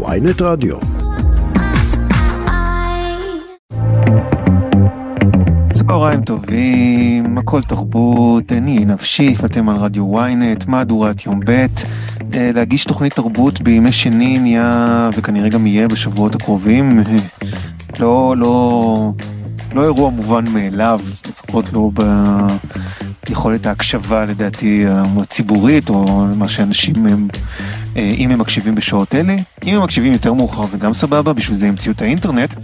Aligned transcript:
ויינט 0.00 0.42
רדיו. 0.42 0.76
צהריים 5.72 6.22
טובים, 6.22 7.38
הכל 7.38 7.62
תרבות, 7.62 8.52
אני 8.52 8.84
נפשי, 8.84 9.34
אתם 9.44 9.68
על 9.68 9.76
רדיו 9.76 10.18
ynet, 10.18 10.64
מהדורת 10.66 11.26
יום 11.26 11.40
ב', 11.46 11.66
אה, 12.34 12.50
להגיש 12.54 12.84
תוכנית 12.84 13.14
תרבות 13.14 13.60
בימי 13.60 13.92
שני 13.92 14.38
נהיה, 14.38 15.10
וכנראה 15.16 15.48
גם 15.48 15.66
יהיה 15.66 15.88
בשבועות 15.88 16.34
הקרובים, 16.34 17.00
לא, 18.00 18.34
לא, 18.38 19.12
לא 19.74 19.84
אירוע 19.84 20.10
מובן 20.10 20.44
מאליו, 20.52 21.00
לפחות 21.28 21.72
לא 21.72 21.90
ביכולת 23.28 23.66
ההקשבה 23.66 24.24
לדעתי 24.24 24.84
הציבורית, 24.88 25.88
או 25.90 26.26
מה 26.36 26.48
שאנשים 26.48 27.06
הם... 27.06 27.28
אה, 27.96 28.14
אם 28.18 28.30
הם 28.30 28.38
מקשיבים 28.38 28.74
בשעות 28.74 29.14
אלה. 29.14 29.36
אם 29.64 29.74
הם 29.74 29.82
מקשיבים 29.82 30.12
יותר 30.12 30.32
מאוחר 30.32 30.66
זה 30.66 30.78
גם 30.78 30.92
סבבה, 30.92 31.32
בשביל 31.32 31.58
זה 31.58 31.68
המציאו 31.68 31.94
את 31.94 32.02
האינטרנט. 32.02 32.54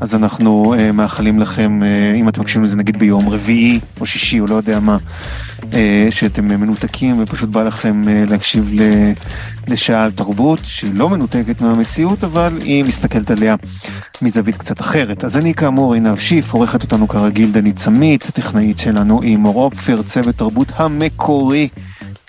אז 0.00 0.14
אנחנו 0.14 0.74
uh, 0.74 0.92
מאחלים 0.92 1.40
לכם, 1.40 1.80
uh, 1.82 2.16
אם 2.16 2.28
אתם 2.28 2.40
מקשיבים 2.40 2.64
לזה 2.64 2.76
נגיד 2.76 2.98
ביום 2.98 3.28
רביעי 3.28 3.80
או 4.00 4.06
שישי 4.06 4.40
או 4.40 4.46
לא 4.46 4.54
יודע 4.54 4.80
מה, 4.80 4.96
שאתם 6.10 6.44
מנותקים 6.44 7.22
ופשוט 7.22 7.48
בא 7.48 7.62
לכם 7.62 8.04
להקשיב 8.28 8.72
לשעה 9.68 10.04
על 10.04 10.12
תרבות 10.12 10.60
שלא 10.62 11.08
מנותקת 11.08 11.60
מהמציאות, 11.60 12.24
אבל 12.24 12.58
היא 12.62 12.84
מסתכלת 12.84 13.30
עליה 13.30 13.54
מזווית 14.22 14.56
קצת 14.56 14.80
אחרת. 14.80 15.24
אז 15.24 15.36
אני 15.36 15.54
כאמור 15.54 15.94
עינב 15.94 16.18
שיף, 16.18 16.52
עורכת 16.52 16.82
אותנו 16.82 17.08
כרגיל 17.08 17.50
דנית 17.52 17.78
סמית, 17.78 18.24
הטכנאית 18.28 18.78
שלנו 18.78 19.22
היא 19.22 19.36
מור 19.36 19.64
אופפר, 19.64 20.02
צוות 20.02 20.36
תרבות 20.36 20.68
המקורי. 20.76 21.68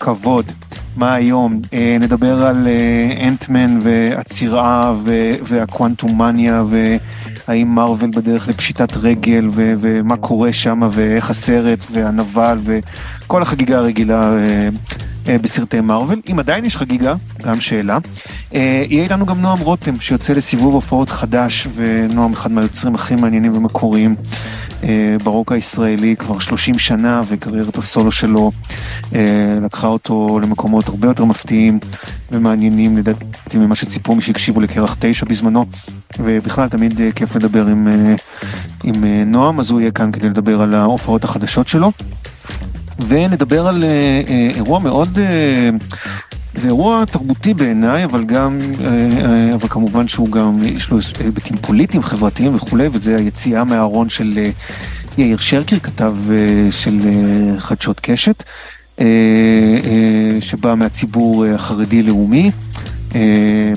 כבוד. 0.00 0.52
מה 0.96 1.14
היום? 1.14 1.60
אה, 1.72 1.96
נדבר 2.00 2.46
על 2.46 2.66
אה, 2.66 3.28
אנטמן 3.28 3.78
והצירה 3.82 4.94
והקוונטומניה 5.42 6.64
והאם 6.68 7.74
מארוול 7.74 8.10
בדרך 8.10 8.48
לפשיטת 8.48 8.96
רגל 8.96 9.48
ו, 9.52 9.72
ומה 9.80 10.16
קורה 10.16 10.52
שם 10.52 10.80
ואיך 10.92 11.30
הסרט 11.30 11.84
והנבל 11.92 12.58
וכל 12.62 13.42
החגיגה 13.42 13.78
הרגילה 13.78 14.32
אה, 14.36 14.68
אה, 15.28 15.38
בסרטי 15.38 15.80
מארוול. 15.80 16.20
אם 16.30 16.38
עדיין 16.38 16.64
יש 16.64 16.76
חגיגה, 16.76 17.14
גם 17.42 17.60
שאלה. 17.60 17.98
אה, 18.54 18.84
יהיה 18.88 19.02
איתנו 19.02 19.26
גם 19.26 19.40
נועם 19.40 19.58
רותם 19.58 20.00
שיוצא 20.00 20.32
לסיבוב 20.32 20.74
הופעות 20.74 21.10
חדש 21.10 21.68
ונועם 21.74 22.32
אחד 22.32 22.52
מהיוצרים 22.52 22.94
הכי 22.94 23.14
מעניינים 23.14 23.56
ומקוריים 23.56 24.16
ברוק 25.24 25.52
הישראלי 25.52 26.16
כבר 26.16 26.38
30 26.38 26.78
שנה 26.78 27.20
וקריירת 27.28 27.78
הסולו 27.78 28.12
שלו 28.12 28.50
אה, 29.14 29.58
לקחה 29.62 29.86
אותו 29.86 30.40
למקומות 30.42 30.88
הרבה 30.88 31.08
יותר 31.08 31.24
מפתיעים 31.24 31.78
ומעניינים 32.32 32.98
לדעתי 32.98 33.58
ממה 33.58 33.74
שציפו 33.74 34.14
מי 34.14 34.22
שהקשיבו 34.22 34.60
לקרח 34.60 34.96
9 35.00 35.26
בזמנו. 35.26 35.66
ובכלל 36.18 36.68
תמיד 36.68 37.00
אה, 37.00 37.12
כיף 37.12 37.36
לדבר 37.36 37.66
עם, 37.66 37.88
עם 38.84 39.04
נועם 39.26 39.60
אז 39.60 39.70
הוא 39.70 39.80
יהיה 39.80 39.90
כאן 39.90 40.12
כדי 40.12 40.28
לדבר 40.28 40.62
על 40.62 40.74
ההופעות 40.74 41.24
החדשות 41.24 41.68
שלו. 41.68 41.92
ונדבר 43.08 43.66
על 43.66 43.84
אירוע 44.54 44.78
מאוד 44.78 45.18
זה 46.54 46.66
אירוע 46.68 47.04
תרבותי 47.04 47.54
בעיניי, 47.54 48.04
אבל 48.04 48.24
גם, 48.24 48.58
אה, 48.80 48.86
אה, 49.24 49.54
אבל 49.54 49.68
כמובן 49.68 50.08
שהוא 50.08 50.30
גם, 50.30 50.58
יש 50.62 50.90
לו 50.90 50.98
היבטים 51.20 51.56
פוליטיים, 51.56 52.02
חברתיים 52.02 52.54
וכולי, 52.54 52.88
וזה 52.92 53.16
היציאה 53.16 53.64
מהארון 53.64 54.08
של 54.08 54.38
אה, 54.38 54.50
יאיר 55.18 55.38
שרקר, 55.38 55.78
כתב 55.78 56.14
של 56.70 57.00
חדשות 57.58 58.00
קשת, 58.00 58.44
שבא 60.40 60.74
מהציבור 60.74 61.44
החרדי-לאומי, 61.44 62.50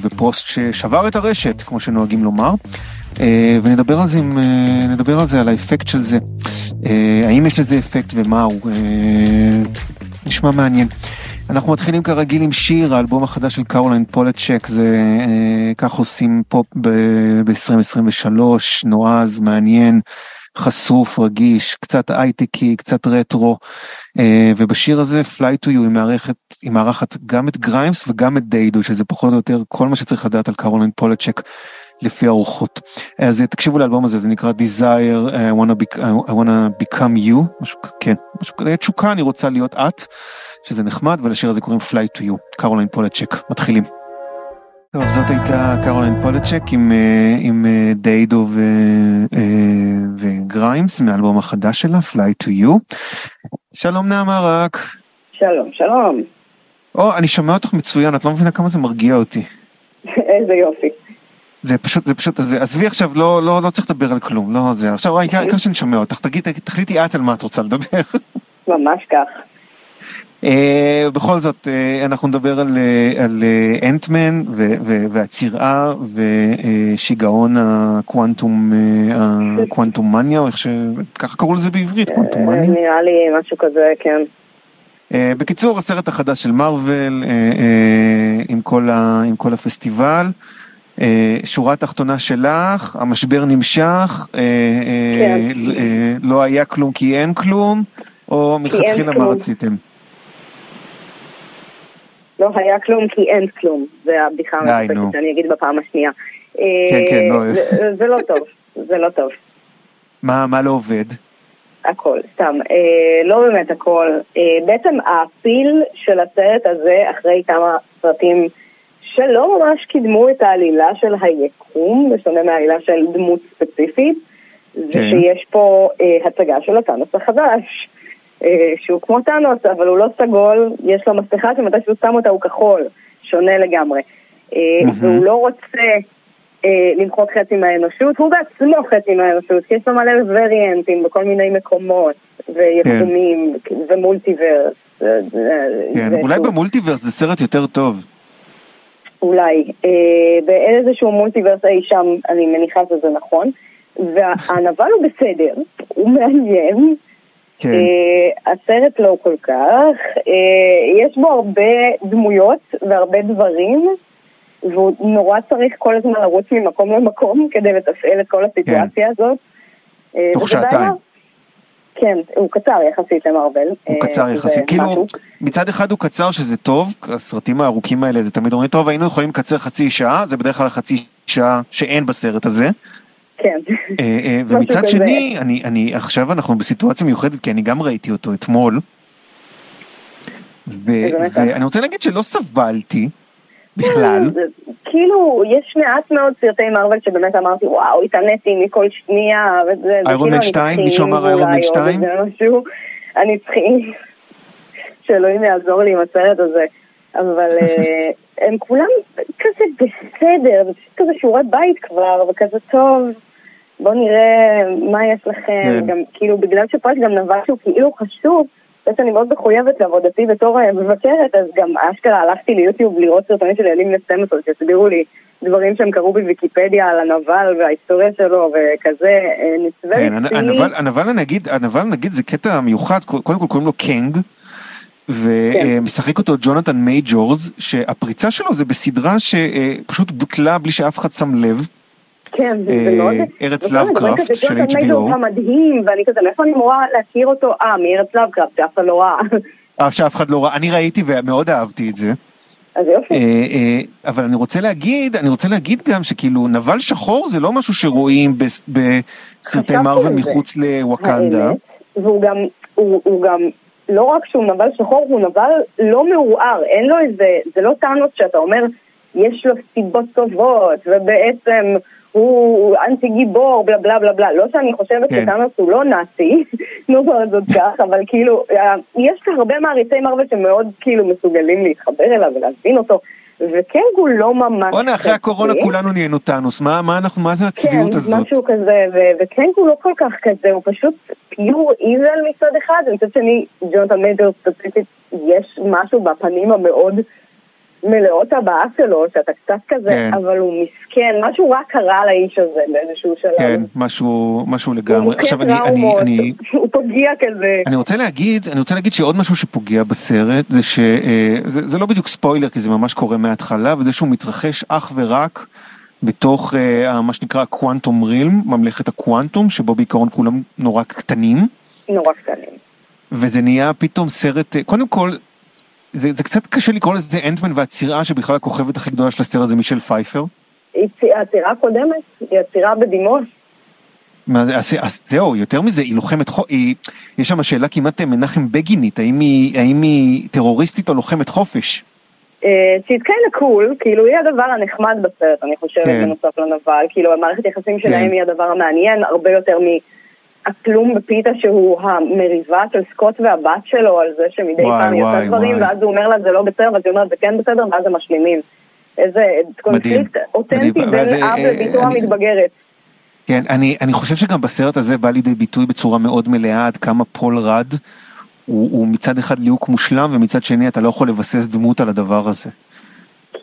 בפוסט 0.03 0.47
ששבר 0.47 1.07
את 1.07 1.15
הרשת, 1.15 1.63
כמו 1.65 1.79
שנוהגים 1.79 2.23
לומר. 2.23 2.53
ונדבר 3.63 3.99
על 3.99 4.07
זה, 4.07 4.21
נדבר 4.89 5.19
על 5.19 5.27
זה, 5.27 5.41
על 5.41 5.49
האפקט 5.49 5.87
של 5.87 6.01
זה, 6.01 6.17
האם 7.27 7.45
יש 7.45 7.59
לזה 7.59 7.77
אפקט 7.79 8.11
ומה 8.15 8.43
הוא, 8.43 8.71
נשמע 10.25 10.51
מעניין. 10.51 10.87
אנחנו 11.49 11.73
מתחילים 11.73 12.03
כרגיל 12.03 12.41
עם 12.41 12.51
שיר, 12.51 12.95
האלבום 12.95 13.23
החדש 13.23 13.55
של 13.55 13.63
קרוליין 13.63 14.05
פולצ'ק, 14.05 14.67
זה 14.67 14.97
אה, 15.19 15.71
כך 15.77 15.91
עושים 15.93 16.43
פופ 16.47 16.67
ב-2023, 16.81 18.39
נועז, 18.85 19.39
מעניין, 19.39 20.01
חשוף, 20.57 21.19
רגיש, 21.19 21.75
קצת 21.75 22.11
הייטקי, 22.11 22.75
קצת 22.75 23.07
רטרו, 23.07 23.57
אה, 24.19 24.51
ובשיר 24.57 24.99
הזה 24.99 25.21
Fly 25.21 25.65
to 25.65 25.67
You 25.67 25.69
היא 25.69 25.89
מארחת, 25.89 26.35
היא 26.61 26.71
מארחת 26.71 27.17
גם 27.25 27.47
את 27.47 27.57
גריימס 27.57 28.07
וגם 28.07 28.37
את 28.37 28.49
דיידו, 28.49 28.83
שזה 28.83 29.05
פחות 29.05 29.31
או 29.31 29.35
יותר 29.35 29.61
כל 29.67 29.87
מה 29.87 29.95
שצריך 29.95 30.25
לדעת 30.25 30.47
על 30.47 30.55
קרוליין 30.55 30.91
פולצ'ק. 30.95 31.41
לפי 32.01 32.27
הרוחות. 32.27 32.81
אז 33.19 33.43
תקשיבו 33.49 33.79
לאלבום 33.79 34.05
הזה, 34.05 34.17
זה 34.17 34.27
נקרא 34.27 34.51
Desire, 34.51 35.31
I 35.31 35.59
wanna, 35.59 35.75
be, 35.75 35.99
I 36.27 36.31
wanna 36.31 36.83
become 36.83 37.17
you, 37.27 37.61
משהו, 37.61 37.79
כן, 37.99 38.13
משהו 38.41 38.55
כזה, 38.57 38.77
תשוקה, 38.77 39.11
אני 39.11 39.21
רוצה 39.21 39.49
להיות 39.49 39.75
את. 39.75 40.05
שזה 40.63 40.83
נחמד, 40.83 41.19
ולשיר 41.23 41.49
הזה 41.49 41.61
קוראים 41.61 41.79
Fly 41.79 42.17
to 42.17 42.21
You, 42.21 42.37
קרוליין 42.57 42.87
פולצ'ק. 42.87 43.35
מתחילים. 43.49 43.83
טוב, 44.93 45.03
זאת 45.09 45.29
הייתה 45.29 45.75
קרוליין 45.83 46.21
פולצ'ק 46.21 46.61
עם, 46.71 46.91
אה, 46.91 47.35
עם 47.41 47.65
אה, 47.65 47.91
דיידו 47.95 48.45
ו, 48.49 48.59
אה, 49.35 49.39
וגריימס 50.17 51.01
מהאלבום 51.01 51.37
החדש 51.37 51.81
שלה, 51.81 51.97
Fly 52.13 52.43
to 52.43 52.47
You. 52.47 52.95
שלום 53.73 54.07
נעמה 54.07 54.39
רק. 54.43 54.77
שלום, 55.31 55.69
שלום. 55.73 56.21
או, 56.95 57.17
אני 57.17 57.27
שומע 57.27 57.53
אותך 57.53 57.73
מצוין, 57.73 58.15
את 58.15 58.25
לא 58.25 58.31
מבינה 58.31 58.51
כמה 58.51 58.67
זה 58.67 58.79
מרגיע 58.79 59.15
אותי. 59.15 59.43
איזה 60.33 60.53
יופי. 60.53 60.89
זה 61.61 61.77
פשוט, 61.77 62.05
זה 62.05 62.15
פשוט, 62.15 62.39
עזבי 62.39 62.87
עכשיו, 62.87 63.11
לא, 63.15 63.43
לא, 63.43 63.61
לא 63.63 63.69
צריך 63.69 63.91
לדבר 63.91 64.11
על 64.11 64.19
כלום, 64.19 64.53
לא 64.53 64.73
זה. 64.73 64.93
עכשיו, 64.93 65.19
העיקר 65.19 65.57
שאני 65.57 65.75
שומע 65.75 65.97
אותך, 65.97 66.19
תגידי, 66.19 66.53
תחליטי 66.53 66.99
את 66.99 67.15
על 67.15 67.21
מה 67.21 67.33
את 67.33 67.41
רוצה 67.41 67.61
לדבר. 67.61 68.01
ממש 68.67 69.05
כך. 69.09 69.52
Uh, 70.43 70.45
בכל 71.13 71.39
זאת, 71.39 71.67
uh, 71.67 72.05
אנחנו 72.05 72.27
נדבר 72.27 72.59
על, 72.59 72.77
על 73.17 73.43
אנטמן 73.89 74.43
והצירה 75.11 75.93
ושיגעון 76.95 77.55
הקוונטום, 77.57 78.73
הקוונטום 79.15 80.15
מניה, 80.15 80.39
או 80.39 80.47
איך 80.47 80.57
ש... 80.57 80.67
ככה 81.19 81.37
קראו 81.37 81.53
לזה 81.53 81.71
בעברית, 81.71 82.09
קוונטום 82.09 82.45
מניה? 82.45 82.71
נראה 82.71 83.01
לי 83.01 83.39
משהו 83.39 83.57
כזה, 83.57 83.93
כן. 83.99 84.21
בקיצור, 85.37 85.77
הסרט 85.77 86.07
החדש 86.07 86.43
של 86.43 86.51
מארוול, 86.51 87.23
עם, 88.49 88.61
כל 88.61 88.89
ה, 88.89 89.21
עם 89.25 89.35
כל 89.35 89.53
הפסטיבל. 89.53 90.25
שורה 91.43 91.75
תחתונה 91.75 92.19
שלך, 92.19 92.95
המשבר 92.99 93.45
נמשך, 93.45 94.27
כן. 94.33 95.47
לא 96.23 96.41
היה 96.41 96.65
כלום 96.65 96.91
כי 96.91 97.17
אין 97.17 97.33
כלום, 97.33 97.83
או 98.29 98.59
מלכתחילה 98.59 99.13
מה 99.13 99.25
רציתם? 99.25 99.75
לא 102.43 102.49
היה 102.55 102.79
כלום 102.79 103.07
כי 103.07 103.21
אין 103.21 103.47
כלום, 103.47 103.85
זה 104.03 104.23
הבדיחה 104.23 104.57
המספקת 104.57 104.99
שאני 105.11 105.31
אגיד 105.31 105.49
בפעם 105.49 105.79
השנייה. 105.79 106.11
כן, 106.89 107.05
כן, 107.09 107.27
לא. 107.29 107.51
זה 107.95 108.07
לא 108.07 108.17
טוב, 108.27 108.47
זה 108.75 108.97
לא 108.97 109.09
טוב. 109.09 109.29
מה, 110.23 110.45
מה 110.47 110.61
לא 110.61 110.69
עובד? 110.69 111.05
הכל, 111.85 112.19
סתם. 112.33 112.55
אה, 112.71 113.27
לא 113.27 113.39
באמת 113.39 113.71
הכל. 113.71 114.07
אה, 114.37 114.41
בעצם 114.65 114.97
הפיל 115.05 115.83
של 115.93 116.19
הסרט 116.19 116.65
הזה, 116.65 117.03
אחרי 117.11 117.43
כמה 117.47 117.77
סרטים 118.01 118.47
שלא 119.01 119.59
ממש 119.59 119.85
קידמו 119.85 120.29
את 120.29 120.41
העלילה 120.41 120.87
של 120.95 121.13
היקום, 121.21 122.13
בשונה 122.13 122.43
מהעלילה 122.43 122.81
של 122.81 123.05
דמות 123.13 123.39
ספציפית, 123.55 124.17
כן. 124.73 124.81
זה 124.91 125.09
שיש 125.09 125.45
פה 125.49 125.89
אה, 126.01 126.17
הצגה 126.25 126.55
של 126.61 126.77
הטאנוס 126.77 127.15
החדש. 127.15 127.89
אה, 128.43 128.73
שהוא 128.77 129.01
כמו 129.01 129.21
טאנוס, 129.21 129.65
אבל 129.65 129.87
הוא 129.87 129.97
לא 129.97 130.07
סגול, 130.21 130.71
יש 130.83 131.01
לו 131.07 131.13
מסכה 131.13 131.49
שמתי 131.57 131.77
שהוא 131.85 131.95
שם 132.01 132.15
אותה 132.15 132.29
הוא 132.29 132.41
כחול, 132.41 132.81
שונה 133.23 133.57
לגמרי. 133.57 134.01
Mm-hmm. 134.51 134.55
והוא 134.99 135.25
לא 135.25 135.35
רוצה 135.35 135.81
אה, 136.65 136.91
למחוק 136.97 137.31
חצי 137.37 137.55
מהאנושות, 137.55 138.17
הוא 138.17 138.31
בעצמו 138.31 138.75
חצי 138.89 139.15
מהאנושות, 139.15 139.65
כי 139.65 139.75
יש 139.75 139.81
לו 139.87 139.93
מלא 139.93 140.11
וריאנטים 140.27 141.03
בכל 141.03 141.23
מיני 141.23 141.49
מקומות, 141.49 142.15
ויקומים, 142.49 143.57
כן. 143.63 143.75
ומולטיברס. 143.89 144.73
כן, 144.99 146.13
אולי. 146.23 146.39
במולטיברס 146.39 147.01
זה 147.01 147.11
סרט 147.11 147.41
יותר 147.41 147.67
טוב. 147.67 147.95
אולי. 149.21 149.63
אה, 149.85 149.89
באיזשהו 150.45 151.11
מולטיברס 151.11 151.65
אי 151.65 151.81
שם, 151.83 152.05
אני 152.29 152.45
מניחה 152.45 152.81
שזה 152.89 153.07
נכון. 153.09 153.51
והנבל 153.99 154.87
הוא 154.97 155.07
בסדר, 155.07 155.53
הוא 155.87 156.09
מעניין. 156.09 156.95
כן. 157.63 157.69
Uh, 157.69 158.51
הסרט 158.51 158.99
לא 158.99 159.17
כל 159.23 159.35
כך, 159.43 159.95
uh, 160.17 161.01
יש 161.01 161.17
בו 161.17 161.31
הרבה 161.31 161.71
דמויות 162.03 162.59
והרבה 162.89 163.21
דברים, 163.21 163.95
והוא 164.63 164.93
נורא 164.99 165.39
צריך 165.49 165.73
כל 165.77 165.95
הזמן 165.95 166.21
לרוץ 166.21 166.45
ממקום 166.51 166.91
למקום 166.91 167.47
כדי 167.51 167.73
לתפעל 167.73 168.21
את 168.21 168.29
כל 168.29 168.45
הסיטואציה 168.45 169.05
כן. 169.05 169.11
הזאת. 169.11 169.37
אה, 170.15 170.31
תוך 170.33 170.49
שעתיים. 170.49 170.93
כן, 171.95 172.17
הוא 172.35 172.49
קצר 172.51 172.79
יחסית 172.89 173.25
למרוויל. 173.25 173.67
הוא 173.83 173.95
קצר 173.99 174.29
יחסית, 174.29 174.63
כאילו 174.67 175.05
מצד 175.41 175.69
אחד 175.69 175.91
הוא 175.91 175.99
קצר 175.99 176.31
שזה 176.31 176.57
טוב, 176.57 176.93
הסרטים 177.03 177.61
הארוכים 177.61 178.03
האלה 178.03 178.23
זה 178.23 178.31
תמיד 178.31 178.53
אומרים 178.53 178.69
טוב 178.69 178.89
היינו 178.89 179.05
יכולים 179.05 179.29
לקצר 179.29 179.57
חצי 179.57 179.89
שעה, 179.89 180.25
זה 180.25 180.37
בדרך 180.37 180.57
כלל 180.57 180.69
חצי 180.69 181.05
שעה 181.27 181.61
שאין 181.71 182.05
בסרט 182.05 182.45
הזה. 182.45 182.69
כן. 183.37 183.59
ומצד 184.47 184.87
שני, 184.87 185.35
אני, 185.41 185.61
אני, 185.65 185.95
עכשיו 185.95 186.31
אנחנו 186.31 186.55
בסיטואציה 186.55 187.05
מיוחדת 187.05 187.39
כי 187.39 187.51
אני 187.51 187.61
גם 187.61 187.81
ראיתי 187.81 188.11
אותו 188.11 188.33
אתמול. 188.33 188.79
ואני 190.67 191.63
רוצה 191.63 191.81
להגיד 191.81 192.01
שלא 192.01 192.21
סבלתי 192.21 193.09
בכלל. 193.77 194.31
כאילו, 194.85 195.43
יש 195.45 195.73
מעט 195.77 196.11
מאוד 196.11 196.33
סרטי 196.41 196.69
מרוויל 196.69 196.99
שבאמת 197.05 197.35
אמרתי, 197.35 197.65
וואו, 197.65 198.03
התעניתי 198.03 198.55
מכל 198.65 198.85
שנייה, 198.89 199.61
וזה... 199.67 200.01
איירון 200.07 200.29
מן 200.29 200.41
2? 200.41 200.79
מישהו 200.79 201.05
אמר 201.05 201.27
איירון 201.27 201.51
מן 201.51 201.61
2? 201.61 202.01
אני 203.17 203.37
צריכים, 203.39 203.93
שאלוהים 205.03 205.43
יעזור 205.43 205.83
לי 205.83 205.91
עם 205.91 205.99
הסרט 205.99 206.39
הזה. 206.39 206.65
אבל 207.15 207.49
הם 208.37 208.57
כולם 208.57 208.87
כזה 209.15 209.65
בסדר, 209.79 210.71
כזה 210.97 211.11
שיעורי 211.19 211.41
בית 211.49 211.79
כבר, 211.81 212.25
וכזה 212.29 212.57
טוב, 212.71 213.01
בוא 213.79 213.93
נראה 213.93 214.61
מה 214.91 215.07
יש 215.07 215.21
לכם, 215.27 215.85
גם 215.87 215.97
כאילו 216.13 216.37
בגלל 216.37 216.65
יש 216.65 216.81
גם 217.01 217.11
נבל 217.11 217.39
שהוא 217.45 217.57
כאילו 217.63 217.91
חשוב, 217.93 218.47
זה 218.85 218.91
שאני 218.97 219.11
מאוד 219.11 219.33
מחויבת 219.33 219.79
לעבודתי 219.79 220.25
בתור 220.25 220.59
מבקרת, 220.73 221.35
אז 221.35 221.45
גם 221.55 221.69
אשכרה 221.77 222.21
הלכתי 222.21 222.55
ליוטיוב 222.55 222.99
לראות 222.99 223.27
סרטונים 223.27 223.55
של 223.55 223.65
ילדים 223.65 223.91
לסטמטות, 223.91 224.45
שהסבירו 224.45 224.87
לי 224.87 225.03
דברים 225.43 225.75
שהם 225.75 225.91
קראו 225.91 226.13
בוויקיפדיה 226.13 226.87
על 226.87 226.99
הנבל 226.99 227.55
וההיסטוריה 227.59 228.09
שלו 228.17 228.51
וכזה, 228.51 229.19
נצווה 229.59 229.95
כן, 229.95 230.13
הנבל, 230.35 230.73
הנבל 230.75 231.13
נגיד, 231.13 231.47
הנבל 231.49 231.83
נגיד 231.83 232.11
זה 232.11 232.23
קטע 232.23 232.61
מיוחד, 232.61 233.03
קודם 233.05 233.39
כל 233.39 233.47
קוראים 233.47 233.65
לו 233.65 233.73
קנג. 233.73 234.17
ומשחק 235.09 236.17
אותו 236.17 236.33
ג'ונתן 236.41 236.75
מייג'ורס, 236.75 237.51
שהפריצה 237.57 238.31
שלו 238.31 238.53
זה 238.53 238.65
בסדרה 238.65 239.15
שפשוט 239.19 240.11
בוטלה 240.11 240.57
בלי 240.57 240.71
שאף 240.71 240.99
אחד 240.99 241.11
שם 241.11 241.31
לב. 241.35 241.67
כן, 242.31 242.57
זה 242.67 242.95
מאוד... 242.97 243.13
ארץ 243.41 243.71
לאבקראפט 243.71 244.35
של 244.35 244.57
HBO. 244.57 245.13
המדהים, 245.13 245.83
ואני 245.85 246.03
כזה, 246.07 246.19
מאיפה 246.23 246.43
אני 246.43 246.53
אמורה 246.53 246.83
להכיר 246.93 247.27
אותו? 247.27 247.51
אה, 247.61 247.77
מארץ 247.77 248.07
לאבקראפט, 248.15 248.51
שאף 248.57 248.73
אחד 248.73 248.85
לא 248.85 249.01
ראה. 249.01 249.15
אה, 249.81 249.91
שאף 249.91 250.15
אחד 250.15 250.29
לא 250.29 250.43
ראה, 250.43 250.55
אני 250.55 250.71
ראיתי 250.71 251.03
ומאוד 251.05 251.49
אהבתי 251.49 251.89
את 251.89 251.97
זה. 251.97 252.13
אז 252.75 252.85
יופי. 252.87 253.15
אבל 254.05 254.23
אני 254.23 254.35
רוצה 254.35 254.61
להגיד, 254.61 255.15
אני 255.15 255.29
רוצה 255.29 255.47
להגיד 255.47 255.83
גם 255.89 256.03
שכאילו 256.03 256.47
נבל 256.47 256.79
שחור 256.79 257.29
זה 257.29 257.39
לא 257.39 257.51
משהו 257.51 257.73
שרואים 257.73 258.37
בסרטי 258.67 259.77
מרוויל 259.77 260.13
מחוץ 260.13 260.57
לווקנדה. 260.57 261.51
והוא 261.95 262.21
גם, 262.21 262.35
הוא 262.75 263.23
גם 263.23 263.39
לא 263.89 264.03
רק 264.03 264.25
שהוא 264.25 264.45
נבל 264.45 264.69
שחור, 264.77 265.05
הוא 265.09 265.19
נבל 265.19 265.51
לא 265.79 266.05
מעורער, 266.05 266.63
אין 266.63 266.85
לו 266.85 266.99
איזה, 266.99 267.37
זה 267.55 267.61
לא 267.61 267.73
טענות 267.79 268.09
שאתה 268.15 268.37
אומר, 268.37 268.63
יש 269.15 269.45
לו 269.45 269.53
סיבות 269.73 270.05
טובות, 270.13 270.79
ובעצם 270.85 271.75
הוא 272.11 272.75
אנטי 272.87 273.07
גיבור, 273.09 273.63
בלה 273.65 273.77
בלה 273.77 273.99
בלה 273.99 274.13
בלה. 274.13 274.33
לא 274.33 274.45
שאני 274.51 274.73
חושבת 274.73 275.09
כן. 275.09 275.21
שטאנוס 275.21 275.51
הוא 275.55 275.71
לא 275.71 275.83
נאצי, 275.83 276.43
נו 276.89 277.03
כבר 277.03 277.19
זאת 277.31 277.43
כך, 277.55 277.79
אבל 277.79 277.99
כאילו, 278.07 278.43
יש 278.97 279.19
הרבה 279.37 279.59
מעריצי 279.59 279.99
מרוויל 279.99 280.27
שמאוד 280.29 280.67
כאילו 280.81 281.05
מסוגלים 281.05 281.63
להתחבר 281.63 282.03
אליו 282.03 282.31
ולהבין 282.35 282.77
אותו. 282.77 282.99
וקנג 283.41 283.93
הוא 283.95 284.09
לא 284.09 284.35
ממש... 284.35 284.71
בוא'נה, 284.71 284.95
אחרי 284.95 285.11
הקורונה 285.11 285.53
כולנו 285.61 285.91
נהיינו 285.91 286.19
טאנוס, 286.19 286.61
מה, 286.61 286.81
מה 286.81 286.97
אנחנו, 286.97 287.21
מה 287.21 287.35
זה 287.35 287.47
הצביעות 287.47 287.91
כן, 287.91 287.97
הזאת? 287.97 288.13
כן, 288.13 288.21
משהו 288.21 288.43
כזה, 288.43 288.85
וקנג 289.19 289.51
הוא 289.55 289.67
לא 289.67 289.75
כל 289.81 289.93
כך 289.97 290.13
כזה, 290.21 290.51
הוא 290.51 290.61
פשוט 290.65 290.95
pure 291.29 291.71
evil 291.79 292.19
מצד 292.29 292.51
אחד, 292.65 292.83
ומצד 292.87 293.07
שני, 293.13 293.45
ג'ונתן 293.73 294.01
מייג'ר 294.01 294.29
ספציפית, 294.41 294.85
יש 295.13 295.59
משהו 295.65 296.03
בפנים 296.03 296.51
המאוד 296.51 296.95
מלאות 297.83 298.33
הבעה 298.33 298.63
שלו, 298.77 299.05
שאתה 299.13 299.31
קצת 299.43 299.59
כזה, 299.67 299.89
כן. 299.89 300.11
אבל 300.13 300.37
הוא 300.37 300.53
מסכן, 300.63 301.15
משהו 301.29 301.49
רע 301.49 301.59
קרה 301.69 302.05
לאיש 302.05 302.39
הזה 302.39 302.61
באיזשהו 302.73 303.15
שלב. 303.21 303.37
כן, 303.37 303.61
משהו, 303.75 304.43
משהו 304.47 304.73
לגמרי. 304.73 305.05
הוא 305.05 305.13
עכשיו 305.13 305.41
אני, 305.41 305.53
אני, 305.53 305.93
אני, 306.01 306.33
הוא 306.51 306.67
פוגע 306.71 307.11
כזה. 307.19 307.61
אני 307.67 307.75
רוצה 307.75 307.97
להגיד, 307.97 308.47
אני 308.51 308.59
רוצה 308.59 308.75
להגיד 308.75 308.93
שעוד 308.93 309.15
משהו 309.15 309.35
שפוגע 309.35 309.83
בסרט, 309.83 310.45
זה 310.49 310.63
שזה 310.63 311.61
זה 311.69 311.79
לא 311.79 311.85
בדיוק 311.85 312.07
ספוילר, 312.07 312.49
כי 312.49 312.59
זה 312.59 312.69
ממש 312.69 312.93
קורה 312.93 313.17
מההתחלה, 313.17 313.75
וזה 313.79 313.91
שהוא 313.91 314.09
מתרחש 314.09 314.63
אך 314.69 314.91
ורק 314.95 315.45
בתוך 316.03 316.53
uh, 316.53 317.01
מה 317.01 317.13
שנקרא 317.13 317.45
קוואנטום 317.45 318.03
רילם, 318.03 318.41
ממלכת 318.45 318.87
הקוואנטום, 318.87 319.49
שבו 319.49 319.75
בעיקרון 319.75 320.09
כולם 320.11 320.41
נורא 320.57 320.83
קטנים. 320.83 321.37
נורא 321.89 322.13
קטנים. 322.13 322.53
וזה 323.11 323.41
נהיה 323.41 323.73
פתאום 323.73 324.09
סרט, 324.09 324.55
קודם 324.65 324.87
כל, 324.87 325.11
זה, 325.93 326.09
זה 326.11 326.23
קצת 326.23 326.47
קשה 326.47 326.71
לקרוא 326.71 326.93
לזה 326.93 327.17
אנטמן 327.29 327.51
והצירה 327.55 328.03
שבכלל 328.03 328.35
הכוכבת 328.35 328.77
הכי 328.77 328.91
גדולה 328.91 329.11
של 329.11 329.21
הסרט 329.21 329.47
זה 329.47 329.55
מישל 329.55 329.79
פייפר. 329.79 330.23
הצירה 331.21 331.51
הקודמת, 331.51 332.03
היא 332.31 332.39
הצירה 332.39 332.75
בדימוס. 332.75 333.23
מה 334.27 334.45
זה, 334.45 334.81
אז 334.81 335.01
זהו, 335.03 335.35
יותר 335.35 335.61
מזה, 335.61 335.81
היא 335.81 335.95
לוחמת 335.95 336.29
חופש, 336.29 336.53
יש 337.17 337.27
שם 337.27 337.43
שאלה 337.43 337.67
כמעט 337.67 338.01
מנחם 338.01 338.51
בגינית, 338.51 338.99
האם 338.99 339.19
היא, 339.19 339.59
האם 339.59 339.81
היא 339.81 340.27
טרוריסטית 340.31 340.89
או 340.89 340.93
לוחמת 340.93 341.29
חופש? 341.29 341.83
שהיא 342.41 342.99
kinda 342.99 343.37
cool, 343.37 343.75
כאילו 343.79 344.05
היא 344.05 344.15
הדבר 344.17 344.43
הנחמד 344.43 344.97
בסרט, 345.01 345.43
אני 345.43 345.55
חושבת, 345.59 345.85
כן. 345.85 346.03
בנוסף 346.03 346.39
לנבל, 346.39 346.85
כאילו 346.89 347.13
המערכת 347.13 347.45
יחסים 347.45 347.79
שלהם 347.79 348.07
כן. 348.07 348.11
היא 348.11 348.21
הדבר 348.21 348.43
המעניין, 348.43 349.03
הרבה 349.03 349.31
יותר 349.31 349.59
מ... 349.59 349.92
הכלום 350.45 350.95
בפיתה 350.95 351.29
שהוא 351.39 351.81
המריבה 351.81 352.63
של 352.73 352.79
סקוט 352.93 353.19
והבת 353.19 353.65
שלו 353.65 353.99
על 353.99 354.07
זה 354.17 354.23
שמדי 354.29 354.63
פעם 354.63 354.93
היא 354.93 355.03
עושה 355.03 355.25
דברים 355.25 355.55
ואז 355.61 355.77
הוא 355.81 355.91
אומר 355.91 356.07
לה 356.07 356.19
זה 356.19 356.31
לא 356.31 356.41
בסדר 356.41 356.73
ואז 356.73 356.81
היא 356.85 356.91
אומרת 356.91 357.09
זה 357.09 357.15
כן 357.21 357.37
בסדר 357.37 357.63
ואז 357.71 357.85
הם 357.85 357.95
משלימים. 357.95 358.41
איזה 358.97 359.25
קונפליקט 359.61 360.17
אותנטי 360.35 360.71
בין 360.71 361.23
אב 361.23 361.39
לביתו 361.39 361.81
המתבגרת. 361.81 362.49
כן, 363.27 363.43
אני, 363.49 363.77
אני 363.81 363.93
חושב 363.93 364.15
שגם 364.15 364.41
בסרט 364.41 364.77
הזה 364.77 364.97
בא 364.97 365.09
לידי 365.09 365.35
ביטוי 365.35 365.65
בצורה 365.65 365.97
מאוד 365.97 366.29
מלאה 366.29 366.67
עד 366.67 366.77
כמה 366.77 367.05
פול 367.05 367.37
רד 367.37 367.67
הוא, 368.45 368.69
הוא 368.71 368.87
מצד 368.87 369.17
אחד 369.17 369.39
ליהוק 369.39 369.69
מושלם 369.69 370.09
ומצד 370.13 370.43
שני 370.43 370.67
אתה 370.67 370.81
לא 370.81 370.89
יכול 370.89 371.09
לבסס 371.09 371.47
דמות 371.47 371.81
על 371.81 371.89
הדבר 371.89 372.27
הזה. 372.27 372.49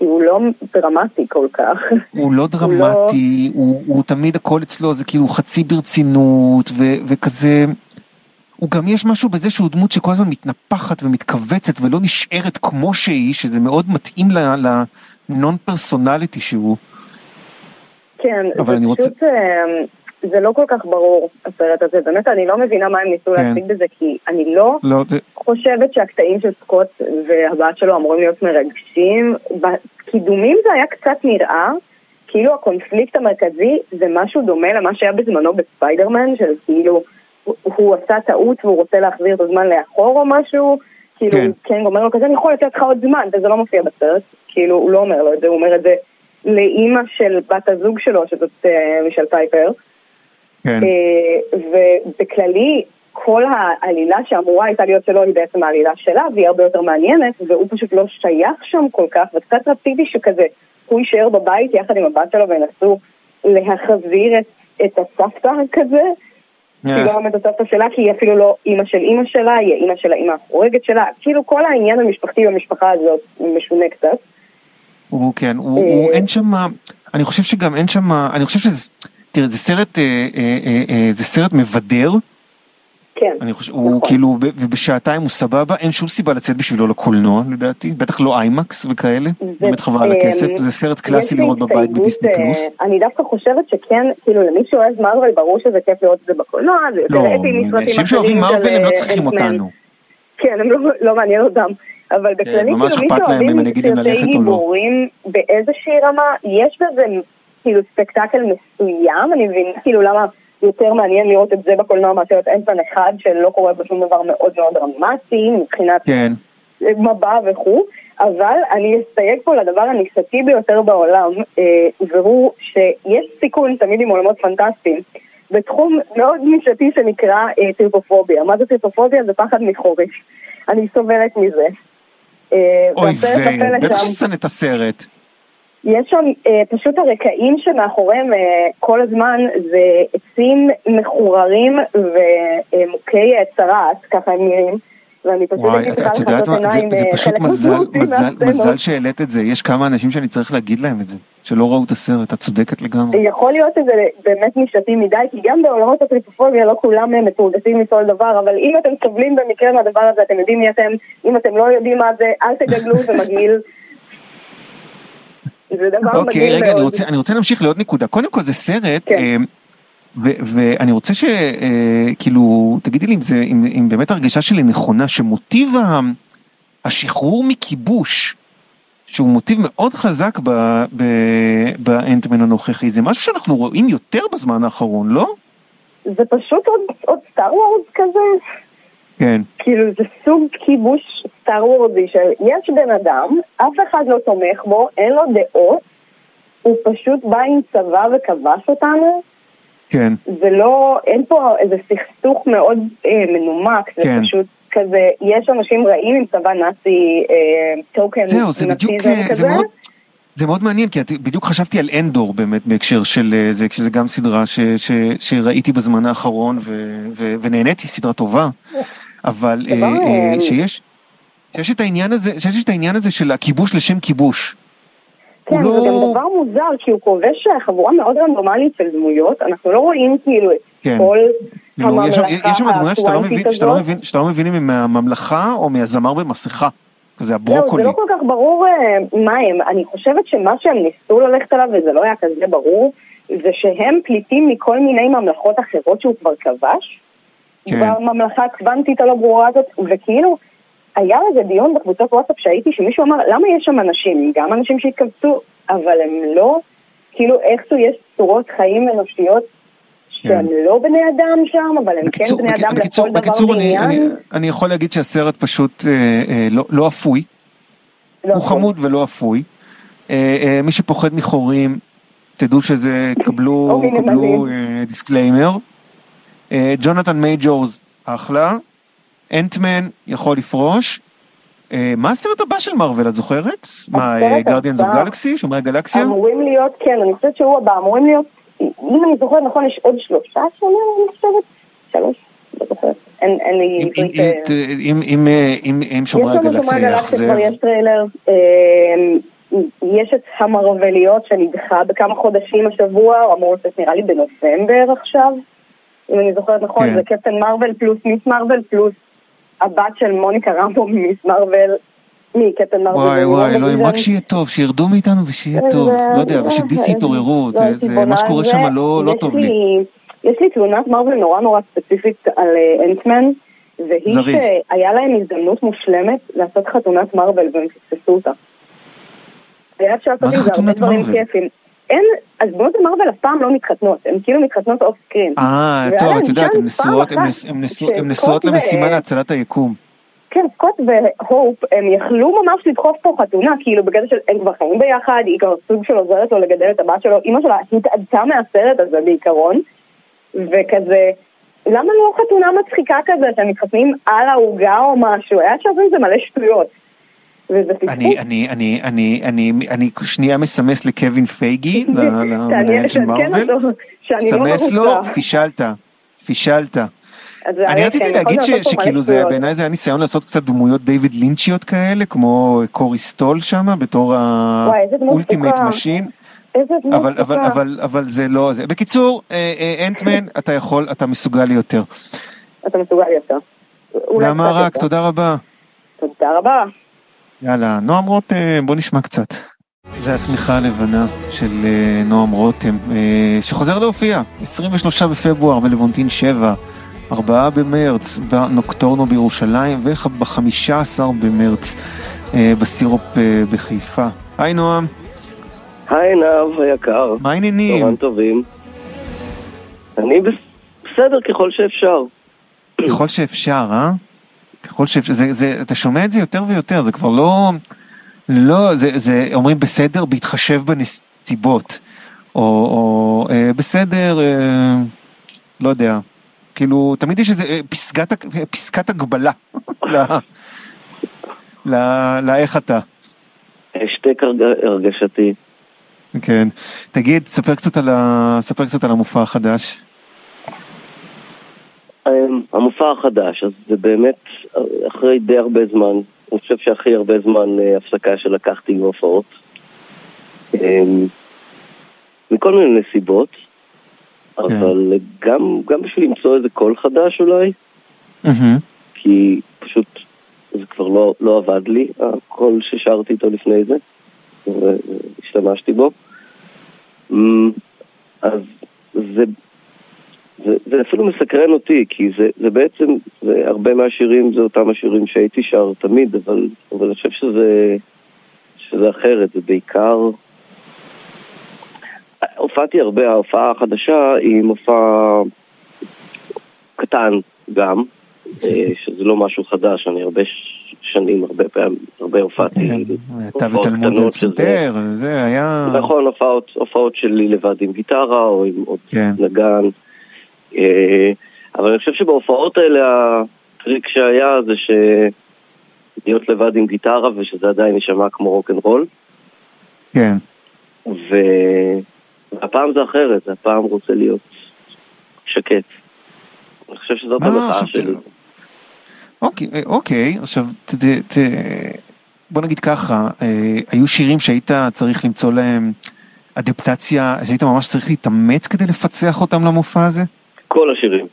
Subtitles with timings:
[0.00, 0.41] כי הוא לא
[0.75, 1.79] דרמטי כל כך.
[2.11, 3.79] הוא לא דרמטי, הוא, לא...
[3.79, 7.64] הוא, הוא תמיד הכל אצלו זה כאילו חצי ברצינות ו, וכזה,
[8.56, 13.35] הוא גם יש משהו בזה שהוא דמות שכל הזמן מתנפחת ומתכווצת ולא נשארת כמו שהיא,
[13.35, 14.29] שזה מאוד מתאים
[15.29, 16.76] לנון פרסונליטי שהוא.
[18.19, 19.06] כן, זה פשוט, רוצה...
[20.22, 22.00] זה לא כל כך ברור, הסרט הזה.
[22.05, 23.43] באמת, אני לא מבינה מה הם ניסו כן.
[23.43, 25.03] להציג בזה, כי אני לא, לא.
[25.34, 26.86] חושבת שהקטעים של סקוט
[27.29, 29.36] והבת שלו אמורים להיות מרגשים.
[29.60, 31.70] בקידומים זה היה קצת נראה,
[32.27, 37.03] כאילו הקונפליקט המרכזי זה משהו דומה למה שהיה בזמנו בספיידרמן, של כאילו,
[37.44, 40.79] הוא, הוא עשה טעות והוא רוצה להחזיר את הזמן לאחור או משהו.
[41.17, 43.82] כאילו, כן, כן אומר לו כזה, אני יכול לתת לך עוד זמן, וזה לא מופיע
[43.82, 44.22] בסרט.
[44.48, 45.94] כאילו, הוא לא אומר לו את זה, הוא אומר את זה
[46.44, 48.69] לאימא של בת הזוג שלו, שזאת uh,
[49.05, 49.70] מישל פייפר.
[50.64, 50.81] כן.
[50.82, 51.58] אה,
[52.06, 57.34] ובכללי, כל העלילה שאמורה הייתה להיות שלו היא בעצם העלילה שלה, והיא הרבה יותר מעניינת,
[57.48, 60.46] והוא פשוט לא שייך שם כל כך, וקצת רציתי שכזה,
[60.86, 62.98] הוא יישאר בבית יחד עם הבת שלו וינסו
[63.44, 64.44] להחזיר את,
[64.84, 66.02] את הסבתא כזה.
[66.86, 66.88] Yeah.
[66.88, 69.94] היא לא עומדת הסבתא שלה, כי היא אפילו לא אימא של אימא שלה, היא האימא
[69.96, 71.05] של האימא החורגת שלה.
[71.20, 73.20] כאילו כל העניין המשפחתי במשפחה הזאת
[73.56, 74.19] משונה קצת.
[75.10, 76.50] הוא כן, הוא, הוא אין שם,
[77.14, 78.90] אני חושב שגם אין שם, אני חושב שזה...
[79.32, 80.58] תראה, זה סרט, אה, אה,
[80.91, 82.10] אה, זה סרט מבדר.
[83.15, 84.01] כן, אני חושב, הוא נכון.
[84.08, 88.87] כאילו, ב- ובשעתיים הוא סבבה, אין שום סיבה לצאת בשבילו לקולנוע לדעתי, בטח לא איימקס
[88.91, 92.69] וכאלה, זה- באמת חבל על אמ, הכסף, זה סרט קלאסי לראות בבית בדיסני אה, פלוס.
[92.81, 96.77] אני דווקא חושבת שכן, כאילו למי שאוהב מארוול ברור שזה כיף לראות את זה בקולנוע,
[96.94, 99.27] זה יותר לא, אנשים שאוהבים של, הם לא אה, צריכים.
[99.27, 99.70] אותנו.
[100.39, 101.67] כן, הם לא, לא מעניין אותם.
[102.13, 103.94] אבל בכללי, ממש כאילו, מי שאוהבים סרטי או
[104.27, 104.27] לא.
[104.32, 107.03] גיבורים באיזושהי רמה, יש בזה
[107.62, 110.26] כאילו ספקטקל מסוים, אני מבינה כאילו למה
[110.62, 114.22] יותר מעניין לראות את זה בקולנוע מאשר את אנטמן אחד, שלא קורה בו שום דבר
[114.22, 116.32] מאוד מאוד דרמטי מבחינת כן,
[116.81, 117.84] מבע וכו',
[118.20, 124.36] אבל אני אסתייג פה לדבר הניסתי ביותר בעולם, אה, והוא שיש סיכון תמיד עם עולמות
[124.40, 125.00] פנטסטיים.
[125.50, 128.44] בתחום מאוד ניסתי שנקרא אה, טריפופוביה.
[128.44, 129.24] מה זה טריפופוביה?
[129.24, 130.22] זה פחד מחורש.
[130.69, 131.67] אני סובלת מזה.
[132.52, 132.58] אה,
[132.96, 133.98] אוי נופל בטח.
[133.98, 135.05] ששנא את הסרט.
[135.84, 138.39] יש שם אה, פשוט הרקעים שמאחוריהם אה,
[138.81, 139.79] כל הזמן זה
[140.15, 144.75] עצים מחוררים ומוכי אה, צרעת, ככה הם נראים.
[145.25, 148.46] ואני פשוט וואי, את את יודעת מה, זה- זה אה, פשוט מזל, מזל.
[148.46, 151.84] מזל שהעלית את זה, יש כמה אנשים שאני צריך להגיד להם את זה, שלא ראו
[151.87, 153.19] את הסרט, את צודקת לגמרי.
[153.29, 153.93] יכול להיות שזה
[154.25, 158.75] באמת נישתי מדי, כי גם בעולמות הטריפופוביה לא כולם הם מתורגשים מכל דבר, אבל אם
[158.79, 160.91] אתם סובלים במקרה מהדבר הזה, אתם יודעים מי אתם,
[161.25, 163.60] אם אתם לא יודעים מה זה, אל תגגלו, זה מגעיל.
[165.79, 166.82] זה דבר אוקיי, מגעיל רגע, מאוד.
[166.82, 168.06] רוצה, אני רוצה להמשיך לעוד נקודה.
[168.06, 169.15] קודם כל זה סרט, כן.
[169.19, 169.36] אה,
[170.22, 175.72] ו- ואני רוצה שכאילו, תגידי לי אם זה, אם, אם באמת הרגשה שלי נכונה, שמוטיב
[176.84, 178.36] השחרור מכיבוש,
[179.06, 180.39] שהוא מוטיב מאוד חזק
[181.79, 185.27] באנטמן הנוכחי, זה משהו שאנחנו רואים יותר בזמן האחרון, לא?
[186.05, 188.19] זה פשוט עוד, עוד סטאר וורס כזה.
[189.20, 191.00] כן, כאילו זה סוג כיבוש
[191.43, 191.62] סטאר
[192.06, 195.81] של יש בן אדם, אף אחד לא תומך בו, אין לו דעות,
[196.62, 199.22] הוא פשוט בא עם צבא וכבש אותנו,
[199.89, 200.12] כן.
[200.41, 204.20] זה לא, אין פה איזה סכסוך מאוד אה, מנומק, זה כן.
[204.22, 209.22] פשוט כזה, יש אנשים רעים עם צבא נאצי, אה, טוקן, זהו, זה בדיוק, נאציזם אה,
[209.22, 209.48] זה כזה.
[209.48, 209.67] מאוד,
[210.34, 214.08] זה מאוד מעניין, כי בדיוק חשבתי על אנדור באמת בהקשר של אה, זה, שזה גם
[214.08, 218.48] סדרה ש, ש, שראיתי בזמן האחרון ו, ו, ונהניתי, סדרה טובה,
[219.24, 220.82] אבל אה, אה, אה, שיש,
[221.56, 224.56] שיש את העניין הזה, שיש את העניין הזה של הכיבוש לשם כיבוש.
[225.46, 229.43] כן, הוא זה לא- גם דבר מוזר, כי הוא כובש חבורה מאוד רנדומלית של דמויות,
[229.43, 230.98] אנחנו לא רואים כאילו את כן.
[230.98, 231.19] כל
[231.77, 233.74] כאילו, יש שם- הממלכה יש שם דמויות שאתה לא מבין, שאתה לא.
[233.77, 236.69] מבין, שאתה לא מבין אם הם מהממלכה או מהזמר במסכה,
[237.19, 237.82] כזה זהו, הברוקולי.
[237.82, 239.69] זה לא כל כך ברור אה, מה הם.
[239.69, 242.93] אני חושבת שמה שהם ניסו ללכת עליו, וזה לא היה כזה ברור,
[243.29, 247.00] זה שהם פליטים מכל מיני ממלכות אחרות שהוא כבר כבש.
[247.67, 247.81] כן.
[247.81, 250.36] בממלכה הקוונטית הלא ברורה הזאת, וכאילו,
[250.96, 254.32] היה איזה דיון בקבוצות וואטסאפ שהייתי, שמישהו אמר, למה יש שם אנשים?
[254.36, 255.40] גם אנשים שהתכווצו,
[255.70, 256.60] אבל הם לא,
[257.12, 259.43] כאילו איכשהו יש צורות חיים אנושיות
[260.10, 263.79] שהם לא בני אדם שם, אבל הם כן בני אדם בקיצור, לכל דבר בקיצור אני,
[263.79, 264.17] אני, ועניין.
[264.32, 267.22] אני יכול להגיד שהסרט פשוט אה, אה, לא, לא אפוי,
[268.24, 268.48] לא הוא טוב.
[268.48, 269.43] חמוד ולא אפוי.
[270.10, 271.79] אה, אה, מי שפוחד מחורים,
[272.36, 274.02] תדעו שזה, קבלו, או מנמלים.
[274.02, 275.56] קבלו אה, disclaimer.
[276.53, 278.53] אה, ג'ונתן מייג'ורס, אחלה.
[279.35, 281.01] אנטמן יכול לפרוש.
[281.73, 283.67] אה, מה הסרט הבא של מארוול, את זוכרת?
[283.89, 284.01] מה,
[284.41, 285.39] Guardians of Galaxy?
[285.39, 286.03] שומרי הגלקסיה?
[286.03, 288.27] אמורים להיות, כן, אני חושבת שהוא הבא, אמורים להיות,
[288.61, 288.71] אם
[289.05, 291.45] אני זוכרת נכון, יש עוד שלושה שנים, אני חושבת,
[291.93, 292.17] שלוש,
[292.61, 293.29] לא זוכרת, אם-
[295.29, 297.37] אה, אם- אם יש שומרי לנו שומרי הגלקסיה יאכזב.
[297.41, 298.35] יש טריילר, אה,
[299.83, 305.33] יש את המרווליות שנדחה בכמה חודשים השבוע, הוא אמור לצאת נראה לי בנובמבר עכשיו,
[306.10, 306.94] אם אני זוכרת נכון, כן.
[306.94, 308.93] זה קפטן מרוויל פלוס מיס מרוויל פלוס
[309.60, 311.70] הבת של מוניקה רמבו ממיס מרוויל,
[312.34, 313.06] מקפטן מרוויל.
[313.06, 313.86] וואי וואי, ומוונדה אלוהים.
[313.86, 315.88] רק שיהיה טוב, שירדו מאיתנו ושיהיה טוב.
[316.14, 318.44] לא יודע, ושדיסי זה- יתעוררו, לא זה- בונה מה שקורה.
[318.44, 319.50] שם לא לא טוב לי.
[320.24, 323.24] יש לי תלונת מרוויל נורא נורא ספציפית על אה, אנטמן,
[323.79, 324.14] והיא.
[324.14, 328.31] שהיה להם הזדמנות מושלמת לעשות חתונת מרוויל והם פספסו אותה.
[329.79, 331.05] היה אפשר לעשות מה זה עם זה הרבה חתונת דברים?
[331.26, 331.48] כיפים.
[331.91, 332.05] אין,
[332.41, 335.35] אז בנות המרוויל אף פעם לא מתחתנות, הן כאילו מתחתנות אוף סקרין.
[335.39, 337.13] אה, טוב, את יודעת, הן נשואות,
[337.97, 339.75] הן נשואות- למשימה להצלת היקום.
[340.31, 344.79] כן, סקוט והופ, הם יכלו ממש לדחוף פה חתונה, כאילו בגלל של הם כבר חיים
[344.79, 348.81] ביחד, היא כבר סוג של עוזרת לו לגדל את הבת שלו, אימא שלה התאדתה מהסרט
[348.81, 349.61] הזה בעיקרון,
[350.35, 351.11] וכזה,
[351.67, 355.99] למה לא חתונה מצחיקה כזה, שהם מתחתנים על העוגה או משהו, היה לעשות עם זה
[355.99, 356.67] מלא שטויות.
[357.51, 357.89] וזה פספוס.
[357.89, 363.69] אני, אני, אני, אני, אני, אני שנייה מסמס לקווין פייגי, למנהל של מארוול, אותו
[364.03, 365.05] שאני לא סמס לו.
[365.15, 365.61] פישלת,
[366.25, 366.79] פישלת.
[367.47, 369.23] אני רציתי כן, להגיד שכאילו זה.
[369.29, 374.15] בעיניי זה היה ניסיון לעשות קצת דמויות דיוויד לינצ'יות כאלה, כמו קורי סטול שם, בתור
[375.29, 375.65] תפוקה.
[375.69, 376.09] משין.
[376.93, 377.39] אבל, אבל.
[377.39, 378.67] אבל, אבל זה לא זה.
[378.67, 381.83] בקיצור, אה, אה, אנטמן, אתה יכול, אתה מסוגל ליותר.
[382.67, 383.39] אתה מסוגל יותר.
[384.21, 384.77] למה רק?
[384.77, 385.37] תודה רבה.
[386.01, 386.65] תודה רבה.
[387.43, 389.35] יאללה, נועם רותם, בוא נשמע קצת.
[389.99, 392.93] זה השמיכה הלבנה של uh, נועם רותם, uh,
[393.41, 396.55] שחוזר להופיע, 23 בפברואר בלוונטין 7,
[397.13, 401.75] 4 במרץ בנוקטורנו בירושלים וב-15 במרץ
[402.35, 403.03] בסירופ
[403.53, 404.06] בחיפה.
[404.39, 404.87] היי נועם.
[405.89, 407.15] היי נאב היקר.
[407.20, 407.79] מה העניינים?
[407.79, 408.43] צהריים טובים.
[409.99, 412.03] אני בסדר ככל שאפשר.
[412.89, 413.91] ככל שאפשר, אה?
[414.62, 417.50] ככל שאפשר, זה, זה, אתה שומע את זה יותר ויותר, זה כבר לא,
[418.29, 421.79] לא, זה, זה אומרים בסדר בהתחשב בנסיבות,
[422.34, 424.76] או, או אה, בסדר, אה,
[425.60, 425.98] לא יודע,
[426.55, 429.32] כאילו, תמיד יש איזה אה, פסקת, פסקת הגבלה
[432.22, 432.79] לאיך אתה.
[433.74, 434.22] השתק
[434.62, 435.34] הרגשתי.
[436.22, 436.48] כן.
[436.93, 438.38] תגיד, ספר קצת על, ה...
[438.40, 439.79] ספר קצת על המופע החדש.
[442.81, 444.25] המופע החדש, אז זה באמת
[444.89, 446.01] אחרי די הרבה זמן,
[446.32, 449.25] אני חושב שהכי הרבה זמן אה, הפסקה שלקחתי עם הופעות.
[450.55, 451.06] אמ,
[452.31, 453.29] מכל מיני נסיבות,
[454.37, 454.43] כן.
[454.43, 457.53] אבל גם, גם בשביל למצוא איזה קול חדש אולי,
[458.94, 459.87] כי פשוט
[460.53, 463.77] זה כבר לא, לא עבד לי, הקול ששרתי איתו לפני זה,
[464.46, 465.91] והשתמשתי בו.
[467.13, 467.51] אמ,
[468.22, 468.41] אז
[468.94, 469.25] זה
[470.44, 475.06] זה, זה אפילו מסקרן אותי, כי זה, זה בעצם, זה, הרבה מהשירים זה אותם השירים
[475.06, 477.77] שהייתי שר תמיד, אבל, אבל אני חושב שזה,
[478.56, 480.11] שזה אחרת, זה בעיקר...
[482.37, 485.23] הופעתי הרבה, ההופעה החדשה היא מופע
[486.77, 487.13] קטן
[487.53, 487.82] גם,
[488.44, 490.23] אה, שזה לא משהו חדש, אני הרבה
[490.82, 492.69] שנים, הרבה פעמים, הרבה הופעתי.
[492.69, 492.94] כן,
[493.37, 495.69] אתה בתלמוד פסנתר, זה היה...
[495.79, 499.11] נכון, הופעות, הופעות שלי לבד עם גיטרה או עם עוד כן.
[499.19, 499.69] נגן.
[501.59, 502.81] אבל אני חושב שבהופעות האלה
[503.61, 504.53] הטריק שהיה זה
[506.07, 508.87] להיות לבד עם גיטרה ושזה עדיין יישמע כמו רוקנרול.
[509.93, 510.17] כן.
[510.87, 514.21] והפעם זה אחרת, הפעם רוצה להיות
[515.27, 515.64] שקט.
[516.69, 517.95] אני חושב שזאת המחאה שלי.
[519.23, 520.75] אוקיי, אוקיי, עכשיו, ת,
[521.09, 521.19] ת,
[522.31, 525.73] בוא נגיד ככה, אה, היו שירים שהיית צריך למצוא להם
[526.35, 530.03] אדפטציה, שהיית ממש צריך להתאמץ כדי לפצח אותם למופע הזה?
[530.53, 531.07] כל השירים.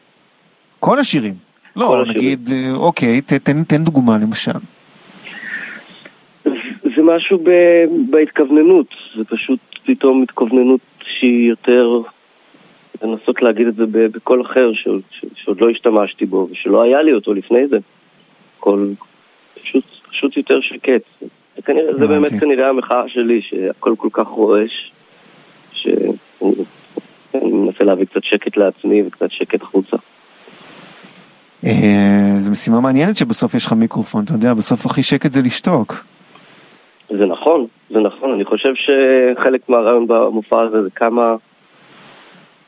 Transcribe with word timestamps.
כל 0.79 0.99
השירים? 0.99 1.33
לא, 1.75 1.85
כל 1.85 2.05
נגיד, 2.09 2.39
השירים. 2.45 2.75
אה, 2.75 2.75
אוקיי, 2.75 3.21
ת, 3.21 3.33
תן, 3.33 3.63
תן 3.63 3.83
דוגמה 3.83 4.17
למשל. 4.17 4.59
זה 6.83 7.01
משהו 7.03 7.37
ב, 7.43 7.49
בהתכווננות, 8.09 8.87
זה 9.17 9.23
פשוט 9.23 9.59
פתאום 9.85 10.23
התכווננות 10.23 10.79
שהיא 11.03 11.49
יותר, 11.49 12.01
לנסות 13.03 13.41
להגיד 13.41 13.67
את 13.67 13.75
זה 13.75 13.83
בקול 13.91 14.41
אחר, 14.41 14.73
ש, 14.73 14.87
ש, 15.11 15.25
שעוד 15.35 15.61
לא 15.61 15.69
השתמשתי 15.69 16.25
בו, 16.25 16.47
ושלא 16.51 16.81
היה 16.81 17.01
לי 17.01 17.13
אותו 17.13 17.33
לפני 17.33 17.67
זה. 17.67 17.77
קול 18.59 18.93
פשוט, 19.63 19.83
פשוט 20.09 20.37
יותר 20.37 20.61
שקט. 20.61 21.01
זה, 21.55 21.61
כנראה, 21.61 21.97
זה 21.97 22.07
באמת 22.07 22.31
כנראה 22.39 22.69
המחאה 22.69 23.03
שלי, 23.07 23.41
שהכל 23.41 23.93
כל 23.97 24.09
כך 24.11 24.27
רועש, 24.27 24.91
ש... 25.73 25.87
אני 27.35 27.51
מנסה 27.51 27.83
להביא 27.83 28.05
קצת 28.05 28.23
שקט 28.23 28.57
לעצמי 28.57 29.03
וקצת 29.07 29.31
שקט 29.31 29.61
החוצה. 29.61 29.97
אה, 31.65 32.35
זו 32.39 32.51
משימה 32.51 32.81
מעניינת 32.81 33.17
שבסוף 33.17 33.55
יש 33.55 33.65
לך 33.65 33.73
מיקרופון, 33.73 34.23
אתה 34.23 34.33
יודע, 34.33 34.53
בסוף 34.53 34.85
הכי 34.85 35.03
שקט 35.03 35.31
זה 35.31 35.41
לשתוק. 35.41 36.05
זה 37.09 37.25
נכון, 37.25 37.67
זה 37.89 37.99
נכון, 37.99 38.31
אני 38.33 38.45
חושב 38.45 38.73
שחלק 38.75 39.69
מהרעיון 39.69 40.07
במופע 40.07 40.61
הזה 40.61 40.83
זה 40.83 40.89
כמה, 40.89 41.35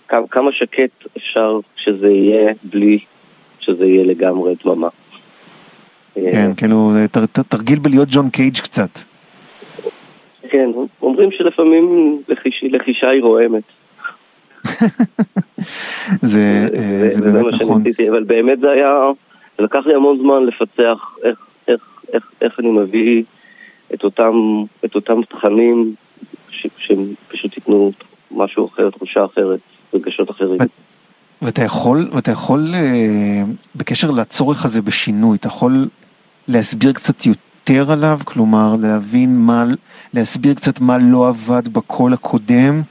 כמה, 0.08 0.28
כמה 0.28 0.52
שקט 0.52 1.08
אפשר 1.18 1.60
שזה 1.76 2.08
יהיה 2.08 2.54
בלי 2.64 3.00
שזה 3.60 3.86
יהיה 3.86 4.04
לגמרי 4.04 4.54
דממה. 4.66 4.88
כן, 6.16 6.52
כאילו, 6.58 6.92
תרגיל 7.50 7.80
בלהיות 7.80 8.08
ג'ון 8.12 8.30
קייג' 8.30 8.58
קצת. 8.58 8.90
כן, 10.50 10.70
אומרים 11.02 11.32
שלפעמים 11.32 12.18
לחישה 12.62 13.10
היא 13.10 13.22
רועמת. 13.22 13.64
זה, 16.22 16.68
זה, 16.74 17.10
זה 17.16 17.22
באמת 17.22 17.54
נכון. 17.54 17.82
שניסיתי, 17.84 18.10
אבל 18.10 18.24
באמת 18.24 18.60
זה 18.60 18.70
היה, 18.70 18.94
זה 19.58 19.64
לקח 19.64 19.80
לי 19.86 19.96
המון 19.96 20.18
זמן 20.22 20.44
לפצח 20.46 21.16
איך, 21.24 21.40
איך, 21.68 21.82
איך, 22.14 22.32
איך 22.42 22.60
אני 22.60 22.72
מביא 22.72 23.24
את 23.94 24.04
אותם, 24.04 24.34
את 24.86 24.96
אותם 24.96 25.22
תכנים 25.30 25.94
שהם 26.78 27.14
פשוט 27.28 27.58
ייתנו 27.58 27.92
משהו 28.32 28.68
אחר, 28.68 28.90
תחושה 28.90 29.26
אחרת, 29.26 29.60
רגשות 29.94 30.32
אחרים. 30.32 30.58
ואתה 31.42 31.64
יכול, 31.64 32.10
ואתה 32.14 32.32
יכול, 32.32 32.68
אה, 32.74 33.44
בקשר 33.76 34.12
לצורך 34.12 34.66
הזה 34.66 34.82
בשינוי, 34.82 35.38
אתה 35.38 35.48
יכול 35.48 35.88
להסביר 36.48 36.94
קצת 36.94 37.26
יותר 37.26 37.92
עליו? 37.92 38.20
כלומר, 38.26 38.76
להבין 38.82 39.38
מה, 39.38 39.64
להסביר 40.14 40.54
קצת 40.54 40.82
מה 40.82 40.98
לא 40.98 41.28
עבד 41.28 41.68
בקול 41.68 42.14
הקודם? 42.14 42.82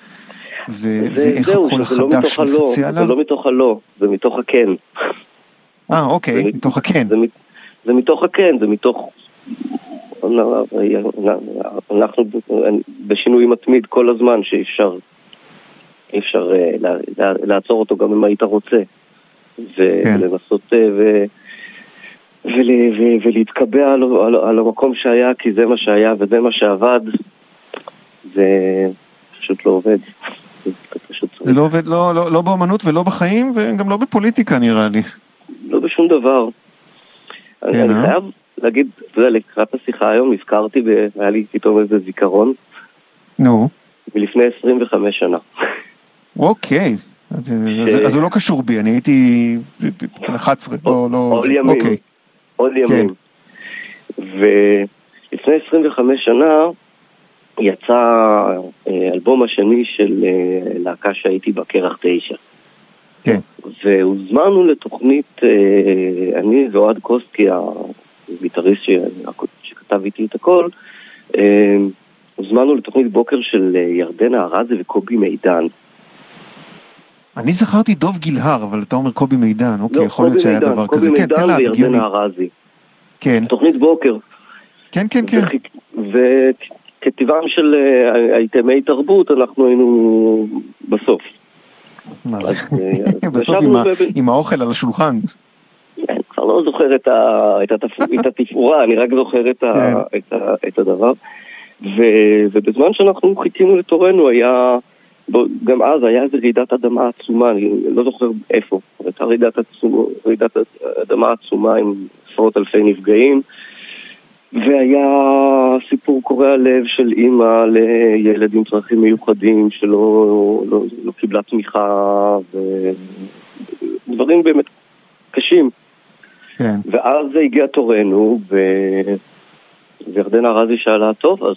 ואיך 0.68 1.48
הקול 1.48 1.78
לא 1.78 1.82
החדש 1.82 2.38
מפצה 2.38 2.88
עליו? 2.88 3.06
זה 3.06 3.14
לא 3.14 3.20
מתוך 3.20 3.46
הלא, 3.46 3.78
זה 4.00 4.08
מתוך 4.08 4.38
הכן. 4.38 4.68
אה, 5.92 6.06
אוקיי, 6.06 6.44
מתוך 6.44 6.76
הכן. 6.76 7.06
זה 7.84 7.92
מתוך 7.92 8.22
הכן, 8.22 8.56
זה 8.60 8.66
מתוך... 8.66 9.10
אנחנו 11.90 12.24
בשינוי 13.06 13.46
מתמיד 13.46 13.86
כל 13.86 14.10
הזמן 14.10 14.42
שאי 14.42 14.62
אפשר 14.62 14.96
אי 16.12 16.18
אפשר 16.18 16.52
אה, 16.52 17.32
לעצור 17.44 17.80
אותו 17.80 17.96
גם 17.96 18.12
אם 18.12 18.24
היית 18.24 18.42
רוצה. 18.42 18.82
כן. 19.76 20.16
ולנסות 20.20 20.60
אה, 20.72 21.24
ולהתקבע 23.24 23.92
על 24.42 24.58
המקום 24.58 24.94
שהיה 24.94 25.34
כי 25.38 25.52
זה 25.52 25.66
מה 25.66 25.76
שהיה 25.76 26.14
וזה 26.18 26.40
מה 26.40 26.52
שעבד, 26.52 27.00
זה 28.34 28.46
פשוט 29.38 29.66
לא 29.66 29.70
עובד. 29.70 29.98
זה 31.40 31.54
לא 31.54 31.62
עובד 31.62 31.86
לא, 31.86 32.14
לא, 32.14 32.32
לא 32.32 32.42
באמנות 32.42 32.84
ולא 32.84 33.02
בחיים 33.02 33.52
וגם 33.54 33.90
לא 33.90 33.96
בפוליטיקה 33.96 34.58
נראה 34.58 34.88
לי. 34.88 35.02
לא 35.68 35.80
בשום 35.80 36.08
דבר. 36.08 36.48
אני, 37.62 37.82
אני 37.82 37.94
אה? 37.94 38.02
חייב 38.06 38.22
להגיד, 38.62 38.88
אתה 39.12 39.20
יודע, 39.20 39.30
לקראת 39.30 39.74
השיחה 39.74 40.10
היום 40.10 40.32
נזכרתי 40.32 40.82
והיה 41.16 41.30
לי 41.30 41.44
פתאום 41.52 41.78
איזה 41.78 41.98
זיכרון. 41.98 42.52
נו. 43.38 43.68
מלפני 44.14 44.42
25 44.58 45.18
שנה. 45.18 45.38
אוקיי. 46.38 46.96
אז 48.06 48.16
הוא 48.16 48.22
לא 48.22 48.28
קשור 48.32 48.62
בי, 48.62 48.80
אני 48.80 48.90
הייתי 48.90 49.56
בן 50.28 50.34
11, 50.34 50.76
לא, 50.84 51.08
לא... 51.12 51.30
עוד 51.32 51.50
ימים. 51.50 51.68
אוקיי. 51.68 51.96
עוד 52.56 52.72
ימים. 52.76 53.08
כן. 53.08 53.14
ולפני 54.18 55.54
25 55.68 56.24
שנה 56.24 56.64
יצא 57.60 57.94
אה, 58.88 59.10
אלבום 59.14 59.42
השני 59.42 59.84
של 59.84 60.24
אה, 60.24 60.78
להקה 60.78 61.14
שהייתי 61.14 61.52
בה, 61.52 61.64
קרח 61.64 61.98
תשע. 62.00 62.34
כן. 63.24 63.38
והוזמנו 63.84 64.64
לתוכנית, 64.64 65.40
אה, 65.42 66.40
אני 66.40 66.68
ואוהד 66.72 66.98
קוסטי, 66.98 67.46
הגיטריסט 68.28 68.82
שכתב 69.62 70.00
איתי 70.04 70.24
את 70.24 70.34
הכל, 70.34 70.68
אה, 71.36 71.76
הוזמנו 72.36 72.74
לתוכנית 72.74 73.12
בוקר 73.12 73.36
של 73.40 73.76
ירדנה 73.76 74.44
ארזי 74.44 74.74
וקובי 74.80 75.16
מידן. 75.16 75.66
אני 77.36 77.52
זכרתי 77.52 77.94
דוב 77.94 78.18
גילהר, 78.18 78.64
אבל 78.64 78.82
אתה 78.82 78.96
אומר 78.96 79.10
קובי 79.10 79.36
מידן, 79.36 79.76
אוקיי, 79.80 79.98
לא, 79.98 80.02
יכול 80.02 80.26
להיות 80.26 80.40
שהיה 80.40 80.60
דבר 80.60 80.86
קובי 80.86 81.00
כזה. 81.00 81.10
מידן, 81.10 81.26
קובי 81.34 81.46
מידן 81.46 81.78
וירדנה 81.78 82.06
ארזי. 82.06 82.48
כן. 83.20 83.44
תוכנית 83.48 83.78
בוקר. 83.78 84.16
כן, 84.92 85.06
כן, 85.10 85.24
כן. 85.26 85.40
וכטבעם 86.98 87.48
של 87.48 87.74
אייטמי 88.34 88.82
תרבות, 88.82 89.30
אנחנו 89.30 89.66
היינו 89.66 90.46
בסוף. 90.88 91.22
מה 92.24 92.38
זה? 92.42 92.54
בסוף 93.34 93.64
עם 94.14 94.28
האוכל 94.28 94.62
על 94.62 94.70
השולחן. 94.70 95.16
אני 96.08 96.18
כבר 96.28 96.44
לא 96.44 96.62
זוכר 96.64 96.94
את 98.20 98.26
התפאורה, 98.26 98.84
אני 98.84 98.96
רק 98.96 99.10
זוכר 99.14 99.50
את 100.68 100.78
הדבר. 100.78 101.12
ובזמן 102.52 102.92
שאנחנו 102.92 103.36
חיכינו 103.36 103.76
לתורנו 103.76 104.28
היה, 104.28 104.78
גם 105.64 105.82
אז 105.82 106.04
היה 106.04 106.22
איזו 106.22 106.36
רעידת 106.42 106.72
אדמה 106.72 107.08
עצומה, 107.08 107.50
אני 107.50 107.70
לא 107.94 108.04
זוכר 108.04 108.30
איפה, 108.50 108.80
הייתה 109.04 109.24
רעידת 109.24 110.56
אדמה 111.02 111.32
עצומה 111.32 111.76
עם 111.76 111.94
עשרות 112.32 112.56
אלפי 112.56 112.82
נפגעים. 112.82 113.42
והיה 114.52 115.06
סיפור 115.88 116.22
קורע 116.22 116.56
לב 116.56 116.84
של 116.86 117.12
אימא 117.16 117.64
לילד 117.64 118.54
עם 118.54 118.64
צרכים 118.64 119.00
מיוחדים 119.00 119.70
שלא 119.70 120.62
לא, 120.70 120.82
לא 121.04 121.12
קיבלה 121.12 121.42
תמיכה 121.42 122.36
ודברים 124.08 124.42
באמת 124.42 124.64
קשים. 125.30 125.70
כן. 126.56 126.76
ואז 126.86 127.26
הגיע 127.44 127.66
תורנו 127.66 128.40
ו... 128.50 128.56
וירדנה 130.14 130.50
רזי 130.50 130.76
שאלה, 130.76 131.14
טוב, 131.14 131.44
אז 131.44 131.56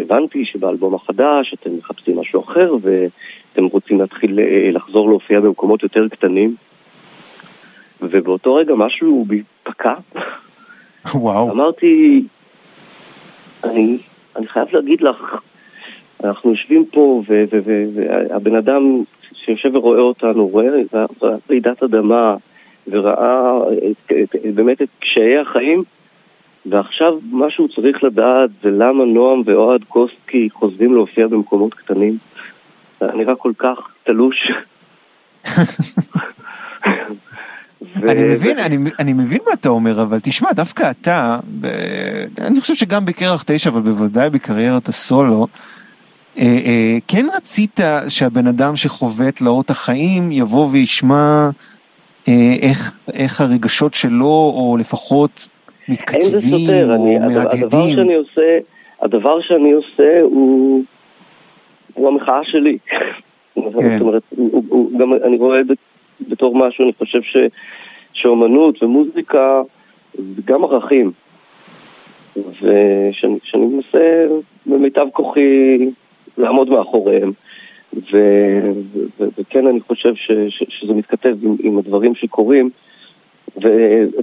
הבנתי 0.00 0.44
שבאלבום 0.44 0.94
החדש 0.94 1.54
אתם 1.54 1.76
מחפשים 1.76 2.18
משהו 2.18 2.40
אחר 2.40 2.74
ואתם 2.82 3.64
רוצים 3.64 4.00
להתחיל 4.00 4.38
לחזור 4.72 5.08
להופיע 5.08 5.40
במקומות 5.40 5.82
יותר 5.82 6.08
קטנים. 6.08 6.54
ובאותו 8.02 8.54
רגע 8.54 8.74
משהו 8.74 9.24
בי 9.28 9.42
פקע. 9.62 9.94
וואו. 11.14 11.50
אמרתי, 11.50 12.22
אני, 13.64 13.98
אני 14.36 14.46
חייב 14.46 14.68
להגיד 14.72 15.00
לך, 15.00 15.36
אנחנו 16.24 16.50
יושבים 16.50 16.84
פה 16.92 17.22
והבן 17.28 18.56
אדם 18.56 19.02
שיושב 19.32 19.74
ורואה 19.74 20.00
אותנו, 20.00 20.46
רואה 20.46 20.66
רעידת 21.50 21.82
אדמה 21.82 22.36
וראה 22.86 23.58
את, 23.90 24.12
את, 24.22 24.34
את, 24.34 24.54
באמת 24.54 24.82
את 24.82 24.88
קשיי 25.00 25.38
החיים 25.38 25.84
ועכשיו 26.66 27.18
מה 27.30 27.50
שהוא 27.50 27.68
צריך 27.68 28.04
לדעת 28.04 28.50
זה 28.62 28.70
למה 28.70 29.04
נועם 29.04 29.42
ואוהד 29.44 29.84
קוסטקי 29.84 30.48
חוזרים 30.52 30.94
להופיע 30.94 31.26
במקומות 31.26 31.74
קטנים. 31.74 32.18
זה 33.00 33.06
נראה 33.14 33.36
כל 33.36 33.52
כך 33.58 33.78
תלוש. 34.04 34.50
אני 38.02 38.22
מבין, 38.22 38.58
אני, 38.98 39.12
מבין 39.12 39.38
מה 39.46 39.52
אתה 39.52 39.68
אומר, 39.68 40.02
אבל 40.02 40.18
תשמע, 40.22 40.52
דווקא 40.52 40.90
אתה. 40.90 41.38
אני 42.40 42.60
חושב 42.60 42.74
שגם 42.74 43.04
בקרח 43.04 43.44
תשע, 43.46 43.70
אבל 43.70 43.80
בוודאי 43.80 44.30
בקריירת 44.30 44.88
הסולו, 44.88 45.46
אה, 46.38 46.42
אה, 46.42 46.98
כן 47.08 47.26
רצית 47.36 47.80
שהבן 48.08 48.46
אדם 48.46 48.76
שחווה 48.76 49.28
את 49.28 49.36
תלאות 49.36 49.70
החיים 49.70 50.32
יבוא 50.32 50.68
וישמע 50.72 51.50
אה, 52.28 52.52
איך, 52.62 52.92
איך 53.14 53.40
הרגשות 53.40 53.94
שלו, 53.94 54.52
או 54.56 54.76
לפחות 54.80 55.48
מתכתבים, 55.88 56.90
או 56.90 56.94
אני, 56.94 57.18
מהדהדים. 57.18 57.64
הדבר 57.64 57.86
שאני 57.94 58.14
עושה, 58.14 58.58
הדבר 59.02 59.40
שאני 59.40 59.72
עושה 59.72 60.20
הוא, 60.22 60.84
הוא 61.94 62.08
המחאה 62.08 62.40
שלי. 62.44 62.78
כן. 63.54 63.60
זאת 63.92 64.00
אומרת, 64.00 64.22
הוא, 64.30 64.64
הוא, 64.68 64.98
גם 64.98 65.12
אני 65.24 65.36
רואה 65.36 65.60
את 65.60 65.66
זה 65.66 65.74
בתור 66.20 66.68
משהו, 66.68 66.84
אני 66.84 66.92
חושב 66.98 67.22
ש... 67.22 67.36
שאומנות 68.16 68.82
ומוזיקה 68.82 69.62
זה 70.14 70.42
גם 70.44 70.64
ערכים. 70.64 71.12
ושאני 72.36 73.66
מנסה 73.66 74.26
במיטב 74.66 75.06
כוחי 75.12 75.78
לעמוד 76.38 76.70
מאחוריהם. 76.70 77.32
ו, 77.94 78.16
ו, 79.20 79.24
וכן, 79.38 79.66
אני 79.66 79.80
חושב 79.80 80.14
ש, 80.14 80.30
ש, 80.48 80.64
שזה 80.68 80.92
מתכתב 80.92 81.36
עם, 81.42 81.56
עם 81.60 81.78
הדברים 81.78 82.14
שקורים. 82.14 82.70
ו, 83.62 83.68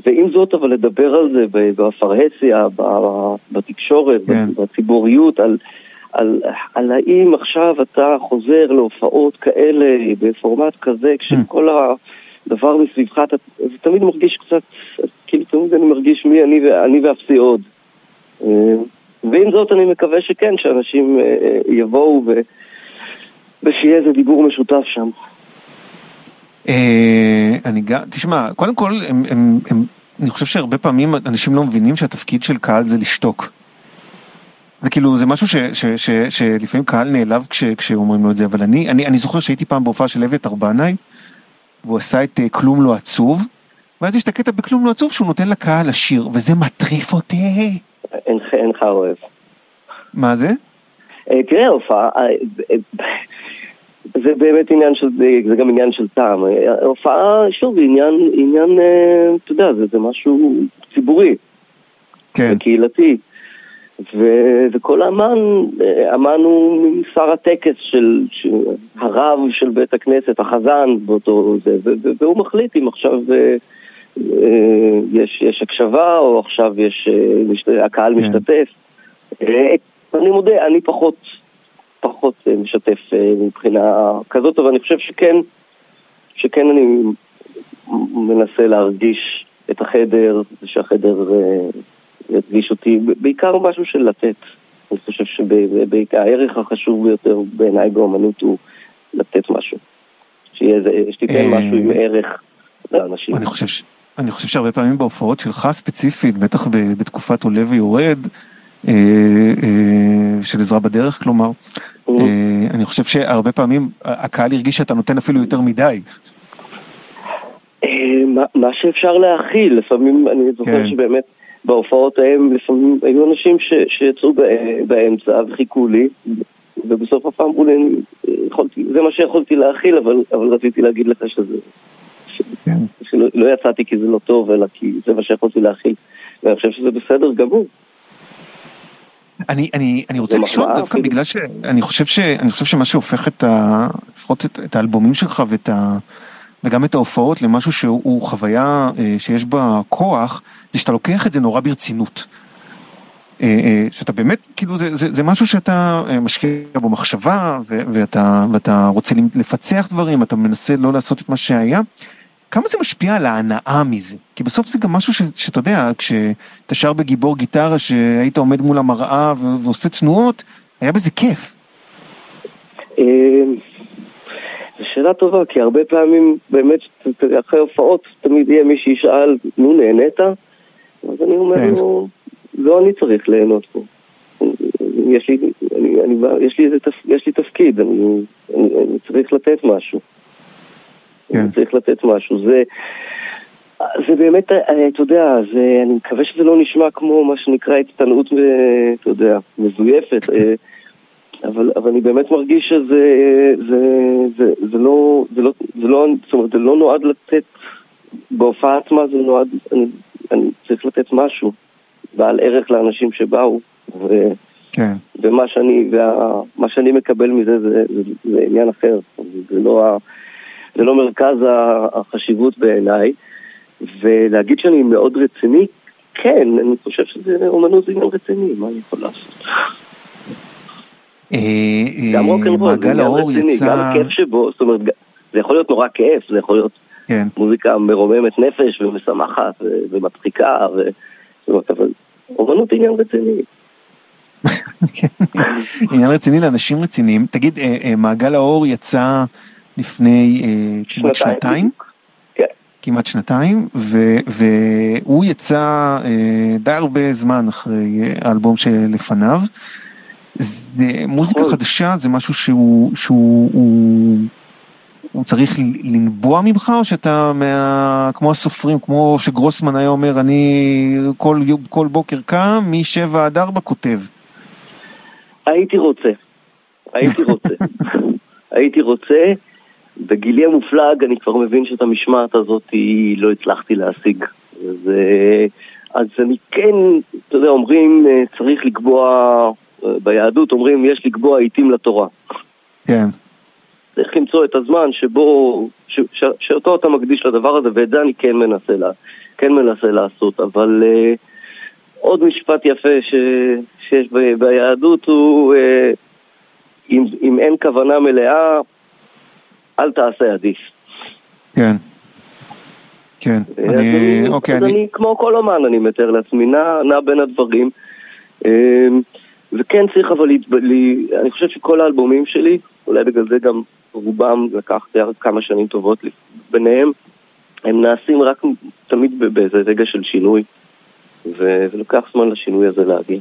ועם 0.05 0.29
זאת, 0.31 0.53
אבל 0.53 0.73
לדבר 0.73 1.15
על 1.15 1.31
זה 1.31 1.45
בפרהסיה, 1.51 2.67
בתקשורת, 3.51 4.21
כן. 4.27 4.45
בציבוריות, 4.57 5.39
על, 5.39 5.57
על, 6.13 6.41
על 6.75 6.91
האם 6.91 7.33
עכשיו 7.33 7.75
אתה 7.81 8.17
חוזר 8.21 8.65
להופעות 8.69 9.37
כאלה 9.37 10.13
בפורמט 10.19 10.75
כזה, 10.81 11.15
כשכל 11.19 11.69
ה... 11.69 11.93
דבר 12.47 12.77
מסביבך, 12.77 13.19
אתה, 13.23 13.35
תמיד 13.81 14.03
מרגיש 14.03 14.37
קצת, 14.45 14.61
כאילו 15.27 15.45
תמיד 15.45 15.73
אני 15.73 15.85
מרגיש 15.85 16.25
מי 16.25 16.43
אני, 16.43 16.59
אני 16.85 16.99
ואפסי 16.99 17.35
עוד. 17.35 17.61
אה, 18.43 18.47
ועם 19.23 19.51
זאת 19.51 19.71
אני 19.71 19.85
מקווה 19.85 20.21
שכן, 20.21 20.53
שאנשים 20.57 21.19
אה, 21.19 21.73
יבואו 21.73 22.23
ו, 22.27 22.31
ושיהיה 23.63 23.97
איזה 23.97 24.11
דיבור 24.11 24.43
משותף 24.43 24.83
שם. 24.85 25.09
אה, 26.69 27.55
אני 27.65 27.81
גם, 27.81 28.01
תשמע, 28.09 28.53
קודם 28.55 28.75
כל, 28.75 28.91
הם, 29.09 29.23
הם, 29.29 29.59
הם, 29.71 29.83
אני 30.21 30.29
חושב 30.29 30.45
שהרבה 30.45 30.77
פעמים 30.77 31.15
אנשים 31.25 31.55
לא 31.55 31.63
מבינים 31.63 31.95
שהתפקיד 31.95 32.43
של 32.43 32.57
קהל 32.57 32.83
זה 32.83 32.97
לשתוק. 32.97 33.51
זה 34.81 34.89
כאילו, 34.89 35.17
זה 35.17 35.25
משהו 35.25 35.47
ש, 35.47 35.55
ש, 35.55 35.85
ש, 35.85 36.09
שלפעמים 36.29 36.85
קהל 36.85 37.09
נעלב 37.09 37.47
כש, 37.49 37.63
כשאומרים 37.63 38.23
לו 38.23 38.31
את 38.31 38.37
זה, 38.37 38.45
אבל 38.45 38.61
אני, 38.61 38.89
אני, 38.89 39.07
אני 39.07 39.17
זוכר 39.17 39.39
שהייתי 39.39 39.65
פעם 39.65 39.83
בהופעה 39.83 40.07
של 40.07 40.23
אביתר 40.23 40.55
בנאי, 40.55 40.95
והוא 41.85 41.97
עשה 41.97 42.23
את 42.23 42.39
אה, 42.39 42.49
כלום 42.49 42.83
לא 42.83 42.93
עצוב, 42.93 43.41
ואז 44.01 44.15
יש 44.15 44.23
את 44.23 44.27
הקטע 44.27 44.51
בכלום 44.51 44.85
לא 44.85 44.91
עצוב 44.91 45.11
שהוא 45.11 45.27
נותן 45.27 45.49
לקהל 45.49 45.89
לשיר, 45.89 46.27
וזה 46.27 46.53
מטריף 46.55 47.13
אותי. 47.13 47.35
אינך 48.53 48.83
אוהב. 48.83 49.15
מה 50.13 50.35
זה? 50.35 50.49
אה, 51.31 51.43
תראה, 51.43 51.67
הופעה, 51.67 52.09
אה, 52.17 52.75
זה 54.23 54.31
באמת 54.37 54.71
עניין 54.71 54.95
של, 54.95 55.07
זה 55.49 55.55
גם 55.55 55.69
עניין 55.69 55.91
של 55.91 56.07
טעם. 56.07 56.43
הופעה, 56.81 57.45
שוב, 57.51 57.77
עניין, 57.77 58.29
עניין, 58.33 58.79
אתה 59.43 59.51
יודע, 59.51 59.73
זה, 59.73 59.85
זה 59.91 59.99
משהו 59.99 60.53
ציבורי. 60.93 61.35
כן. 62.33 62.57
קהילתי. 62.59 63.17
ו- 64.15 64.65
וכל 64.71 65.03
אמן, 65.03 65.37
אמן 66.15 66.39
הוא 66.43 66.87
משר 67.01 67.31
הטקס 67.31 67.75
של, 67.79 68.25
של 68.31 68.49
הרב 68.95 69.39
של 69.51 69.69
בית 69.69 69.93
הכנסת, 69.93 70.39
החזן 70.39 70.89
באותו 71.05 71.55
זה, 71.65 71.77
ו- 71.83 72.09
והוא 72.21 72.37
מחליט 72.37 72.75
אם 72.75 72.87
עכשיו 72.87 73.19
אה, 73.31 73.55
אה, 74.17 74.99
יש, 75.11 75.41
יש 75.41 75.61
הקשבה 75.61 76.17
או 76.17 76.39
עכשיו 76.39 76.81
יש, 76.81 77.09
אה, 77.69 77.85
הקהל 77.85 78.13
כן. 78.15 78.27
משתתף. 78.27 78.67
אני 80.13 80.29
מודה, 80.29 80.65
אני 80.67 80.81
פחות, 80.81 81.15
פחות 81.99 82.47
משתף 82.57 82.99
מבחינה 83.39 84.11
כזאת, 84.29 84.59
אבל 84.59 84.67
אני 84.67 84.79
חושב 84.79 84.97
שכן, 84.97 85.35
שכן 86.35 86.69
אני 86.69 87.03
מנסה 88.13 88.67
להרגיש 88.67 89.45
את 89.71 89.81
החדר, 89.81 90.41
ושהחדר 90.63 91.15
ידגיש 92.29 92.71
אותי, 92.71 92.99
בעיקר 93.21 93.57
משהו 93.57 93.85
של 93.85 93.99
לתת. 93.99 94.35
אני 94.91 94.99
חושב 95.05 95.23
שהערך 95.25 96.57
החשוב 96.57 97.07
ביותר 97.07 97.37
בעיניי 97.53 97.89
באמנות 97.89 98.41
הוא 98.41 98.57
לתת 99.13 99.49
משהו. 99.49 99.77
שתיתן 100.53 101.33
אה, 101.35 101.47
משהו 101.47 101.77
עם 101.77 101.91
ערך 101.95 102.41
לאנשים. 102.91 103.35
אני 103.35 103.45
חושב, 103.45 103.83
אני 104.17 104.31
חושב 104.31 104.47
שהרבה 104.47 104.71
פעמים 104.71 104.97
בהופעות 104.97 105.39
שלך 105.39 105.67
ספציפית, 105.71 106.37
בטח 106.37 106.67
בתקופת 106.97 107.43
עולה 107.43 107.61
ויורד, 107.69 108.19
אה, 108.87 108.93
אה, 109.63 110.43
של 110.43 110.59
עזרה 110.59 110.79
בדרך 110.79 111.23
כלומר, 111.23 111.51
אני 112.73 112.85
חושב 112.85 113.03
שהרבה 113.03 113.51
פעמים 113.51 113.89
הקהל 114.03 114.51
הרגיש 114.53 114.77
שאתה 114.77 114.93
נותן 114.93 115.17
אפילו 115.17 115.39
יותר 115.39 115.61
מדי. 115.61 116.01
מה 118.55 118.69
שאפשר 118.73 119.13
להכיל, 119.13 119.77
לפעמים 119.77 120.27
אני 120.27 120.51
זוכר 120.57 120.83
כן. 120.83 120.87
שבאמת 120.87 121.23
בהופעות 121.65 122.19
ההם 122.19 122.53
לפעמים 122.53 122.99
היו 123.03 123.31
אנשים 123.31 123.59
ש, 123.59 123.73
שיצאו 123.87 124.33
באמצע 124.87 125.41
וחיכו 125.49 125.87
לי, 125.87 126.07
ובסוף 126.85 127.25
הפעם 127.25 127.49
אמרו 127.49 127.65
לי, 127.65 127.73
יכולתי, 128.47 128.83
זה 128.93 129.01
מה 129.01 129.11
שיכולתי 129.11 129.55
להכיל, 129.55 129.97
אבל, 129.97 130.23
אבל 130.33 130.47
רציתי 130.53 130.81
להגיד 130.81 131.07
לך 131.07 131.17
שזה... 131.27 131.57
כן. 132.65 132.77
שלא 133.01 133.27
לא 133.33 133.53
יצאתי 133.53 133.85
כי 133.85 133.97
זה 133.97 134.05
לא 134.05 134.19
טוב, 134.19 134.51
אלא 134.51 134.65
כי 134.73 134.93
זה 135.05 135.13
מה 135.13 135.23
שיכולתי 135.23 135.61
להכיל. 135.61 135.93
ואני 136.43 136.55
חושב 136.55 136.71
שזה 136.71 136.91
בסדר 136.91 137.33
גמור. 137.33 137.65
אני, 139.49 139.69
אני, 139.73 140.05
אני 140.09 140.19
רוצה 140.19 140.37
לשאול 140.37 140.65
דווקא 140.75 140.93
כאילו. 140.93 141.09
בגלל 141.09 141.23
שאני 141.23 141.81
חושב, 141.81 142.05
ש, 142.05 142.19
חושב 142.49 142.65
שמה 142.65 142.85
שהופך 142.85 143.27
את 143.27 143.43
ה, 143.43 143.87
לפחות 144.15 144.45
את, 144.45 144.59
את 144.65 144.75
האלבומים 144.75 145.13
שלך 145.13 145.43
ואת 145.47 145.69
ה, 145.69 145.97
וגם 146.63 146.85
את 146.85 146.95
ההופעות 146.95 147.41
למשהו 147.41 147.71
שהוא 147.71 148.21
חוויה 148.21 148.89
שיש 149.17 149.45
בה 149.45 149.81
כוח, 149.89 150.41
זה 150.73 150.79
שאתה 150.79 150.91
לוקח 150.91 151.27
את 151.27 151.33
זה 151.33 151.39
נורא 151.39 151.59
ברצינות. 151.59 152.27
שאתה 153.91 154.11
באמת, 154.13 154.37
כאילו 154.55 154.77
זה, 154.77 154.95
זה, 154.95 155.13
זה 155.13 155.23
משהו 155.23 155.47
שאתה 155.47 156.03
משקיע 156.21 156.49
בו 156.75 156.89
מחשבה 156.89 157.59
ואתה, 157.67 158.45
ואתה 158.51 158.87
רוצה 158.87 159.15
לפצח 159.35 159.87
דברים, 159.89 160.23
אתה 160.23 160.35
מנסה 160.35 160.75
לא 160.75 160.93
לעשות 160.93 161.21
את 161.21 161.29
מה 161.29 161.37
שהיה. 161.37 161.81
כמה 162.51 162.63
זה 162.67 162.77
משפיע 162.81 163.15
על 163.15 163.25
ההנאה 163.25 163.83
מזה? 163.85 164.17
כי 164.35 164.43
בסוף 164.43 164.67
זה 164.67 164.79
גם 164.79 164.91
משהו 164.93 165.13
ש, 165.13 165.21
שאתה 165.35 165.59
יודע, 165.59 165.91
כשאתה 165.97 166.75
שר 166.75 166.93
בגיבור 166.93 167.37
גיטרה 167.37 167.79
שהיית 167.79 168.37
עומד 168.37 168.61
מול 168.61 168.77
המראה 168.77 169.33
ועושה 169.37 169.89
תנועות, 169.89 170.43
היה 170.81 170.91
בזה 170.91 171.11
כיף. 171.11 171.57
זו 174.79 174.85
שאלה 174.93 175.13
טובה, 175.13 175.45
כי 175.45 175.61
הרבה 175.61 175.85
פעמים 175.85 176.37
באמת 176.49 176.79
אחרי 177.39 177.59
הופעות 177.59 178.07
תמיד 178.21 178.49
יהיה 178.49 178.63
מי 178.63 178.77
שישאל, 178.77 179.37
נו 179.57 179.73
נהנית? 179.73 180.19
אז 180.19 181.21
אני 181.21 181.35
אומר 181.35 181.55
כן. 181.55 181.73
לו, 181.75 182.07
לא 182.57 182.79
אני 182.79 182.93
צריך 182.93 183.29
ליהנות 183.29 183.65
פה. 183.65 183.83
יש 185.07 185.29
לי, 185.29 185.37
אני, 185.75 186.01
אני, 186.01 186.45
יש 186.45 186.59
לי, 186.59 186.79
תפ, 186.79 187.05
יש 187.05 187.25
לי 187.25 187.31
תפקיד, 187.31 187.79
אני, 187.79 188.21
אני, 188.55 188.69
אני 188.77 188.99
צריך 189.07 189.33
לתת 189.33 189.63
משהו. 189.63 189.99
כן. 191.27 191.39
אני 191.39 191.51
צריך 191.51 191.73
לתת 191.73 192.03
משהו. 192.03 192.39
זה, 192.45 192.63
זה 194.07 194.15
באמת, 194.15 194.51
אתה 194.51 195.01
יודע, 195.01 195.35
זה, 195.53 195.79
אני 195.85 195.93
מקווה 195.93 196.25
שזה 196.25 196.43
לא 196.43 196.61
נשמע 196.61 196.91
כמו 196.93 197.25
מה 197.25 197.37
שנקרא 197.37 197.77
הצטנעות, 197.77 198.27
אתה 199.01 199.09
יודע, 199.09 199.37
מזויפת. 199.57 200.29
אבל, 201.43 201.71
אבל 201.75 201.89
אני 201.89 202.01
באמת 202.01 202.31
מרגיש 202.31 202.65
שזה 202.69 203.05
זה, 203.69 203.79
זה, 204.37 204.53
זה 204.71 204.77
לא, 204.77 205.25
זה 205.35 205.41
לא, 205.41 205.53
זה 205.81 205.87
לא, 205.87 206.07
זאת 206.23 206.33
אומרת, 206.33 206.51
זה 206.51 206.57
לא 206.57 206.77
נועד 206.77 207.01
לתת, 207.03 207.43
בהופעה 208.31 208.77
עצמה 208.77 209.07
זה 209.07 209.17
נועד, 209.17 209.47
אני, 209.71 209.85
אני 210.31 210.51
צריך 210.67 210.85
לתת 210.85 211.13
משהו 211.13 211.51
בעל 212.13 212.39
ערך 212.39 212.71
לאנשים 212.71 213.11
שבאו, 213.11 213.59
ו, 213.99 214.31
כן. 214.71 214.93
ומה 215.21 215.47
שאני, 215.47 215.89
ומה 215.91 216.69
שאני 216.69 216.91
מקבל 216.91 217.27
מזה 217.27 217.59
זה, 217.59 217.83
זה, 217.89 218.01
זה 218.31 218.41
עניין 218.47 218.69
אחר, 218.69 218.99
זה 219.49 219.59
לא, 219.59 219.97
זה 220.75 220.83
לא 220.83 220.95
מרכז 220.95 221.37
החשיבות 221.93 222.57
בעיניי, 222.57 223.13
ולהגיד 224.01 224.59
שאני 224.59 224.83
מאוד 224.83 225.17
רציני, 225.17 225.67
כן, 226.13 226.47
אני 226.59 226.75
חושב 226.83 227.05
שזה 227.05 227.47
אומנות 227.47 227.85
זה 227.85 227.91
עניין 227.91 228.09
רציני, 228.13 228.53
מה 228.57 228.67
אני 228.67 228.77
יכול 228.77 228.99
לעשות? 228.99 229.45
גם 232.13 232.25
רוקנרול, 232.25 232.79
זה 232.81 232.91
עניין 232.91 233.07
רציני, 233.07 233.57
גם 233.69 233.79
הכיף 233.79 234.09
שבו, 234.09 234.51
זאת 234.51 234.61
אומרת, 234.61 234.81
זה 235.33 235.39
יכול 235.39 235.55
להיות 235.55 235.69
נורא 235.69 235.87
כיף, 235.93 236.23
זה 236.29 236.37
יכול 236.37 236.55
להיות 236.55 236.71
כן. 237.07 237.27
מוזיקה 237.37 237.77
מרוממת 237.77 238.39
נפש 238.39 238.81
ומשמחת 238.81 239.61
ומצחיקה, 239.91 240.57
זאת 240.69 241.47
אומרת, 241.47 241.71
אבל 241.71 241.87
אומנות 242.37 242.71
היא 242.71 242.77
עניין 242.77 242.93
רציני. 242.93 243.41
עניין 245.91 246.11
רציני 246.11 246.39
לאנשים 246.39 246.81
רציניים. 246.81 247.25
תגיד, 247.31 247.59
אה, 247.59 247.77
אה, 247.83 247.95
מעגל 247.95 248.35
האור 248.35 248.67
יצא 248.67 249.23
לפני 249.77 250.41
אה, 250.43 250.81
כמעט 250.89 251.15
שנתיים? 251.15 251.69
כן. 252.35 252.43
כמעט 252.81 253.05
שנתיים, 253.05 253.67
והוא 254.27 255.25
יצא 255.25 255.97
די 256.59 256.71
הרבה 256.71 257.13
זמן 257.13 257.47
אחרי 257.47 258.01
האלבום 258.21 258.57
שלפניו. 258.57 259.39
זה 260.35 260.85
מוזיקה 261.07 261.41
נכון. 261.41 261.51
חדשה, 261.51 261.97
זה 261.97 262.09
משהו 262.09 262.33
שהוא, 262.33 262.95
שהוא 262.95 263.49
הוא, 263.53 264.17
הוא 265.11 265.23
צריך 265.23 265.59
לנבוע 265.83 266.41
ממך, 266.45 266.71
או 266.79 266.83
שאתה 266.83 267.31
מה, 267.35 268.11
כמו 268.13 268.31
הסופרים, 268.31 268.79
כמו 268.79 269.15
שגרוסמן 269.19 269.75
היה 269.75 269.89
אומר, 269.89 270.19
אני 270.19 270.97
כל, 271.17 271.39
כל 271.69 271.87
בוקר 271.87 272.17
קם, 272.25 272.63
משבע 272.71 273.25
עד 273.25 273.37
ארבע 273.37 273.61
כותב. 273.61 273.99
הייתי 275.45 275.77
רוצה, 275.77 276.09
הייתי 276.93 277.23
רוצה, 277.23 277.53
הייתי 278.51 278.81
רוצה. 278.81 279.33
בגילי 279.97 280.45
המופלג 280.45 281.03
אני 281.03 281.19
כבר 281.19 281.37
מבין 281.37 281.65
שאת 281.65 281.81
המשמעת 281.81 282.35
הזאת 282.35 282.63
לא 283.17 283.31
הצלחתי 283.31 283.75
להשיג. 283.75 284.25
אז, 284.69 284.91
אז 285.93 286.07
אני 286.19 286.37
כן, 286.51 286.75
אתה 287.27 287.37
יודע, 287.37 287.47
אומרים 287.47 288.07
צריך 288.37 288.65
לקבוע 288.65 289.51
ביהדות 290.03 290.51
אומרים 290.51 290.85
יש 290.85 291.01
לקבוע 291.05 291.39
עיתים 291.39 291.71
לתורה. 291.71 292.07
כן. 292.87 293.05
צריך 293.95 294.15
למצוא 294.15 294.45
את 294.45 294.55
הזמן 294.55 294.91
שבו, 294.91 295.69
ש, 295.87 295.99
ש, 296.13 296.23
שאותו 296.39 296.75
אתה 296.75 296.89
מקדיש 296.89 297.25
לדבר 297.25 297.57
הזה, 297.57 297.69
ואת 297.73 297.89
זה 297.89 298.01
אני 298.01 298.13
כן 298.13 298.31
מנסה, 298.31 298.73
לה, 298.73 298.91
כן 299.37 299.51
מנסה 299.51 299.87
לעשות, 299.87 300.39
אבל 300.39 300.83
uh, 300.83 301.17
עוד 301.99 302.23
משפט 302.23 302.65
יפה 302.65 303.01
ש, 303.01 303.15
שיש 303.89 304.07
ב, 304.11 304.17
ביהדות 304.39 305.05
הוא, 305.05 305.53
uh, 305.53 305.95
אם, 306.89 307.05
אם 307.21 307.39
אין 307.39 307.55
כוונה 307.61 307.99
מלאה, 307.99 308.59
אל 309.79 309.91
תעשה 309.91 310.33
עדיף. 310.33 310.57
כן. 311.55 311.75
כן, 313.19 313.39
אני, 313.57 313.75
אני, 313.75 314.29
אוקיי, 314.29 314.57
אני... 314.57 314.71
אני 314.71 314.87
כמו 314.93 315.17
כל 315.17 315.35
אומן, 315.35 315.65
אני 315.65 315.79
מתאר 315.79 316.11
לעצמי, 316.11 316.45
נע, 316.45 316.83
נע 316.83 316.99
בין 316.99 317.19
הדברים. 317.19 317.69
Uh, 318.43 318.47
וכן 319.59 319.85
צריך 319.93 320.11
אבל, 320.11 320.29
אני 321.21 321.31
חושב 321.31 321.47
שכל 321.49 321.81
האלבומים 321.81 322.25
שלי, 322.25 322.57
אולי 322.87 323.03
בגלל 323.03 323.27
זה 323.29 323.37
גם 323.41 323.61
רובם 323.93 324.47
לקח 324.53 324.87
כמה 325.19 325.41
שנים 325.41 325.67
טובות 325.67 325.99
ביניהם, 326.51 326.91
הם 327.63 327.81
נעשים 327.81 328.21
רק 328.21 328.41
תמיד 328.87 329.19
באיזה 329.19 329.57
רגע 329.57 329.83
של 329.85 330.03
שינוי, 330.03 330.43
ולוקח 331.37 332.03
זמן 332.13 332.29
לשינוי 332.29 332.67
הזה 332.67 332.83
להגיע. 332.85 333.19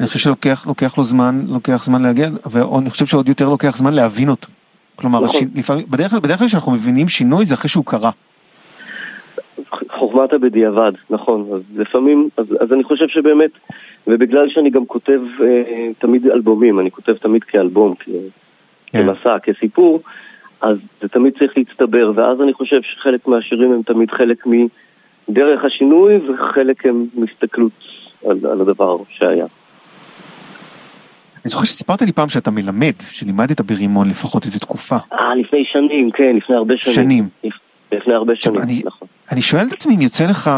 אני 0.00 0.06
חושב 0.06 0.18
שלוקח 0.18 0.98
לו 0.98 1.04
זמן, 1.04 1.40
לוקח 1.52 1.84
זמן 1.84 2.02
להגיע, 2.02 2.28
ואני 2.50 2.90
חושב 2.90 3.06
שעוד 3.06 3.28
יותר 3.28 3.48
לוקח 3.48 3.76
זמן 3.76 3.94
להבין 3.94 4.28
אותו. 4.28 4.48
כלומר, 4.96 5.24
נכון. 5.24 5.40
ש... 5.40 5.58
לפעמים, 5.58 5.84
בדרך 5.90 6.38
כלל 6.38 6.48
כשאנחנו 6.48 6.72
מבינים 6.72 7.08
שינוי 7.08 7.46
זה 7.46 7.54
אחרי 7.54 7.70
שהוא 7.70 7.84
קרה. 7.84 8.10
חוכמת 9.90 10.32
הבדיעבד, 10.32 10.92
נכון. 11.10 11.46
אז 11.54 11.60
לפעמים, 11.76 12.28
אז, 12.36 12.46
אז 12.60 12.72
אני 12.72 12.84
חושב 12.84 13.08
שבאמת, 13.08 13.50
ובגלל 14.06 14.48
שאני 14.48 14.70
גם 14.70 14.86
כותב 14.86 15.20
אה, 15.44 15.88
תמיד 15.98 16.26
אלבומים, 16.26 16.80
אני 16.80 16.90
כותב 16.90 17.16
תמיד 17.16 17.44
כאלבום, 17.44 17.94
כ, 17.98 18.08
כן. 18.86 19.06
כמסע, 19.06 19.38
כסיפור, 19.38 20.02
אז 20.60 20.76
זה 21.02 21.08
תמיד 21.08 21.32
צריך 21.38 21.52
להצטבר, 21.56 22.12
ואז 22.14 22.40
אני 22.40 22.52
חושב 22.52 22.82
שחלק 22.82 23.28
מהשירים 23.28 23.72
הם 23.72 23.82
תמיד 23.82 24.10
חלק 24.10 24.46
מדרך 25.28 25.64
השינוי, 25.64 26.14
וחלק 26.16 26.86
הם 26.86 27.06
מסתכלות 27.14 27.72
על, 28.26 28.38
על 28.52 28.60
הדבר 28.60 28.96
שהיה. 29.08 29.46
אני 31.44 31.50
זוכר 31.50 31.64
שסיפרת 31.64 32.02
לי 32.02 32.12
פעם 32.12 32.28
שאתה 32.28 32.50
מלמד, 32.50 32.92
שלימדת 33.10 33.60
ברימון 33.60 34.08
לפחות 34.10 34.44
איזה 34.44 34.60
תקופה. 34.60 34.96
אה, 35.12 35.34
לפני 35.34 35.64
שנים, 35.64 36.10
כן, 36.10 36.36
לפני 36.36 36.56
הרבה 36.56 36.74
שנים. 36.76 36.94
שנים. 36.94 37.24
לפני 37.92 38.14
הרבה 38.14 38.36
שנים, 38.36 38.60
אני, 38.60 38.82
נכון. 38.84 39.08
אני 39.30 39.42
שואל 39.42 39.66
את 39.66 39.72
עצמי 39.72 39.94
אם 39.94 40.00
יוצא 40.00 40.26
לך, 40.26 40.50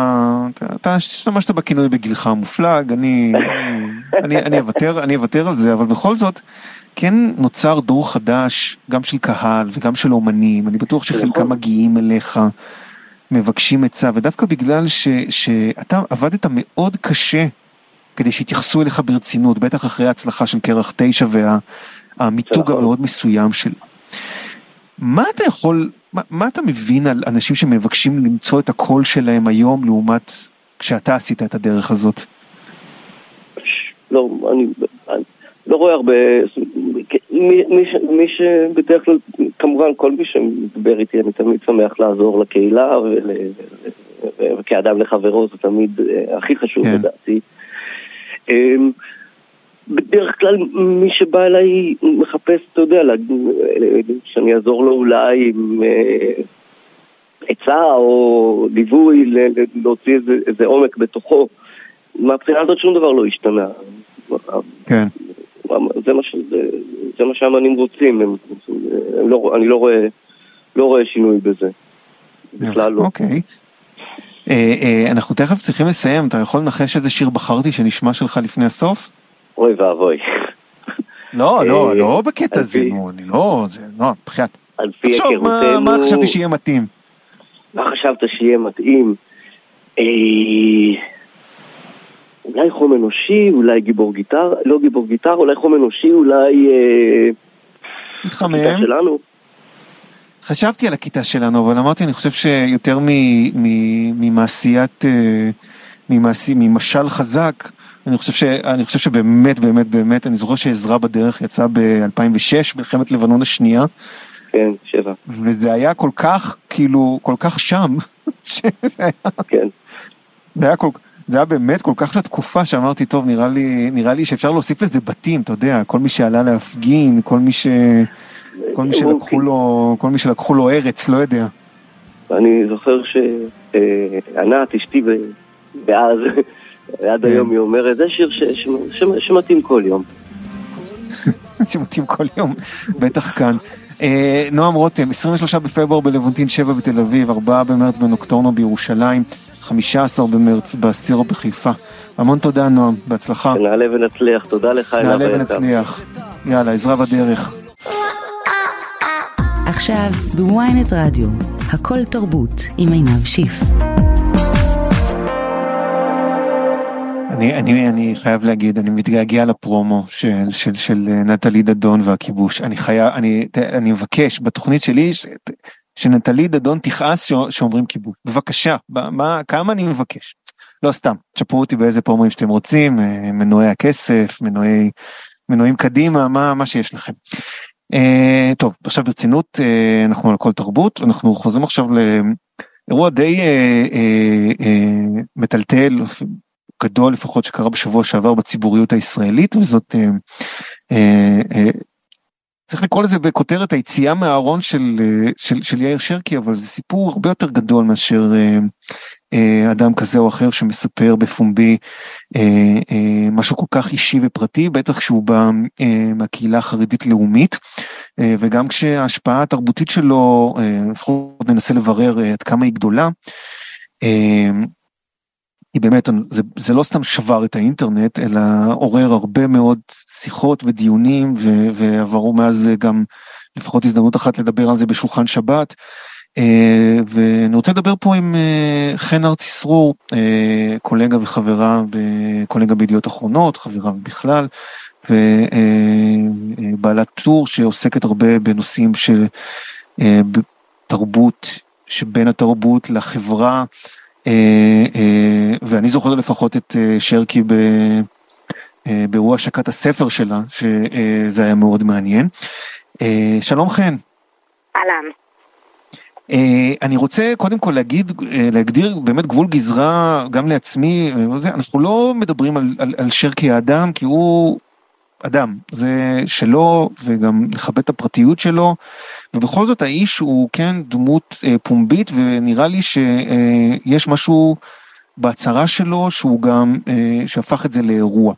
אתה 0.75 0.95
השתמשת 0.95 1.51
בכינוי 1.51 1.89
בגילך 1.89 2.27
המופלג, 2.27 2.93
אני, 2.93 3.33
אני, 4.25 4.39
אני 4.39 4.61
אוותר, 4.61 5.03
אני 5.03 5.17
אוותר 5.17 5.49
על 5.49 5.57
זה, 5.57 5.73
אבל 5.73 5.87
בכל 5.87 6.17
זאת, 6.17 6.41
כן 6.97 7.15
נוצר 7.39 7.81
דור 7.81 8.13
חדש, 8.13 8.77
גם 8.91 9.03
של 9.03 9.19
קהל 9.19 9.71
וגם 9.73 9.95
של 9.95 10.13
אומנים, 10.13 10.69
אני 10.69 10.79
בטוח 10.79 11.05
שחלקם 11.05 11.29
נכון. 11.29 11.49
מגיעים 11.49 11.97
אליך, 11.97 12.41
מבקשים 13.31 13.85
עצה, 13.85 14.11
ודווקא 14.15 14.47
בגלל 14.47 14.89
ש, 14.89 15.09
שאתה 15.31 16.03
עבדת 16.11 16.47
מאוד 16.51 16.97
קשה 17.01 17.47
כדי 18.17 18.33
שיתייחסו 18.33 18.83
אליך 18.83 19.03
ברצינות, 19.05 19.59
בטח 19.59 19.85
אחרי 19.85 20.07
ההצלחה 20.07 20.47
של 20.47 20.59
קרח 20.61 20.93
תשע 20.97 21.27
והמיתוג 22.19 22.63
נכון. 22.63 22.77
המאוד 22.77 23.03
מסוים 23.03 23.53
שלו. 23.53 23.75
מה 24.99 25.25
אתה 25.35 25.45
יכול 25.45 25.91
מה, 26.15 26.23
מה 26.31 26.49
אתה 26.49 26.63
מבין 26.63 27.07
על 27.07 27.23
אנשים 27.27 27.57
שמבקשים 27.57 28.25
למצוא 28.25 28.61
את 28.61 28.69
הקול 28.69 29.05
שלהם 29.05 29.47
היום 29.47 29.85
לעומת 29.85 30.33
כשאתה 30.79 31.15
עשית 31.15 31.43
את 31.43 31.55
הדרך 31.55 31.91
הזאת? 31.91 32.21
לא, 34.11 34.29
אני, 34.53 34.67
אני 35.09 35.23
לא 35.67 35.77
רואה 35.77 35.93
הרבה, 35.93 36.13
מי, 37.31 37.65
מי, 37.69 37.85
מי 38.11 38.29
שבדרך 38.29 39.05
כלל, 39.05 39.19
כמובן 39.59 39.87
כל 39.97 40.13
מי 40.13 40.25
שמדבר 40.25 40.99
איתי 40.99 41.21
אני 41.21 41.33
תמיד 41.33 41.61
שמח 41.67 42.01
לעזור 42.01 42.41
לקהילה 42.41 42.99
ול, 42.99 43.31
וכאדם 44.59 45.01
לחברו 45.01 45.49
זה 45.49 45.59
תמיד 45.59 46.01
אה, 46.01 46.39
הכי 46.39 46.57
חשוב 46.57 46.85
כן. 46.85 46.95
לדעתי. 46.95 47.41
אמ, 48.51 48.91
בדרך 49.89 50.41
כלל 50.41 50.57
מי 50.75 51.11
שבא 51.11 51.47
אליי 51.47 51.95
מחפש, 52.03 52.61
אתה 52.73 52.81
יודע, 52.81 53.03
שאני 54.25 54.55
אעזור 54.55 54.85
לו 54.85 54.93
אולי 54.93 55.49
עם 55.49 55.83
אה, 55.83 56.43
עצה 57.49 57.85
או 57.85 58.69
ליווי 58.75 59.35
להוציא 59.75 60.15
איזה, 60.15 60.33
איזה 60.47 60.67
עומק 60.67 60.97
בתוכו. 60.97 61.49
מהבחינה 62.19 62.61
הזאת 62.61 62.79
שום 62.79 62.95
דבר 62.95 63.13
לא 63.13 63.27
השתנה. 63.27 63.69
כן. 64.87 65.07
זה 66.05 66.13
מה, 66.13 66.23
זה, 66.51 66.69
זה 67.19 67.25
מה 67.25 67.35
שהאמנים 67.35 67.75
רוצים, 67.75 68.21
הם, 68.21 68.37
הם 69.19 69.29
לא, 69.29 69.53
אני 69.57 69.67
לא 69.67 69.77
רואה 69.77 70.07
לא 70.77 70.85
רואה 70.85 71.05
שינוי 71.05 71.39
בזה. 71.43 71.69
בכלל 72.55 72.93
לא. 72.93 73.03
אוקיי. 73.03 73.43
אה, 74.51 74.75
אה, 74.83 75.11
אנחנו 75.11 75.35
תכף 75.35 75.63
צריכים 75.63 75.87
לסיים, 75.87 76.27
אתה 76.27 76.39
יכול 76.39 76.61
לנחש 76.61 76.97
איזה 76.97 77.11
שיר 77.11 77.31
בחרתי 77.31 77.73
שנשמע 77.73 78.13
שלך 78.13 78.41
לפני 78.45 78.65
הסוף? 78.65 79.11
אוי 79.59 79.75
ואבוי. 79.75 80.17
לא, 81.35 81.67
לא, 81.67 81.89
אה, 81.91 81.95
לא 81.95 82.23
בקטע 82.27 82.57
על 82.57 82.63
הזה, 82.63 82.83
נו, 82.89 83.11
אני 83.11 83.23
לא, 83.25 83.65
זה, 83.69 83.87
לא, 83.99 84.07
בחייאת. 84.27 84.51
תחשוב, 85.03 85.43
מה- 85.81 85.97
חשבתי 86.07 86.27
שיהיה 86.27 86.49
מתאים? 86.49 86.87
מה 87.75 87.83
חשבת 87.91 88.19
שיהיה 88.39 88.59
מתאים? 88.59 89.15
אה, 89.99 90.05
אולי 92.45 92.71
חום 92.71 92.93
אנושי, 92.95 93.51
אולי 93.53 93.81
גיבור 93.81 94.15
גיטר, 94.15 94.55
לא 94.65 94.79
גיבור 94.81 95.07
גיטר, 95.09 95.33
אולי 95.35 95.55
חום 95.57 95.75
אנושי, 95.75 96.11
אולי... 96.13 96.69
אה, 96.69 97.29
מתחמם. 98.25 98.79
שלנו. 98.81 99.19
חשבתי 100.43 100.87
על 100.87 100.93
הכיתה 100.93 101.25
שלנו, 101.25 101.67
אבל 101.71 101.79
אמרתי, 101.79 102.05
אני 102.05 102.13
חושב 102.13 102.31
שיותר 102.31 102.99
מ- 102.99 103.63
מ- 103.63 104.21
ממעשיית, 104.21 105.05
אה, 105.05 105.51
ממעשי, 106.11 106.55
ממשל 106.57 107.09
חזק, 107.09 107.71
אני 108.07 108.19
חושב, 108.19 108.33
ש, 108.33 108.43
אני 108.43 108.85
חושב 108.85 108.99
שבאמת, 108.99 109.59
באמת, 109.59 109.87
באמת, 109.87 110.27
אני 110.27 110.37
זוכר 110.37 110.55
שעזרה 110.55 110.99
בדרך 110.99 111.41
יצא 111.41 111.67
ב-2006, 111.73 112.77
מלחמת 112.77 113.11
לבנון 113.11 113.43
השנייה, 113.43 113.85
כן, 114.53 114.71
שבע, 114.85 115.13
וזה 115.29 115.73
היה 115.73 115.95
כל 115.95 116.11
כך, 116.17 116.57
כאילו, 116.71 117.19
כל 117.23 117.35
כך 117.39 117.61
שם, 117.61 117.97
שזה 118.45 118.65
היה, 118.99 119.31
כן. 119.49 119.69
זה 120.55 120.67
היה, 120.67 120.77
כל, 120.77 120.89
זה 121.29 121.39
היה 121.39 121.45
באמת 121.45 121.83
כל 121.83 121.93
כך 121.97 122.17
לתקופה 122.17 122.65
שאמרתי, 122.65 123.07
טוב, 123.07 123.27
נראה 123.27 123.49
לי, 123.49 123.91
נראה 123.91 124.15
לי 124.15 124.25
שאפשר 124.25 124.51
להוסיף 124.51 124.83
לזה 124.83 125.01
בתים, 125.01 125.41
אתה 125.41 125.53
יודע, 125.53 125.85
כל 125.85 125.99
מי 125.99 126.09
שעלה 126.09 126.43
להפגין, 126.43 127.21
כל 127.25 127.39
מי 127.39 127.53
ש... 127.53 127.67
כל 128.73 128.85
מי 128.85 128.93
שלקחו 128.93 129.41
לו, 129.41 129.97
כל 129.99 130.11
מי 130.11 130.19
שלקחו 130.19 130.55
לו 130.55 130.71
ארץ, 130.71 131.09
לא 131.09 131.17
יודע. 131.17 131.47
אני 132.31 132.67
זוכר 132.69 133.03
שענת, 133.05 134.75
אשתי 134.75 135.03
דאז, 135.87 136.19
עד 137.03 137.21
כן. 137.23 137.27
היום 137.29 137.51
היא 137.51 137.59
אומרת, 137.59 137.97
זה 137.97 138.05
שיר 138.09 138.31
ש- 138.31 138.45
ש- 138.45 138.69
ש- 138.99 139.27
שמתאים 139.27 139.63
כל 139.63 139.83
יום. 139.87 140.03
שמתאים 141.71 142.07
כל 142.07 142.27
יום, 142.37 142.55
בטח 142.99 143.33
כאן. 143.39 143.57
אה, 144.03 144.49
נועם 144.53 144.75
רותם, 144.75 145.11
23 145.11 145.55
בפברואר 145.55 146.01
בלוונטין 146.01 146.49
7 146.49 146.73
בתל 146.73 146.99
אביב, 147.01 147.31
4 147.31 147.63
במרץ 147.65 147.99
בנוקטורנו 147.99 148.53
בירושלים, 148.53 149.23
15 149.61 150.27
במרץ 150.27 150.75
בסירו 150.75 151.25
בחיפה. 151.25 151.71
המון 152.19 152.39
תודה 152.39 152.69
נועם, 152.69 152.95
בהצלחה. 153.07 153.55
נעלה 153.55 153.85
ונצליח, 153.95 154.45
תודה 154.45 154.73
לך, 154.73 154.95
נעלה. 154.95 155.35
ונצליח. 155.35 156.01
יאללה, 156.47 156.73
עזרה 156.73 156.97
בדרך. 156.97 157.55
עכשיו 159.67 160.11
בוויינט 160.37 160.93
רדיו, 160.93 161.29
הכל 161.73 162.05
תרבות 162.05 162.63
עם 162.79 162.89
עינב 162.93 163.25
שיף. 163.25 163.61
אני, 167.35 167.55
אני, 167.55 167.89
אני 167.89 168.17
חייב 168.17 168.45
להגיד, 168.45 168.79
אני 168.79 168.91
מתגעגע 168.91 169.45
לפרומו 169.45 170.05
של, 170.09 170.51
של, 170.51 170.75
של 170.75 171.09
אה, 171.11 171.23
נטלי 171.23 171.63
דדון 171.63 172.01
והכיבוש. 172.05 172.61
אני 172.61 172.77
חייב, 172.77 173.13
אני, 173.15 173.49
אני 173.57 173.93
מבקש 173.93 174.41
בתוכנית 174.43 174.83
שלי 174.83 175.15
ש, 175.15 175.27
שנטלי 175.97 176.49
דדון 176.49 176.79
תכעס 176.79 177.31
שאומרים 177.51 177.87
כיבוש. 177.87 178.15
בבקשה, 178.25 178.77
מה, 178.89 179.41
כמה 179.49 179.73
אני 179.73 179.83
מבקש. 179.83 180.37
לא 180.83 180.93
סתם, 180.93 181.15
תשפרו 181.35 181.61
אותי 181.61 181.77
באיזה 181.77 182.03
פרומואים 182.03 182.31
שאתם 182.31 182.49
רוצים, 182.49 183.01
אה, 183.01 183.33
מנועי 183.33 183.69
הכסף, 183.69 184.43
מנועי, 184.43 184.91
מנועים 185.49 185.77
קדימה, 185.77 186.29
מה, 186.29 186.55
מה 186.55 186.67
שיש 186.67 186.95
לכם. 186.95 187.13
Uh, 187.93 188.55
טוב, 188.59 188.75
עכשיו 188.85 189.05
ברצינות, 189.05 189.59
uh, 189.61 190.07
אנחנו 190.09 190.31
על 190.31 190.37
כל 190.37 190.53
תרבות, 190.53 191.01
אנחנו 191.03 191.35
חוזרים 191.35 191.65
עכשיו 191.65 191.87
לאירוע 192.89 193.11
די 193.11 193.37
uh, 193.37 193.91
uh, 193.91 194.63
uh, 194.63 195.23
מטלטל, 195.37 196.01
גדול 196.85 197.13
לפחות 197.13 197.45
שקרה 197.45 197.69
בשבוע 197.69 198.05
שעבר 198.05 198.35
בציבוריות 198.35 198.93
הישראלית 198.93 199.57
וזאת 199.57 199.95
אה, 199.95 200.09
אה, 200.93 201.41
אה, 201.55 201.71
צריך 202.71 202.83
לקרוא 202.83 203.03
לזה 203.03 203.19
בכותרת 203.19 203.73
היציאה 203.73 204.15
מהארון 204.15 204.61
של, 204.61 204.97
אה, 205.01 205.31
של, 205.37 205.63
של 205.63 205.83
יאיר 205.83 205.99
שרקי 205.99 206.37
אבל 206.37 206.55
זה 206.55 206.67
סיפור 206.67 207.11
הרבה 207.11 207.29
יותר 207.29 207.51
גדול 207.51 207.85
מאשר 207.85 208.33
אה, 208.35 208.59
אה, 209.35 209.73
אדם 209.73 209.95
כזה 209.95 210.19
או 210.19 210.29
אחר 210.29 210.51
שמספר 210.51 211.17
בפומבי 211.17 211.77
אה, 212.37 212.79
אה, 212.91 213.31
משהו 213.33 213.57
כל 213.57 213.67
כך 213.71 213.93
אישי 213.93 214.21
ופרטי 214.23 214.71
בטח 214.71 215.01
שהוא 215.01 215.23
בא 215.23 215.51
אה, 215.81 216.13
מהקהילה 216.15 216.59
החרדית 216.59 217.07
לאומית 217.07 217.59
אה, 218.21 218.35
וגם 218.39 218.69
כשההשפעה 218.69 219.43
התרבותית 219.43 219.91
שלו 219.91 220.55
אה, 220.59 220.83
לפחות 220.91 221.49
ננסה 221.49 221.75
לברר 221.75 222.19
עד 222.19 222.43
כמה 222.43 222.65
היא 222.65 222.73
גדולה. 222.73 223.09
היא 225.75 225.83
באמת, 225.83 226.09
זה, 226.31 226.43
זה 226.59 226.75
לא 226.75 226.83
סתם 226.83 227.05
שבר 227.05 227.45
את 227.45 227.57
האינטרנט, 227.57 228.19
אלא 228.19 228.41
עורר 228.73 229.13
הרבה 229.13 229.47
מאוד 229.47 229.79
שיחות 230.21 230.65
ודיונים, 230.65 231.35
ו, 231.37 231.69
ועברו 231.75 232.33
מאז 232.33 232.71
גם 232.79 233.05
לפחות 233.57 233.85
הזדמנות 233.85 234.17
אחת 234.17 234.39
לדבר 234.39 234.71
על 234.71 234.79
זה 234.79 234.87
בשולחן 234.87 235.27
שבת. 235.27 235.75
אה, 236.39 236.99
ואני 237.07 237.57
רוצה 237.57 237.73
לדבר 237.73 237.95
פה 238.01 238.15
עם 238.15 238.35
אה, 238.35 238.93
חן 238.97 239.25
ארצי 239.25 239.49
סרור, 239.49 239.95
אה, 240.13 240.77
קולגה 240.83 241.19
וחברה, 241.21 241.83
קולגה 242.49 242.75
בידיעות 242.75 243.07
אחרונות, 243.07 243.57
חברה 243.57 243.93
בכלל, 244.03 244.49
ובעלת 245.11 247.09
טור 247.15 247.47
שעוסקת 247.47 248.05
הרבה 248.05 248.39
בנושאים 248.39 248.95
של 248.95 249.27
תרבות, 250.87 251.59
שבין 251.87 252.29
התרבות 252.29 252.91
לחברה. 252.91 253.65
אה, 254.27 254.85
אה, 254.97 255.57
ואני 255.63 255.89
זוכר 255.89 256.15
לפחות 256.15 256.57
את 256.57 256.77
אה, 256.79 256.97
שרקי 257.01 257.43
ב... 257.47 257.55
באירוע 259.11 259.35
השקת 259.35 259.69
הספר 259.69 260.09
שלה, 260.09 260.41
שזה 260.49 261.45
היה 261.45 261.55
מאוד 261.55 261.85
מעניין. 261.85 262.29
שלום 263.41 263.69
חן. 263.69 263.97
אהלן. 264.77 265.05
אני 266.83 266.97
רוצה 266.97 267.33
קודם 267.39 267.59
כל 267.59 267.71
להגיד, 267.71 268.13
להגדיר 268.53 268.99
באמת 268.99 269.27
גבול 269.27 269.47
גזרה 269.47 270.25
גם 270.31 270.49
לעצמי, 270.49 271.13
אנחנו 271.45 271.81
לא 271.81 272.13
מדברים 272.15 272.57
על, 272.57 272.75
על, 272.79 272.95
על 272.99 273.11
שרקי 273.11 273.51
האדם 273.51 273.93
כי 273.93 274.05
הוא 274.05 274.59
אדם, 275.27 275.59
זה 275.73 276.23
שלו 276.27 276.91
וגם 277.05 277.47
לכבד 277.53 277.79
את 277.79 277.89
הפרטיות 277.89 278.39
שלו, 278.39 278.77
ובכל 279.35 279.67
זאת 279.67 279.83
האיש 279.83 280.19
הוא 280.19 280.49
כן 280.53 280.77
דמות 280.83 281.37
uh, 281.41 281.47
פומבית 281.63 282.11
ונראה 282.15 282.69
לי 282.69 282.83
שיש 282.83 284.07
uh, 284.07 284.11
משהו 284.11 284.57
בהצהרה 285.17 285.67
שלו 285.67 286.11
שהוא 286.11 286.43
גם, 286.43 286.79
uh, 286.87 286.91
שהפך 287.27 287.67
את 287.67 287.73
זה 287.73 287.83
לאירוע. 287.83 288.35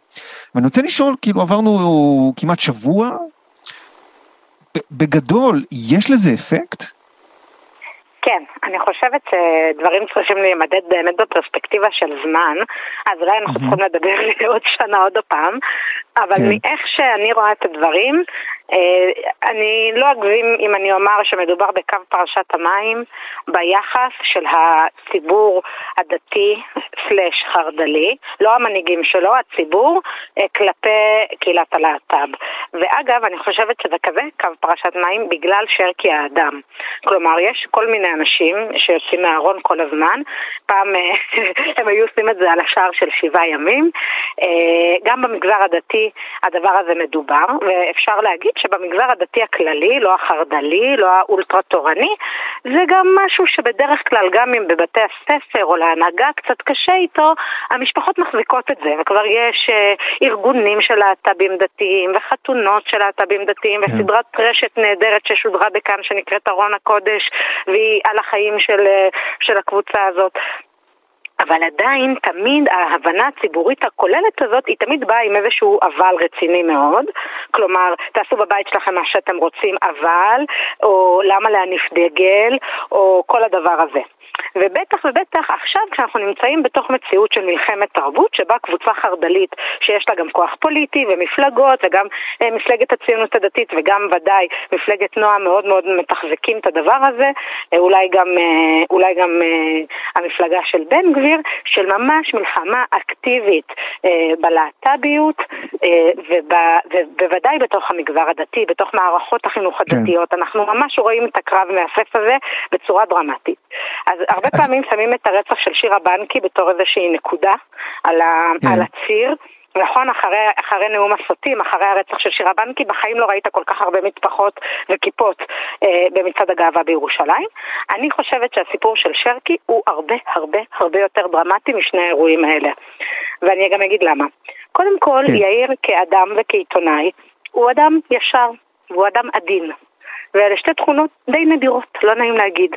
ואני 0.55 0.67
רוצה 0.67 0.83
לשאול, 0.83 1.17
כאילו 1.23 1.41
עברנו 1.41 2.33
כמעט 2.37 2.61
שבוע, 2.61 3.11
בגדול, 4.91 5.65
יש 5.73 6.11
לזה 6.11 6.35
אפקט? 6.35 6.85
כן, 8.27 8.43
אני 8.65 8.79
חושבת 8.79 9.23
שדברים 9.31 10.03
צריכים 10.15 10.37
להימדד 10.39 10.81
באמת 10.89 11.17
בפרספקטיבה 11.17 11.89
של 11.91 12.07
זמן, 12.23 12.57
אז 13.13 13.19
אולי 13.21 13.39
אנחנו 13.39 13.61
צריכים 13.61 13.85
לדבר 13.85 14.17
עוד 14.53 14.63
שנה 14.65 14.99
עוד 14.99 15.19
פעם, 15.29 15.59
אבל 16.19 16.37
מאיך 16.49 16.81
שאני 16.87 17.33
רואה 17.33 17.53
את 17.53 17.65
הדברים, 17.65 18.25
אני 19.45 19.91
לא 19.95 20.13
אגזים 20.13 20.57
אם 20.61 20.75
אני 20.75 20.93
אומר 20.93 21.23
שמדובר 21.23 21.67
בקו 21.75 21.99
פרשת 22.09 22.55
המים 22.55 23.05
ביחס 23.49 24.13
של 24.23 24.45
הציבור 24.47 25.63
הדתי 25.99 26.63
סלש 27.09 27.45
חרד"לי, 27.53 28.17
לא 28.41 28.55
המנהיגים 28.55 29.05
שלו, 29.05 29.33
הציבור, 29.37 30.01
כלפי 30.57 30.89
קהילת 31.41 31.75
הלהט"ב. 31.75 32.29
ואגב, 32.73 33.25
אני 33.25 33.39
חושבת 33.39 33.77
שזה 33.83 33.97
כזה 34.03 34.21
קו 34.41 34.51
פרשת 34.61 34.97
מים 34.97 35.29
בגלל 35.29 35.65
שרקי 35.69 36.13
האדם. 36.13 36.61
כלומר, 37.05 37.39
יש 37.41 37.67
כל 37.71 37.87
מיני 37.87 38.09
אנשים 38.09 38.57
שיוצאים 38.77 39.23
מהארון 39.23 39.59
כל 39.63 39.81
הזמן, 39.81 40.21
פעם 40.67 40.89
הם 41.79 41.89
היו 41.89 42.05
עושים 42.05 42.29
את 42.29 42.37
זה 42.37 42.53
על 42.53 42.61
השער 42.61 42.91
של 42.93 43.09
שבעה 43.21 43.49
ימים, 43.49 43.91
גם 45.05 45.23
במגזר 45.23 45.63
הדתי 45.65 46.11
הדבר 46.43 46.73
הזה 46.81 46.95
מדובר, 46.95 47.47
ואפשר 47.61 48.21
להגיד 48.21 48.53
שבמגזר 48.59 49.13
הדתי 49.13 49.43
הכללי, 49.43 50.01
לא 50.01 50.15
החרד"לי, 50.15 50.97
לא 50.97 51.11
האולטרה 51.11 51.63
תורני, 51.63 52.15
זה 52.65 52.83
גם 52.89 53.07
משהו 53.25 53.47
שבדרך 53.47 54.09
כלל 54.09 54.29
גם 54.33 54.53
אם 54.57 54.69
בבתי 54.69 55.01
הספר 55.01 55.65
או 55.65 55.77
להנהגה 55.77 56.29
קצת 56.37 56.63
קשה 56.63 56.93
איתו, 56.97 57.33
המשפחות 57.71 58.19
מחזיקות 58.19 58.71
את 58.71 58.77
זה, 58.85 58.91
וכבר 59.01 59.27
יש 59.27 59.67
uh, 59.71 60.27
ארגונים 60.27 60.81
של 60.81 60.95
להט"בים 60.95 61.57
דתיים 61.57 62.13
וחתונות 62.17 62.83
של 62.87 62.99
להט"בים 62.99 63.45
דתיים 63.45 63.81
yeah. 63.81 63.87
וסדרת 63.87 64.25
רשת 64.39 64.79
נהדרת 64.79 65.23
ששודרה 65.27 65.69
בכאן 65.75 65.99
שנקראת 66.03 66.49
ארון 66.49 66.75
הקודש 66.75 67.31
והיא 67.67 68.01
על 68.05 68.19
החיים 68.19 68.59
של, 68.59 68.87
של 69.41 69.57
הקבוצה 69.57 70.05
הזאת. 70.05 70.33
אבל 71.41 71.63
עדיין 71.63 72.15
תמיד 72.23 72.69
ההבנה 72.71 73.29
הציבורית 73.29 73.85
הכוללת 73.85 74.43
הזאת 74.43 74.67
היא 74.67 74.77
תמיד 74.79 75.05
באה 75.07 75.21
עם 75.21 75.37
איזשהו 75.37 75.79
אבל 75.83 76.15
רציני 76.25 76.63
מאוד. 76.63 77.05
כלומר, 77.51 77.95
תעשו 78.13 78.37
בבית 78.37 78.69
שלכם 78.69 78.95
מה 78.95 79.01
שאתם 79.05 79.37
רוצים 79.37 79.75
אבל, 79.83 80.41
או 80.83 81.21
למה 81.25 81.51
להניף 81.51 81.83
דגל, 81.93 82.59
או 82.93 83.23
כל 83.27 83.43
הדבר 83.43 83.77
הזה. 83.79 84.01
ובטח 84.57 85.05
ובטח 85.05 85.51
עכשיו 85.51 85.83
כשאנחנו 85.91 86.21
נמצאים 86.21 86.63
בתוך 86.63 86.91
מציאות 86.91 87.33
של 87.33 87.45
מלחמת 87.45 87.89
תרבות 87.93 88.35
שבה 88.35 88.59
קבוצה 88.63 88.95
חרד"לית 88.95 89.51
שיש 89.81 90.05
לה 90.09 90.15
גם 90.15 90.31
כוח 90.31 90.55
פוליטי 90.61 91.05
ומפלגות 91.11 91.79
וגם 91.85 92.07
אה, 92.43 92.51
מפלגת 92.51 92.93
הציונות 92.93 93.35
הדתית 93.35 93.73
וגם 93.77 94.09
ודאי 94.13 94.47
מפלגת 94.73 95.17
נועם 95.17 95.45
מאוד 95.45 95.67
מאוד 95.67 95.85
מתחזקים 95.99 96.59
את 96.59 96.67
הדבר 96.67 96.99
הזה, 97.09 97.31
אה, 97.73 97.79
אולי 97.79 98.09
גם, 98.13 98.29
אה, 98.39 98.85
אולי 98.91 99.15
גם 99.15 99.31
אה, 99.43 99.81
המפלגה 100.17 100.61
של 100.65 100.83
בן 100.91 101.13
גביר, 101.13 101.39
של 101.65 101.87
ממש 101.87 102.35
מלחמה 102.35 102.85
אקטיבית 102.91 103.73
אה, 104.05 104.11
בלהט"ביות 104.41 105.41
אה, 105.85 106.11
ובוודאי 106.29 107.59
בתוך 107.59 107.91
המגזר 107.91 108.25
הדתי, 108.31 108.65
בתוך 108.69 108.95
מערכות 108.95 109.47
החינוך 109.47 109.75
כן. 109.79 109.97
הדתיות, 109.97 110.31
כן. 110.31 110.37
אנחנו 110.37 110.67
ממש 110.67 110.99
רואים 110.99 111.25
את 111.25 111.37
הקרב 111.37 111.69
מהסף 111.71 112.17
הזה 112.17 112.37
בצורה 112.73 113.05
דרמטית. 113.07 113.59
אז 114.07 114.19
הרבה 114.29 114.46
אז... 114.55 114.61
פעמים 114.61 114.83
שמים 114.91 115.15
את 115.15 115.27
הרצח 115.27 115.55
של 115.59 115.75
שירה 115.75 115.99
בנקי 115.99 116.41
בתור 116.41 116.71
איזושהי 116.71 117.09
נקודה 117.09 117.55
על, 118.05 118.21
ה... 118.21 118.53
כן. 118.63 118.69
על 118.69 118.81
הציר. 118.83 119.35
נכון, 119.77 120.09
אחרי, 120.11 120.47
אחרי 120.61 120.89
נאום 120.89 121.13
הסוטים, 121.13 121.61
אחרי 121.61 121.85
הרצח 121.85 122.19
של 122.19 122.31
שירה 122.31 122.53
בנקי, 122.57 122.85
בחיים 122.85 123.19
לא 123.19 123.27
ראית 123.27 123.49
כל 123.49 123.63
כך 123.67 123.83
הרבה 123.83 124.01
מטפחות 124.01 124.61
וכיפות 124.89 125.43
אה, 125.85 126.07
במצעד 126.13 126.51
הגאווה 126.51 126.83
בירושלים. 126.83 127.47
אני 127.97 128.11
חושבת 128.11 128.55
שהסיפור 128.55 128.97
של 128.97 129.11
שרקי 129.15 129.57
הוא 129.67 129.83
הרבה 129.87 130.15
הרבה 130.35 130.59
הרבה 130.79 131.01
יותר 131.01 131.27
דרמטי 131.33 131.73
משני 131.73 132.03
האירועים 132.03 132.45
האלה. 132.45 132.71
ואני 133.43 133.69
גם 133.69 133.83
אגיד 133.83 134.03
למה. 134.03 134.25
קודם 134.73 134.99
כל, 134.99 135.25
כן. 135.27 135.35
יאיר 135.35 135.69
כאדם 135.83 136.29
וכעיתונאי, 136.37 137.11
הוא 137.53 137.71
אדם 137.71 137.99
ישר, 138.11 138.49
הוא 138.89 139.07
אדם 139.07 139.29
עדין. 139.33 139.71
ואלה 140.37 140.57
שתי 140.57 140.75
תכונות 140.75 141.11
די 141.31 141.45
נדירות, 141.45 141.99
לא 142.03 142.15
נעים 142.15 142.35
להגיד. 142.37 142.71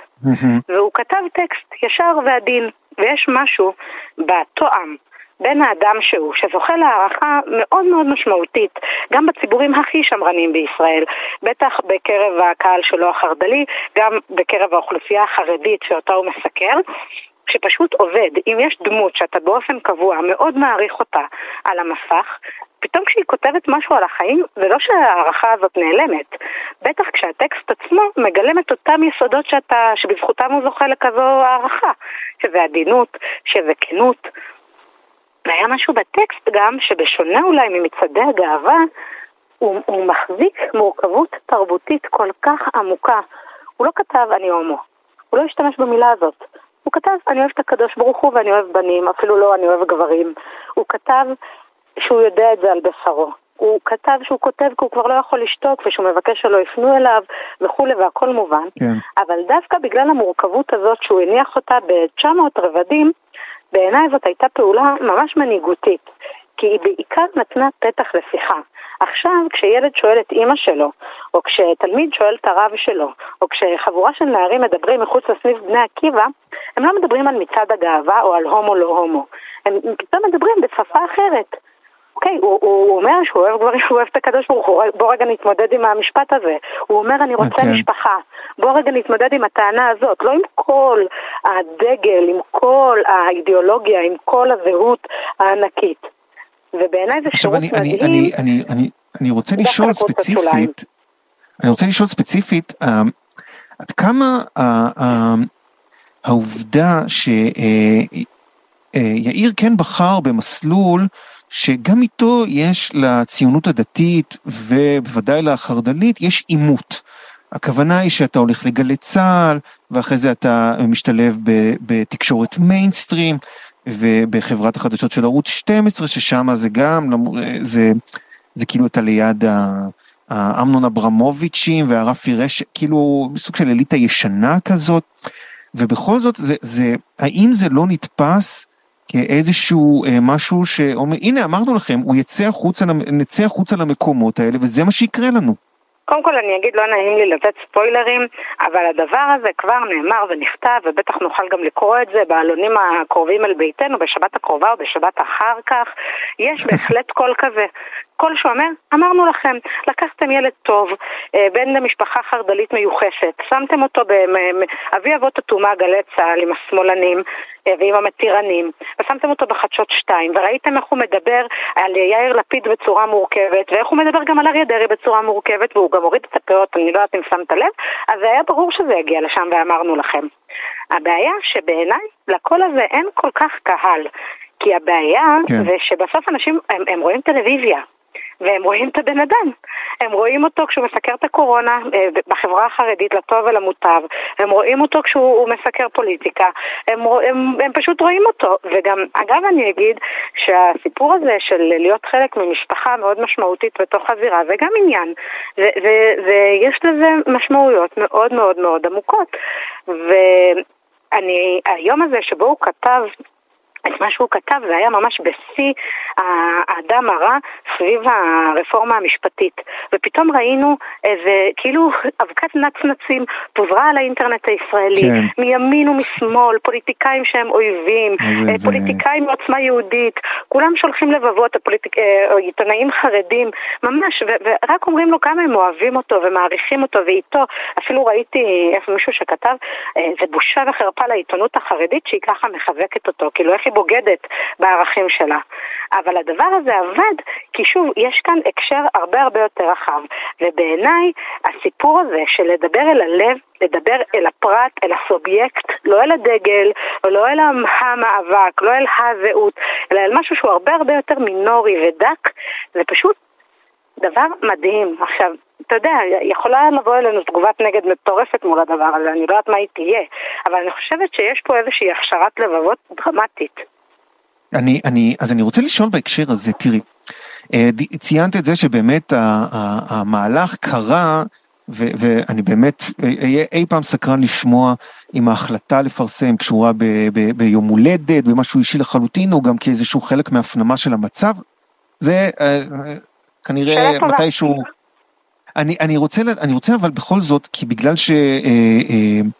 והוא 0.69 0.91
כתב 0.93 1.21
טקסט 1.33 1.83
ישר 1.83 2.17
ועדין, 2.25 2.69
ויש 2.97 3.25
משהו 3.29 3.73
בתואם 4.17 4.95
בין 5.39 5.61
האדם 5.61 5.95
שהוא, 6.01 6.33
שזוכה 6.33 6.75
להערכה 6.75 7.39
מאוד 7.57 7.85
מאוד 7.85 8.05
משמעותית, 8.05 8.79
גם 9.13 9.25
בציבורים 9.25 9.75
הכי 9.75 10.03
שמרניים 10.03 10.53
בישראל, 10.53 11.03
בטח 11.43 11.77
בקרב 11.87 12.33
הקהל 12.51 12.81
שלו 12.83 13.09
החרד"לי, 13.09 13.65
גם 13.97 14.11
בקרב 14.29 14.73
האוכלוסייה 14.73 15.23
החרדית 15.23 15.79
שאותה 15.83 16.13
הוא 16.13 16.25
מסקר, 16.25 16.75
שפשוט 17.49 17.93
עובד. 17.93 18.29
אם 18.47 18.57
יש 18.59 18.77
דמות 18.83 19.15
שאתה 19.15 19.39
באופן 19.39 19.79
קבוע 19.79 20.17
מאוד 20.21 20.57
מעריך 20.57 20.99
אותה 20.99 21.21
על 21.65 21.79
המסך, 21.79 22.39
פתאום 22.79 23.05
כשהיא 23.05 23.25
כותבת 23.25 23.67
משהו 23.67 23.95
על 23.95 24.03
החיים, 24.03 24.43
זה 24.55 24.67
לא 24.67 24.77
שההערכה 24.79 25.51
הזאת 25.51 25.77
נעלמת. 25.77 26.35
בטח 26.81 27.03
כשהטקסט 27.13 27.71
עצמו 27.71 28.01
מגלם 28.17 28.59
את 28.59 28.71
אותם 28.71 29.01
יסודות 29.03 29.45
שאתה, 29.45 29.91
שבזכותם 29.95 30.51
הוא 30.51 30.61
זוכה 30.63 30.87
לכזו 30.87 31.21
הערכה, 31.21 31.91
שזה 32.43 32.63
עדינות, 32.63 33.17
שזה 33.45 33.71
כנות. 33.81 34.27
והיה 35.47 35.67
משהו 35.67 35.93
בטקסט 35.93 36.49
גם, 36.51 36.77
שבשונה 36.79 37.39
אולי 37.43 37.69
ממצעדי 37.69 38.21
הגאווה, 38.21 38.77
הוא, 39.59 39.81
הוא 39.85 40.05
מחזיק 40.05 40.59
מורכבות 40.73 41.35
תרבותית 41.45 42.05
כל 42.05 42.29
כך 42.41 42.69
עמוקה. 42.75 43.19
הוא 43.77 43.87
לא 43.87 43.91
כתב 43.95 44.27
אני 44.35 44.49
הומו, 44.49 44.77
הוא 45.29 45.39
לא 45.39 45.43
השתמש 45.45 45.77
במילה 45.77 46.11
הזאת. 46.11 46.43
הוא 46.83 46.93
כתב 46.93 47.11
אני 47.27 47.39
אוהב 47.39 47.51
את 47.53 47.59
הקדוש 47.59 47.95
ברוך 47.97 48.17
הוא 48.17 48.31
ואני 48.35 48.51
אוהב 48.51 48.65
בנים, 48.71 49.07
אפילו 49.07 49.37
לא 49.37 49.55
אני 49.55 49.67
אוהב 49.67 49.87
גברים. 49.87 50.33
הוא 50.73 50.85
כתב 50.89 51.25
שהוא 51.99 52.21
יודע 52.21 52.53
את 52.53 52.59
זה 52.61 52.71
על 52.71 52.79
בשרו. 52.79 53.31
הוא 53.57 53.79
כתב 53.85 54.19
שהוא 54.23 54.39
כותב 54.39 54.65
כי 54.65 54.75
הוא 54.85 54.91
כבר 54.91 55.07
לא 55.07 55.13
יכול 55.13 55.41
לשתוק 55.41 55.85
ושהוא 55.85 56.05
מבקש 56.05 56.41
שלא 56.41 56.57
יפנו 56.57 56.97
אליו 56.97 57.23
וכולי 57.61 57.95
והכל 57.95 58.29
מובן. 58.29 58.67
כן. 58.79 59.23
אבל 59.23 59.39
דווקא 59.47 59.77
בגלל 59.77 60.09
המורכבות 60.09 60.73
הזאת 60.73 60.97
שהוא 61.01 61.21
הניח 61.21 61.55
אותה 61.55 61.77
ב-900 61.87 62.61
רבדים, 62.61 63.11
בעיניי 63.73 64.09
זאת 64.11 64.25
הייתה 64.25 64.49
פעולה 64.49 64.93
ממש 65.01 65.37
מנהיגותית. 65.37 66.09
כי 66.57 66.67
היא 66.67 66.79
בעיקר 66.83 67.25
נתנה 67.35 67.69
פתח 67.79 68.11
לשיחה. 68.15 68.59
עכשיו, 68.99 69.31
כשילד 69.53 69.95
שואל 69.95 70.19
את 70.19 70.31
אימא 70.31 70.55
שלו, 70.55 70.91
או 71.33 71.43
כשתלמיד 71.43 72.13
שואל 72.13 72.35
את 72.41 72.47
הרב 72.47 72.71
שלו, 72.75 73.09
או 73.41 73.49
כשחבורה 73.49 74.11
של 74.13 74.25
נערים 74.25 74.61
מדברים 74.61 75.01
מחוץ 75.01 75.23
לסניף 75.29 75.57
בני 75.57 75.79
עקיבא, 75.79 76.25
הם 76.77 76.85
לא 76.85 76.91
מדברים 77.01 77.27
על 77.27 77.35
מצעד 77.35 77.71
הגאווה 77.71 78.21
או 78.21 78.33
על 78.33 78.43
הומו 78.43 78.75
לא 78.75 78.85
הומו. 78.85 79.25
הם 79.65 79.73
פתאום 79.97 80.23
מדברים 80.25 80.55
בשפה 80.61 80.99
אחרת. 81.05 81.55
אוקיי, 82.19 82.37
הוא, 82.41 82.59
הוא 82.61 82.97
אומר 82.97 83.17
שהוא 83.23 83.43
אוהב 83.43 83.61
גברים, 83.61 83.79
הוא 83.89 83.97
אוהב 83.97 84.07
את 84.11 84.15
הקדוש 84.15 84.45
ברוך 84.49 84.67
הוא, 84.67 84.83
בוא 84.95 85.13
רגע 85.13 85.25
נתמודד 85.25 85.67
עם 85.71 85.85
המשפט 85.85 86.33
הזה. 86.33 86.55
הוא 86.87 86.97
אומר 86.97 87.15
אני 87.23 87.35
רוצה 87.35 87.49
okay. 87.49 87.59
אוקיי. 87.59 87.73
משפחה, 87.73 88.15
בוא 88.57 88.71
רגע 88.77 88.91
נתמודד 88.91 89.29
עם 89.31 89.43
הטענה 89.43 89.89
הזאת, 89.89 90.17
לא 90.21 90.31
עם 90.31 90.41
כל 90.55 90.99
הדגל, 91.45 92.23
עם 92.29 92.39
כל 92.51 92.99
האידיאולוגיה, 93.07 94.01
עם 94.01 94.13
כל 94.25 94.47
הזהות 94.51 95.07
הענקית. 95.39 96.01
ובעיניי 96.73 97.21
זה 97.23 97.29
שירות 97.35 97.57
מדהים. 97.57 97.71
אני, 97.75 97.99
אני, 98.01 98.31
אני, 98.39 98.63
אני, 98.69 98.89
אני 99.21 99.31
רוצה 99.31 99.55
לשאול 99.55 99.93
ספציפית, 99.93 100.83
אני 101.63 101.69
רוצה 101.69 101.85
לשאול 101.87 102.07
ספציפית, 102.09 102.73
uh, 102.83 102.87
עד 103.79 103.91
כמה 103.91 104.39
uh, 104.59 104.61
uh, 104.61 105.03
העובדה 106.23 107.01
שיאיר 107.07 108.31
כן 109.57 109.77
בחר 109.77 110.19
במסלול 110.19 111.07
שגם 111.49 112.01
איתו 112.01 112.45
יש 112.47 112.91
לציונות 112.93 113.67
הדתית 113.67 114.37
ובוודאי 114.45 115.41
לחרד"לית 115.41 116.21
יש 116.21 116.43
עימות. 116.47 117.01
הכוונה 117.51 117.99
היא 117.99 118.09
שאתה 118.09 118.39
הולך 118.39 118.65
לגלי 118.65 118.95
צה"ל 118.95 119.59
ואחרי 119.91 120.17
זה 120.17 120.31
אתה 120.31 120.75
משתלב 120.87 121.37
בתקשורת 121.81 122.57
מיינסטרים 122.57 123.37
ובחברת 123.87 124.75
החדשות 124.75 125.11
של 125.11 125.23
ערוץ 125.23 125.47
12 125.47 126.07
ששם 126.07 126.47
זה 126.53 126.69
גם, 126.69 127.09
זה, 127.61 127.91
זה 128.55 128.65
כאילו 128.65 128.85
אתה 128.85 129.01
ליד 129.01 129.43
האמנון 130.29 130.85
אברמוביצ'ים 130.85 131.85
והרפי 131.89 132.35
רשת, 132.35 132.65
כאילו 132.73 133.29
סוג 133.37 133.55
של 133.55 133.69
אליטה 133.69 133.95
ישנה 133.95 134.59
כזאת 134.59 135.03
ובכל 135.75 136.19
זאת 136.19 136.35
זה, 136.37 136.55
זה, 136.61 136.95
האם 137.19 137.53
זה 137.53 137.69
לא 137.69 137.87
נתפס 137.87 138.65
כאיזשהו 139.11 140.05
אה, 140.05 140.09
משהו 140.21 140.65
שאומר, 140.65 141.17
הנה 141.21 141.45
אמרנו 141.45 141.75
לכם, 141.75 141.99
הוא 142.05 142.15
יצא 142.15 142.43
החוצה, 142.43 142.85
נצא 143.21 143.43
החוצה 143.43 143.75
למקומות 143.79 144.39
האלה 144.39 144.57
וזה 144.61 144.83
מה 144.83 144.91
שיקרה 144.91 145.27
לנו. 145.35 145.53
קודם 146.09 146.23
כל 146.23 146.37
אני 146.37 146.55
אגיד, 146.57 146.75
לא 146.75 146.87
נעים 146.87 147.17
לי 147.17 147.29
לתת 147.29 147.53
ספוילרים, 147.65 148.27
אבל 148.61 148.85
הדבר 148.89 149.25
הזה 149.35 149.49
כבר 149.57 149.79
נאמר 149.79 150.25
ונכתב, 150.29 150.79
ובטח 150.85 151.15
נוכל 151.21 151.43
גם 151.51 151.63
לקרוא 151.63 151.97
את 152.01 152.07
זה 152.13 152.21
בעלונים 152.27 152.71
הקרובים 152.77 153.45
אל 153.45 153.53
ביתנו, 153.53 153.99
בשבת 153.99 154.35
הקרובה 154.35 154.71
או 154.71 154.77
בשבת 154.77 155.21
אחר 155.21 155.55
כך. 155.65 155.87
יש 156.39 156.65
בהחלט 156.65 157.11
קול 157.11 157.33
כזה. 157.37 157.65
קול 158.21 158.35
שאומר, 158.35 158.69
אמרנו 158.93 159.25
לכם, 159.25 159.57
לקחתם 159.87 160.31
ילד 160.31 160.51
טוב, 160.63 160.89
אה, 161.35 161.47
בן 161.53 161.69
למשפחה 161.73 162.19
חרד"לית 162.23 162.73
מיוחסת, 162.73 163.35
שמתם 163.49 163.83
אותו 163.83 164.01
באבי 164.05 165.15
אבות 165.15 165.37
הטומאה 165.37 165.75
גלי 165.75 166.01
צה"ל 166.15 166.41
עם 166.41 166.49
השמאלנים 166.51 167.23
אה, 167.67 167.73
ועם 167.79 167.95
המתירנים, 167.95 168.71
ושמתם 169.01 169.29
אותו 169.29 169.45
בחדשות 169.45 169.91
2, 169.91 170.31
וראיתם 170.35 170.77
איך 170.77 170.85
הוא 170.89 170.99
מדבר 170.99 171.45
על 171.75 171.95
יאיר 171.95 172.33
לפיד 172.33 172.63
בצורה 172.67 173.05
מורכבת, 173.05 173.71
ואיך 173.71 173.87
הוא 173.87 173.97
מדבר 173.97 174.19
גם 174.25 174.39
על 174.39 174.47
אריה 174.47 174.65
דרעי 174.65 174.87
בצורה 174.87 175.21
מורכבת, 175.21 175.77
והוא 175.77 175.91
גם 175.91 176.01
הוריד 176.01 176.21
את 176.29 176.35
הפאות, 176.35 176.69
אני 176.75 176.83
לא 176.83 176.87
יודעת 176.87 177.15
אם 177.15 177.21
שמת 177.29 177.51
לב, 177.51 177.73
אז 178.07 178.21
היה 178.21 178.43
ברור 178.47 178.71
שזה 178.71 178.93
יגיע 178.93 179.21
לשם 179.21 179.47
ואמרנו 179.51 179.95
לכם. 179.95 180.27
הבעיה 180.91 181.33
שבעיניי 181.41 182.05
לקול 182.27 182.61
הזה 182.63 182.81
אין 182.81 183.05
כל 183.13 183.31
כך 183.35 183.51
קהל, 183.63 184.07
כי 184.59 184.75
הבעיה 184.75 185.37
כן. 185.47 185.63
זה 185.65 185.75
שבסוף 185.79 186.29
אנשים, 186.29 186.59
הם, 186.69 186.83
הם 186.87 187.01
רואים 187.01 187.21
טלוויזיה, 187.21 187.79
והם 188.41 188.63
רואים 188.63 188.89
את 188.89 188.97
הבן 188.97 189.19
אדם. 189.19 189.51
הם 190.01 190.11
רואים 190.11 190.43
אותו 190.43 190.65
כשהוא 190.67 190.85
מסקר 190.85 191.13
את 191.13 191.23
הקורונה 191.23 191.79
אה, 191.93 192.07
בחברה 192.27 192.65
החרדית 192.65 193.13
לטוב 193.13 193.45
ולמוטב, 193.45 194.01
הם 194.39 194.49
רואים 194.49 194.81
אותו 194.81 195.01
כשהוא 195.03 195.49
מסקר 195.49 195.89
פוליטיקה, 195.93 196.45
הם, 196.87 196.99
הם, 197.01 197.57
הם 197.63 197.73
פשוט 197.73 198.01
רואים 198.01 198.23
אותו. 198.25 198.57
וגם, 198.63 199.05
אגב 199.13 199.45
אני 199.49 199.69
אגיד 199.69 199.99
שהסיפור 200.45 201.13
הזה 201.13 201.35
של 201.39 201.61
להיות 201.61 202.05
חלק 202.05 202.37
ממשפחה 202.37 202.97
מאוד 202.97 203.21
משמעותית 203.21 203.73
בתוך 203.81 204.03
הזירה 204.09 204.39
זה 204.47 204.53
גם 204.61 204.69
עניין, 204.83 205.13
ויש 205.57 206.79
לזה 206.83 207.09
משמעויות 207.27 207.97
מאוד 207.97 208.33
מאוד 208.33 208.59
מאוד 208.59 208.85
עמוקות. 208.85 209.37
ואני, 209.87 211.61
היום 211.65 212.01
הזה 212.01 212.17
שבו 212.21 212.45
הוא 212.45 212.57
כתב 212.61 213.01
את 213.89 214.01
מה 214.01 214.11
שהוא 214.11 214.27
כתב, 214.31 214.61
זה 214.67 214.77
היה 214.77 214.89
ממש 214.89 215.21
בשיא 215.21 215.73
האדם 216.67 217.09
הרע 217.09 217.37
סביב 217.77 218.01
הרפורמה 218.05 218.97
המשפטית. 218.97 219.61
ופתאום 219.93 220.31
ראינו 220.35 220.77
איזה, 221.03 221.49
כאילו, 221.57 221.89
אבקת 222.21 222.55
נצנצים 222.55 223.25
פוזרה 223.53 223.89
על 223.89 223.97
האינטרנט 223.97 224.49
הישראלי, 224.49 225.01
כן. 225.01 225.41
מימין 225.41 225.89
ומשמאל, 225.89 226.57
פוליטיקאים 226.63 227.25
שהם 227.25 227.49
אויבים, 227.51 228.15
זה, 228.45 228.51
אה, 228.51 228.57
פוליטיקאים 228.63 229.23
זה... 229.23 229.29
מעוצמה 229.29 229.61
יהודית, 229.61 230.19
כולם 230.47 230.73
שולחים 230.75 231.11
לבבות, 231.11 231.55
הפוליטיק... 231.55 231.97
אה, 231.97 232.37
עיתונאים 232.37 232.91
חרדים, 232.91 233.49
ממש, 233.83 234.23
ו- 234.27 234.43
ורק 234.45 234.87
אומרים 234.87 235.11
לו 235.11 235.21
כמה 235.21 235.41
הם 235.41 235.55
אוהבים 235.55 235.95
אותו 235.95 236.21
ומעריכים 236.23 236.81
אותו 236.81 236.99
ואיתו, 237.05 237.39
אפילו 237.79 238.05
ראיתי 238.05 238.71
איפה 238.75 238.91
מישהו 238.91 239.13
שכתב, 239.13 239.55
אה, 239.97 240.11
זה 240.19 240.25
בושה 240.31 240.63
וחרפה 240.69 241.07
לעיתונות 241.07 241.57
החרדית 241.57 242.03
שהיא 242.07 242.21
ככה 242.27 242.47
מחזקת 242.47 243.07
אותו, 243.07 243.29
כאילו 243.33 243.53
איך 243.53 243.61
היא 243.65 243.73
בוגדת 243.79 244.27
בערכים 244.59 245.09
שלה. 245.09 245.39
אבל 245.93 246.17
הדבר 246.17 246.49
הזה 246.57 246.71
עבד, 246.75 247.17
כי 247.53 247.63
שוב, 247.65 247.91
יש 247.97 248.21
כאן 248.23 248.37
הקשר 248.45 248.83
הרבה 248.95 249.21
הרבה 249.21 249.39
יותר 249.39 249.63
רחב, 249.71 250.01
ובעיניי 250.41 251.11
הסיפור 251.45 251.99
הזה 251.99 252.23
של 252.27 252.43
לדבר 252.43 252.81
אל 252.91 253.01
הלב, 253.01 253.37
לדבר 253.61 253.97
אל 254.15 254.25
הפרט, 254.25 254.71
אל 254.83 254.91
הסובייקט, 254.93 255.71
לא 255.85 256.03
אל 256.03 256.11
הדגל, 256.11 256.71
לא 257.07 257.27
אל 257.27 257.39
המאבק, 257.39 258.61
לא 258.61 258.71
אל 258.71 258.85
הזהות, 258.99 259.53
אלא 259.91 259.99
אל 259.99 260.11
משהו 260.19 260.35
שהוא 260.35 260.51
הרבה 260.51 260.75
הרבה 260.75 260.93
יותר 260.93 261.19
מינורי 261.19 261.87
ודק, 261.87 262.29
זה 262.73 262.81
פשוט 262.87 263.15
דבר 263.99 264.27
מדהים. 264.43 264.97
עכשיו, 265.01 265.31
אתה 265.67 265.75
יודע, 265.75 265.91
יכולה 266.21 266.71
לבוא 266.71 266.95
אלינו 266.97 267.23
תגובת 267.23 267.61
נגד 267.61 267.81
מטורפת 267.91 268.45
מול 268.45 268.59
הדבר 268.59 268.91
הזה, 268.95 269.11
אני 269.11 269.19
לא 269.19 269.33
יודעת 269.33 269.49
מה 269.49 269.57
היא 269.57 269.67
תהיה, 269.73 270.01
אבל 270.47 270.55
אני 270.55 270.71
חושבת 270.71 271.13
שיש 271.13 271.41
פה 271.45 271.57
איזושהי 271.57 271.87
הכשרת 271.91 272.39
לבבות 272.39 272.77
דרמטית. 273.05 273.55
אני, 274.55 274.81
אני, 274.85 275.15
אז 275.19 275.31
אני 275.31 275.41
רוצה 275.41 275.61
לשאול 275.61 275.89
בהקשר 275.89 276.23
הזה, 276.27 276.53
תראי, 276.53 276.79
אה, 277.53 277.69
ציינת 277.99 278.35
את 278.35 278.45
זה 278.45 278.55
שבאמת 278.55 279.13
המהלך 279.89 280.55
קרה, 280.55 281.23
ו, 281.69 281.85
ואני 281.97 282.41
באמת 282.41 282.83
אהיה 283.21 283.45
אי 283.51 283.65
פעם 283.69 283.83
סקרן 283.83 284.21
לשמוע 284.21 284.73
אם 285.15 285.29
ההחלטה 285.29 285.81
לפרסם 285.81 286.37
קשורה 286.37 286.73
ב, 286.73 286.83
ב, 287.13 287.31
ביום 287.37 287.67
הולדת, 287.67 288.23
במשהו 288.23 288.59
אישי 288.59 288.77
לחלוטין, 288.77 289.33
או 289.33 289.41
גם 289.41 289.57
כאיזשהו 289.57 290.01
חלק 290.01 290.31
מהפנמה 290.31 290.77
של 290.77 290.93
המצב. 290.93 291.33
זה 291.99 292.29
אה, 292.39 292.61
כנראה 293.43 293.91
מתישהו... 294.01 294.55
אני, 295.55 295.75
אני, 295.79 295.97
רוצה, 295.97 296.21
אני 296.21 296.53
רוצה 296.53 296.75
אבל 296.75 296.89
בכל 296.89 297.21
זאת, 297.21 297.47
כי 297.53 297.65
בגלל 297.65 297.95
שהתקופה 297.95 299.31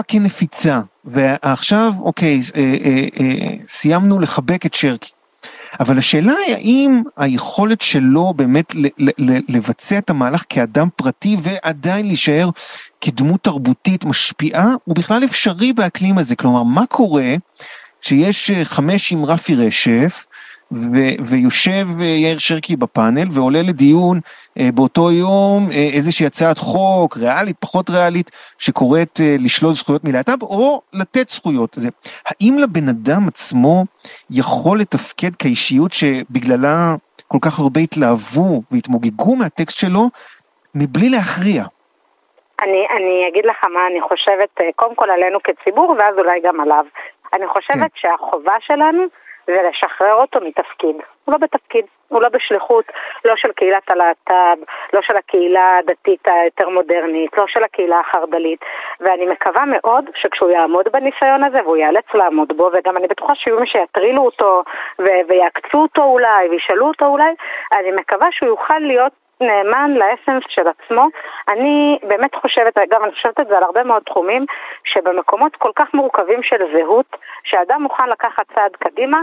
אה, 0.00 0.04
כן 0.08 0.22
נפיצה, 0.22 0.80
ועכשיו, 1.04 1.92
אוקיי, 2.00 2.40
אה, 2.56 2.76
אה, 2.84 3.06
אה, 3.20 3.54
סיימנו 3.68 4.18
לחבק 4.18 4.66
את 4.66 4.74
שרקי. 4.74 5.10
אבל 5.80 5.98
השאלה 5.98 6.32
היא 6.46 6.54
האם 6.54 7.02
היכולת 7.16 7.80
שלו 7.80 8.32
באמת 8.36 8.74
לבצע 9.48 9.98
את 9.98 10.10
המהלך 10.10 10.44
כאדם 10.48 10.88
פרטי 10.96 11.36
ועדיין 11.42 12.06
להישאר 12.06 12.50
כדמות 13.00 13.42
תרבותית 13.42 14.04
משפיעה, 14.04 14.74
הוא 14.84 14.96
בכלל 14.96 15.24
אפשרי 15.24 15.72
באקלים 15.72 16.18
הזה. 16.18 16.36
כלומר, 16.36 16.62
מה 16.62 16.86
קורה 16.86 17.34
כשיש 18.00 18.50
אה, 18.50 18.64
חמש 18.64 19.12
עם 19.12 19.24
רפי 19.24 19.54
רשף, 19.54 20.26
ו- 20.72 21.16
ויושב 21.24 21.86
אה, 22.00 22.04
יאיר 22.04 22.38
שרקי 22.38 22.76
בפאנל 22.76 23.28
ועולה 23.30 23.62
לדיון 23.62 24.18
אה, 24.58 24.68
באותו 24.74 25.12
יום 25.12 25.62
אה, 25.72 25.90
איזושהי 25.94 26.26
הצעת 26.26 26.58
חוק 26.58 27.16
ריאלית, 27.16 27.56
פחות 27.60 27.90
ריאלית, 27.90 28.30
שקוראת 28.58 29.20
אה, 29.20 29.36
לשלול 29.44 29.72
זכויות 29.72 30.04
מלהט"ב 30.04 30.42
או 30.42 30.80
לתת 30.92 31.28
זכויות. 31.28 31.74
זה, 31.74 31.88
האם 32.26 32.56
לבן 32.62 32.88
אדם 32.88 33.28
עצמו 33.28 33.84
יכול 34.30 34.80
לתפקד 34.80 35.36
כאישיות 35.36 35.92
שבגללה 35.92 36.94
כל 37.28 37.38
כך 37.42 37.58
הרבה 37.58 37.80
התלהבו 37.80 38.62
והתמוגגו 38.70 39.36
מהטקסט 39.36 39.78
שלו 39.78 40.04
מבלי 40.74 41.08
להכריע? 41.08 41.64
אני, 42.62 42.86
אני 42.96 43.28
אגיד 43.28 43.44
לך 43.44 43.64
מה 43.64 43.80
אני 43.90 44.00
חושבת, 44.00 44.48
אה, 44.60 44.66
קודם 44.76 44.94
כל 44.94 45.10
עלינו 45.10 45.38
כציבור 45.44 45.96
ואז 45.98 46.14
אולי 46.18 46.40
גם 46.44 46.60
עליו. 46.60 46.84
אני 47.32 47.46
חושבת 47.46 47.92
כן. 47.92 48.00
שהחובה 48.00 48.54
שלנו 48.60 49.02
ולשחרר 49.48 50.14
אותו 50.14 50.40
מתפקיד. 50.40 50.96
הוא 51.24 51.32
לא 51.32 51.38
בתפקיד, 51.38 51.84
הוא 52.08 52.22
לא 52.22 52.28
בשליחות, 52.28 52.84
לא 53.24 53.34
של 53.36 53.52
קהילת 53.52 53.90
הלהט"ב, 53.90 54.58
לא 54.92 55.00
של 55.02 55.16
הקהילה 55.16 55.78
הדתית 55.78 56.28
היותר 56.28 56.68
מודרנית, 56.68 57.38
לא 57.38 57.44
של 57.46 57.64
הקהילה 57.64 58.00
החרד"לית, 58.00 58.60
ואני 59.00 59.26
מקווה 59.26 59.64
מאוד 59.64 60.04
שכשהוא 60.14 60.50
יעמוד 60.50 60.88
בניסיון 60.92 61.44
הזה, 61.44 61.58
והוא 61.62 61.76
ייאלץ 61.76 62.04
לעמוד 62.14 62.56
בו, 62.56 62.70
וגם 62.72 62.96
אני 62.96 63.06
בטוחה 63.06 63.34
שיהיו 63.34 63.60
מי 63.60 63.66
שיטרילו 63.66 64.22
אותו 64.22 64.62
ו- 64.98 65.22
ויעקצו 65.28 65.82
אותו 65.82 66.02
אולי, 66.02 66.48
וישאלו 66.48 66.86
אותו 66.88 67.06
אולי, 67.06 67.34
אני 67.72 67.90
מקווה 67.90 68.28
שהוא 68.32 68.48
יוכל 68.48 68.78
להיות 68.78 69.12
נאמן 69.40 69.94
לאסנס 69.94 70.42
של 70.48 70.62
עצמו. 70.68 71.06
אני 71.48 71.98
באמת 72.02 72.34
חושבת, 72.34 72.78
אגב, 72.78 73.02
אני 73.02 73.12
חושבת 73.12 73.40
את 73.40 73.46
זה 73.48 73.56
על 73.56 73.62
הרבה 73.62 73.84
מאוד 73.84 74.02
תחומים, 74.02 74.46
שבמקומות 74.84 75.56
כל 75.56 75.70
כך 75.76 75.94
מורכבים 75.94 76.42
של 76.42 76.56
זהות, 76.72 77.16
שאדם 77.44 77.82
מוכן 77.82 78.08
לקחת 78.08 78.46
צעד 78.54 78.76
קדימה, 78.76 79.18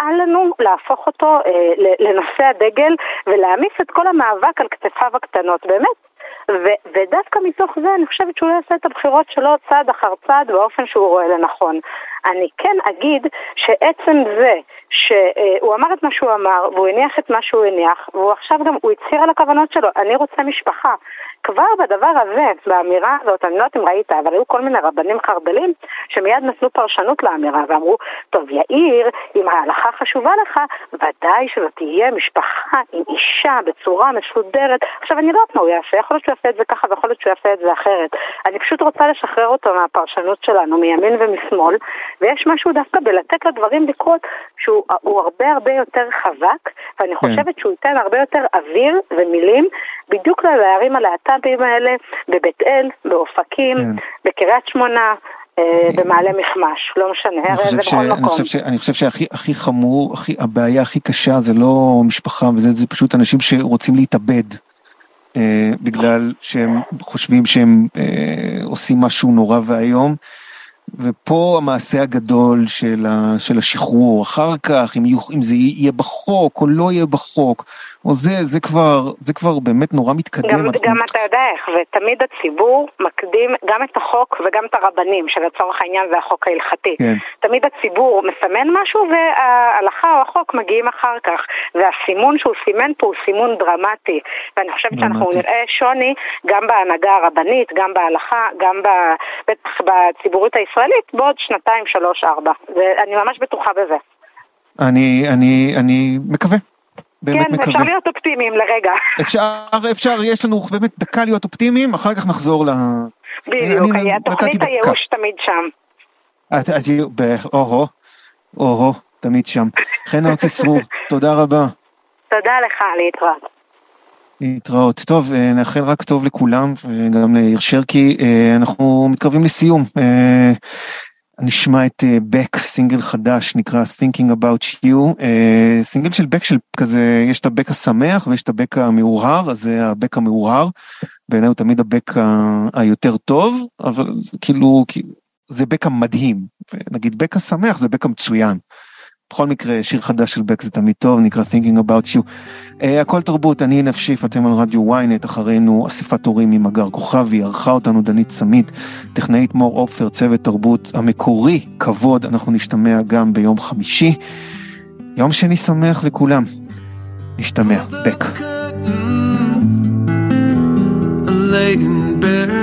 אל 0.00 0.22
לנו 0.22 0.52
להפוך 0.58 1.06
אותו 1.06 1.36
אה, 1.46 1.72
לנושא 1.98 2.44
הדגל 2.44 2.94
ולהעמיס 3.26 3.72
את 3.80 3.90
כל 3.90 4.06
המאבק 4.06 4.60
על 4.60 4.66
כתפיו 4.70 5.10
הקטנות. 5.14 5.66
באמת, 5.66 5.96
ו- 6.50 6.88
ודווקא 6.94 7.38
מתוך 7.44 7.70
זה 7.82 7.94
אני 7.94 8.06
חושבת 8.06 8.36
שהוא 8.36 8.50
יעשה 8.50 8.74
את 8.74 8.86
הבחירות 8.86 9.26
שלו 9.30 9.50
צעד 9.68 9.90
אחר 9.90 10.12
צעד 10.26 10.46
באופן 10.46 10.86
שהוא 10.86 11.08
רואה 11.08 11.28
לנכון. 11.28 11.80
אני 12.24 12.48
כן 12.58 12.76
אגיד 12.90 13.26
שעצם 13.56 14.16
זה 14.40 14.54
שהוא 14.90 15.74
אמר 15.74 15.92
את 15.92 16.02
מה 16.02 16.08
שהוא 16.12 16.34
אמר 16.34 16.68
והוא 16.74 16.88
הניח 16.88 17.18
את 17.18 17.30
מה 17.30 17.38
שהוא 17.42 17.64
הניח 17.64 18.08
והוא 18.14 18.32
עכשיו 18.32 18.58
גם, 18.64 18.74
הוא 18.82 18.92
הצהיר 18.92 19.22
על 19.22 19.30
הכוונות 19.30 19.72
שלו, 19.72 19.88
אני 19.96 20.16
רוצה 20.16 20.42
משפחה. 20.42 20.94
כבר 21.42 21.72
בדבר 21.78 22.12
הזה, 22.22 22.46
באמירה 22.66 23.16
הזאת, 23.22 23.44
אני 23.44 23.52
לא 23.52 23.56
יודעת 23.56 23.76
אם 23.76 23.88
ראית, 23.88 24.12
אבל 24.12 24.32
היו 24.32 24.46
כל 24.46 24.60
מיני 24.60 24.78
רבנים 24.82 25.16
חרד"לים 25.26 25.72
שמיד 26.08 26.44
נתנו 26.44 26.70
פרשנות 26.70 27.22
לאמירה 27.22 27.60
ואמרו, 27.68 27.96
טוב 28.30 28.50
יאיר, 28.50 29.10
אם 29.36 29.48
ההלכה 29.48 29.92
חשובה 29.92 30.30
לך, 30.42 30.60
ודאי 30.92 31.48
שזאת 31.54 31.72
תהיה 31.74 32.10
משפחה 32.10 32.80
עם 32.92 33.02
אישה 33.08 33.58
בצורה 33.66 34.10
מסודרת. 34.12 34.80
עכשיו 35.02 35.18
אני 35.18 35.32
לא 35.32 35.38
יודעת 35.38 35.56
מה 35.56 35.60
הוא 35.60 35.68
יעשה, 35.68 35.96
יכול 35.98 36.14
להיות 36.14 36.24
שהוא 36.24 36.34
יעשה 36.36 36.48
את 36.48 36.56
זה 36.56 36.64
ככה 36.64 36.86
ויכול 36.90 37.10
להיות 37.10 37.20
שהוא 37.20 37.30
יעשה 37.30 37.52
את 37.52 37.58
זה 37.58 37.72
אחרת. 37.72 38.10
אני 38.46 38.58
פשוט 38.58 38.82
רוצה 38.82 39.08
לשחרר 39.08 39.46
אותו 39.46 39.74
מהפרשנות 39.74 40.38
שלנו, 40.44 40.78
מימין 40.78 41.16
ומשמאל, 41.20 41.76
ויש 42.20 42.46
משהו 42.46 42.72
דווקא 42.72 43.00
בלתת 43.04 43.44
לדברים 43.44 43.88
לקרות 43.88 44.20
שהוא 44.58 45.20
הרבה 45.20 45.52
הרבה 45.52 45.72
יותר 45.72 46.08
חזק, 46.10 46.70
ואני 47.00 47.14
כן. 47.16 47.28
חושבת 47.28 47.58
שהוא 47.58 47.70
ייתן 47.70 47.96
הרבה 47.96 48.18
יותר 48.18 48.44
אוויר 48.54 49.00
ומילים 49.10 49.68
בדיוק 50.08 50.44
לערים 50.44 50.96
הלהט"בים 51.32 51.62
האלה, 51.62 51.90
בבית 52.28 52.62
אל, 52.66 52.88
באופקים, 53.04 53.76
כן. 53.76 53.94
בקריית 54.24 54.64
שמונה. 54.66 55.14
אה, 55.58 55.88
במעלה 55.94 56.30
מחמש, 56.30 56.92
לא 56.96 57.12
משנה, 57.12 57.54
הרי 57.54 57.70
זה 57.70 57.76
בכל 57.76 57.96
מקום. 57.96 58.24
חושב 58.24 58.44
ש, 58.44 58.56
אני 58.56 58.78
חושב 58.78 58.92
שהכי 58.92 59.54
חמור, 59.54 60.12
הכי, 60.12 60.34
הבעיה 60.38 60.82
הכי 60.82 61.00
קשה 61.00 61.40
זה 61.40 61.54
לא 61.54 62.02
משפחה, 62.04 62.46
וזה 62.56 62.72
זה 62.72 62.86
פשוט 62.86 63.14
אנשים 63.14 63.40
שרוצים 63.40 63.94
להתאבד. 63.94 64.42
אה, 65.36 65.70
בגלל 65.80 66.32
שהם 66.40 66.80
חושבים 67.00 67.46
שהם 67.46 67.86
אה, 67.96 68.64
עושים 68.64 69.00
משהו 69.00 69.30
נורא 69.32 69.60
ואיום. 69.64 70.14
ופה 70.98 71.54
המעשה 71.62 72.02
הגדול 72.02 72.66
של, 72.66 73.06
ה, 73.06 73.34
של 73.38 73.58
השחרור, 73.58 74.22
אחר 74.22 74.56
כך 74.62 74.96
אם, 74.96 75.06
יוכ, 75.06 75.30
אם 75.30 75.42
זה 75.42 75.54
יהיה 75.54 75.92
בחוק 75.92 76.60
או 76.60 76.66
לא 76.66 76.92
יהיה 76.92 77.06
בחוק, 77.06 77.64
או 78.04 78.14
זה, 78.14 78.44
זה 78.52 78.60
כבר, 78.60 79.00
זה 79.20 79.32
כבר 79.34 79.58
באמת 79.58 79.94
נורא 79.94 80.14
מתקדם. 80.14 80.48
גם, 80.48 80.64
גם 80.82 80.96
אתה 81.10 81.18
יודע 81.24 81.44
איך, 81.52 81.68
ותמיד 81.74 82.18
הציבור 82.22 82.88
מקדים 83.00 83.50
גם 83.70 83.82
את 83.82 83.96
החוק 83.96 84.40
וגם 84.44 84.64
את 84.64 84.74
הרבנים, 84.74 85.24
שלצורך 85.28 85.76
העניין 85.80 86.04
זה 86.12 86.18
החוק 86.18 86.48
ההלכתי. 86.48 86.96
כן. 86.98 87.14
תמיד 87.40 87.62
הציבור 87.66 88.22
מסמן 88.22 88.68
משהו 88.82 89.00
וההלכה 89.10 90.16
או 90.16 90.22
החוק 90.22 90.54
מגיעים 90.54 90.88
אחר 90.88 91.16
כך, 91.24 91.40
והסימון 91.74 92.38
שהוא 92.38 92.54
סימן 92.64 92.90
פה 92.98 93.06
הוא 93.06 93.14
סימון 93.24 93.50
דרמטי, 93.58 94.20
ואני 94.56 94.72
חושבת 94.72 94.92
דרמטי. 94.92 95.08
שאנחנו 95.08 95.30
נראה 95.30 95.62
שוני 95.78 96.14
גם 96.46 96.62
בהנהגה 96.66 97.12
הרבנית, 97.16 97.68
גם 97.74 97.94
בהלכה, 97.94 98.46
גם 98.60 98.76
בטח 99.48 99.70
בציבוריות 99.86 100.56
הישראלית, 100.56 101.06
בעוד 101.14 101.36
שנתיים, 101.38 101.84
שלוש, 101.86 102.24
ארבע. 102.24 102.52
ואני 102.76 103.14
ממש 103.24 103.38
בטוחה 103.38 103.70
בזה. 103.72 103.96
אני, 104.80 105.24
אני, 105.34 105.74
אני 105.80 106.18
מקווה. 106.30 106.71
באמת 107.22 107.46
כן, 107.46 107.52
מקווה. 107.52 107.64
כן, 107.64 107.70
אפשר 107.70 107.84
להיות 107.84 108.06
אופטימיים 108.06 108.52
לרגע. 108.52 108.90
אפשר, 109.20 109.66
אפשר, 109.90 110.22
יש 110.24 110.44
לנו 110.44 110.60
באמת 110.60 110.90
דקה 110.98 111.24
להיות 111.24 111.44
אופטימיים, 111.44 111.94
אחר 111.94 112.14
כך 112.14 112.26
נחזור 112.26 112.66
ל... 112.66 112.70
בדיוק, 113.48 113.82
תוכנית 114.24 114.62
הייאוש 114.62 115.08
תמיד 115.10 115.34
שם. 115.46 115.68
או-הו, 117.52 117.86
או-הו, 118.56 118.92
תמיד 119.20 119.46
שם. 119.46 119.64
חן 120.06 120.26
ארצי 120.26 120.48
סרור, 120.48 120.80
תודה 121.10 121.34
רבה. 121.34 121.64
תודה 122.28 122.52
לך, 122.66 122.84
להתראות. 122.96 123.52
להתראות. 124.40 125.00
טוב, 125.06 125.32
אה, 125.34 125.52
נאחל 125.52 125.80
רק 125.80 126.02
טוב 126.02 126.24
לכולם, 126.24 126.74
וגם 126.84 127.36
לעיר 127.36 127.58
שרקי. 127.58 128.16
אה, 128.20 128.56
אנחנו 128.56 129.08
מתקרבים 129.10 129.44
לסיום. 129.44 129.84
אה, 131.40 131.44
נשמע 131.44 131.86
את 131.86 132.04
בק, 132.30 132.58
סינגל 132.58 133.00
חדש 133.00 133.56
נקרא 133.56 133.84
Thinking 133.84 134.32
About 134.32 134.86
You, 134.86 135.22
סינגל 135.82 136.12
של 136.12 136.26
בק 136.26 136.44
של 136.44 136.58
כזה, 136.76 137.26
יש 137.30 137.40
את 137.40 137.46
הבק 137.46 137.70
השמח 137.70 138.26
ויש 138.26 138.42
את 138.42 138.48
הבק 138.48 138.78
המאורהר, 138.78 139.50
אז 139.50 139.60
זה 139.60 139.86
הבק 139.86 140.18
המאורהר, 140.18 140.68
בעיניי 141.28 141.48
הוא 141.48 141.54
תמיד 141.54 141.80
הבק 141.80 142.14
היותר 142.74 143.16
טוב, 143.16 143.66
אבל 143.80 144.12
כאילו, 144.40 144.84
זה 145.50 145.66
בק 145.66 145.86
המדהים, 145.86 146.46
נגיד 146.90 147.18
בק 147.18 147.36
השמח 147.36 147.78
זה 147.78 147.88
בק 147.88 148.04
המצוין. 148.04 148.58
בכל 149.32 149.46
מקרה, 149.46 149.82
שיר 149.82 150.00
חדש 150.00 150.34
של 150.34 150.42
בק 150.42 150.62
זה 150.62 150.70
תמיד 150.70 150.94
טוב, 150.98 151.20
נקרא 151.20 151.42
Thinking 151.42 151.78
About 151.78 152.16
You. 152.16 152.20
Uh, 152.78 152.84
הכל 153.00 153.22
תרבות, 153.22 153.62
אני 153.62 153.82
נפשיף, 153.82 154.24
אתם 154.24 154.46
על 154.46 154.52
רדיו 154.52 154.94
ynet, 154.94 155.24
אחרינו 155.24 155.86
אספת 155.86 156.26
הורים 156.26 156.50
ממגר 156.50 156.90
כוכבי, 156.90 157.42
ערכה 157.42 157.70
אותנו 157.70 158.02
דנית 158.02 158.30
סמית, 158.30 158.70
טכנאית 159.12 159.54
מור 159.54 159.80
אופפר, 159.80 160.08
צוות 160.08 160.44
תרבות 160.44 160.90
המקורי, 160.94 161.66
כבוד, 161.78 162.24
אנחנו 162.24 162.52
נשתמע 162.52 163.02
גם 163.02 163.32
ביום 163.32 163.58
חמישי. 163.58 164.14
יום 165.16 165.32
שני 165.32 165.56
שמח 165.56 166.04
לכולם. 166.04 166.44
נשתמע, 167.38 167.84
בק. 168.04 168.24
Lay 171.52 171.76
in 171.86 172.20
bed 172.22 172.61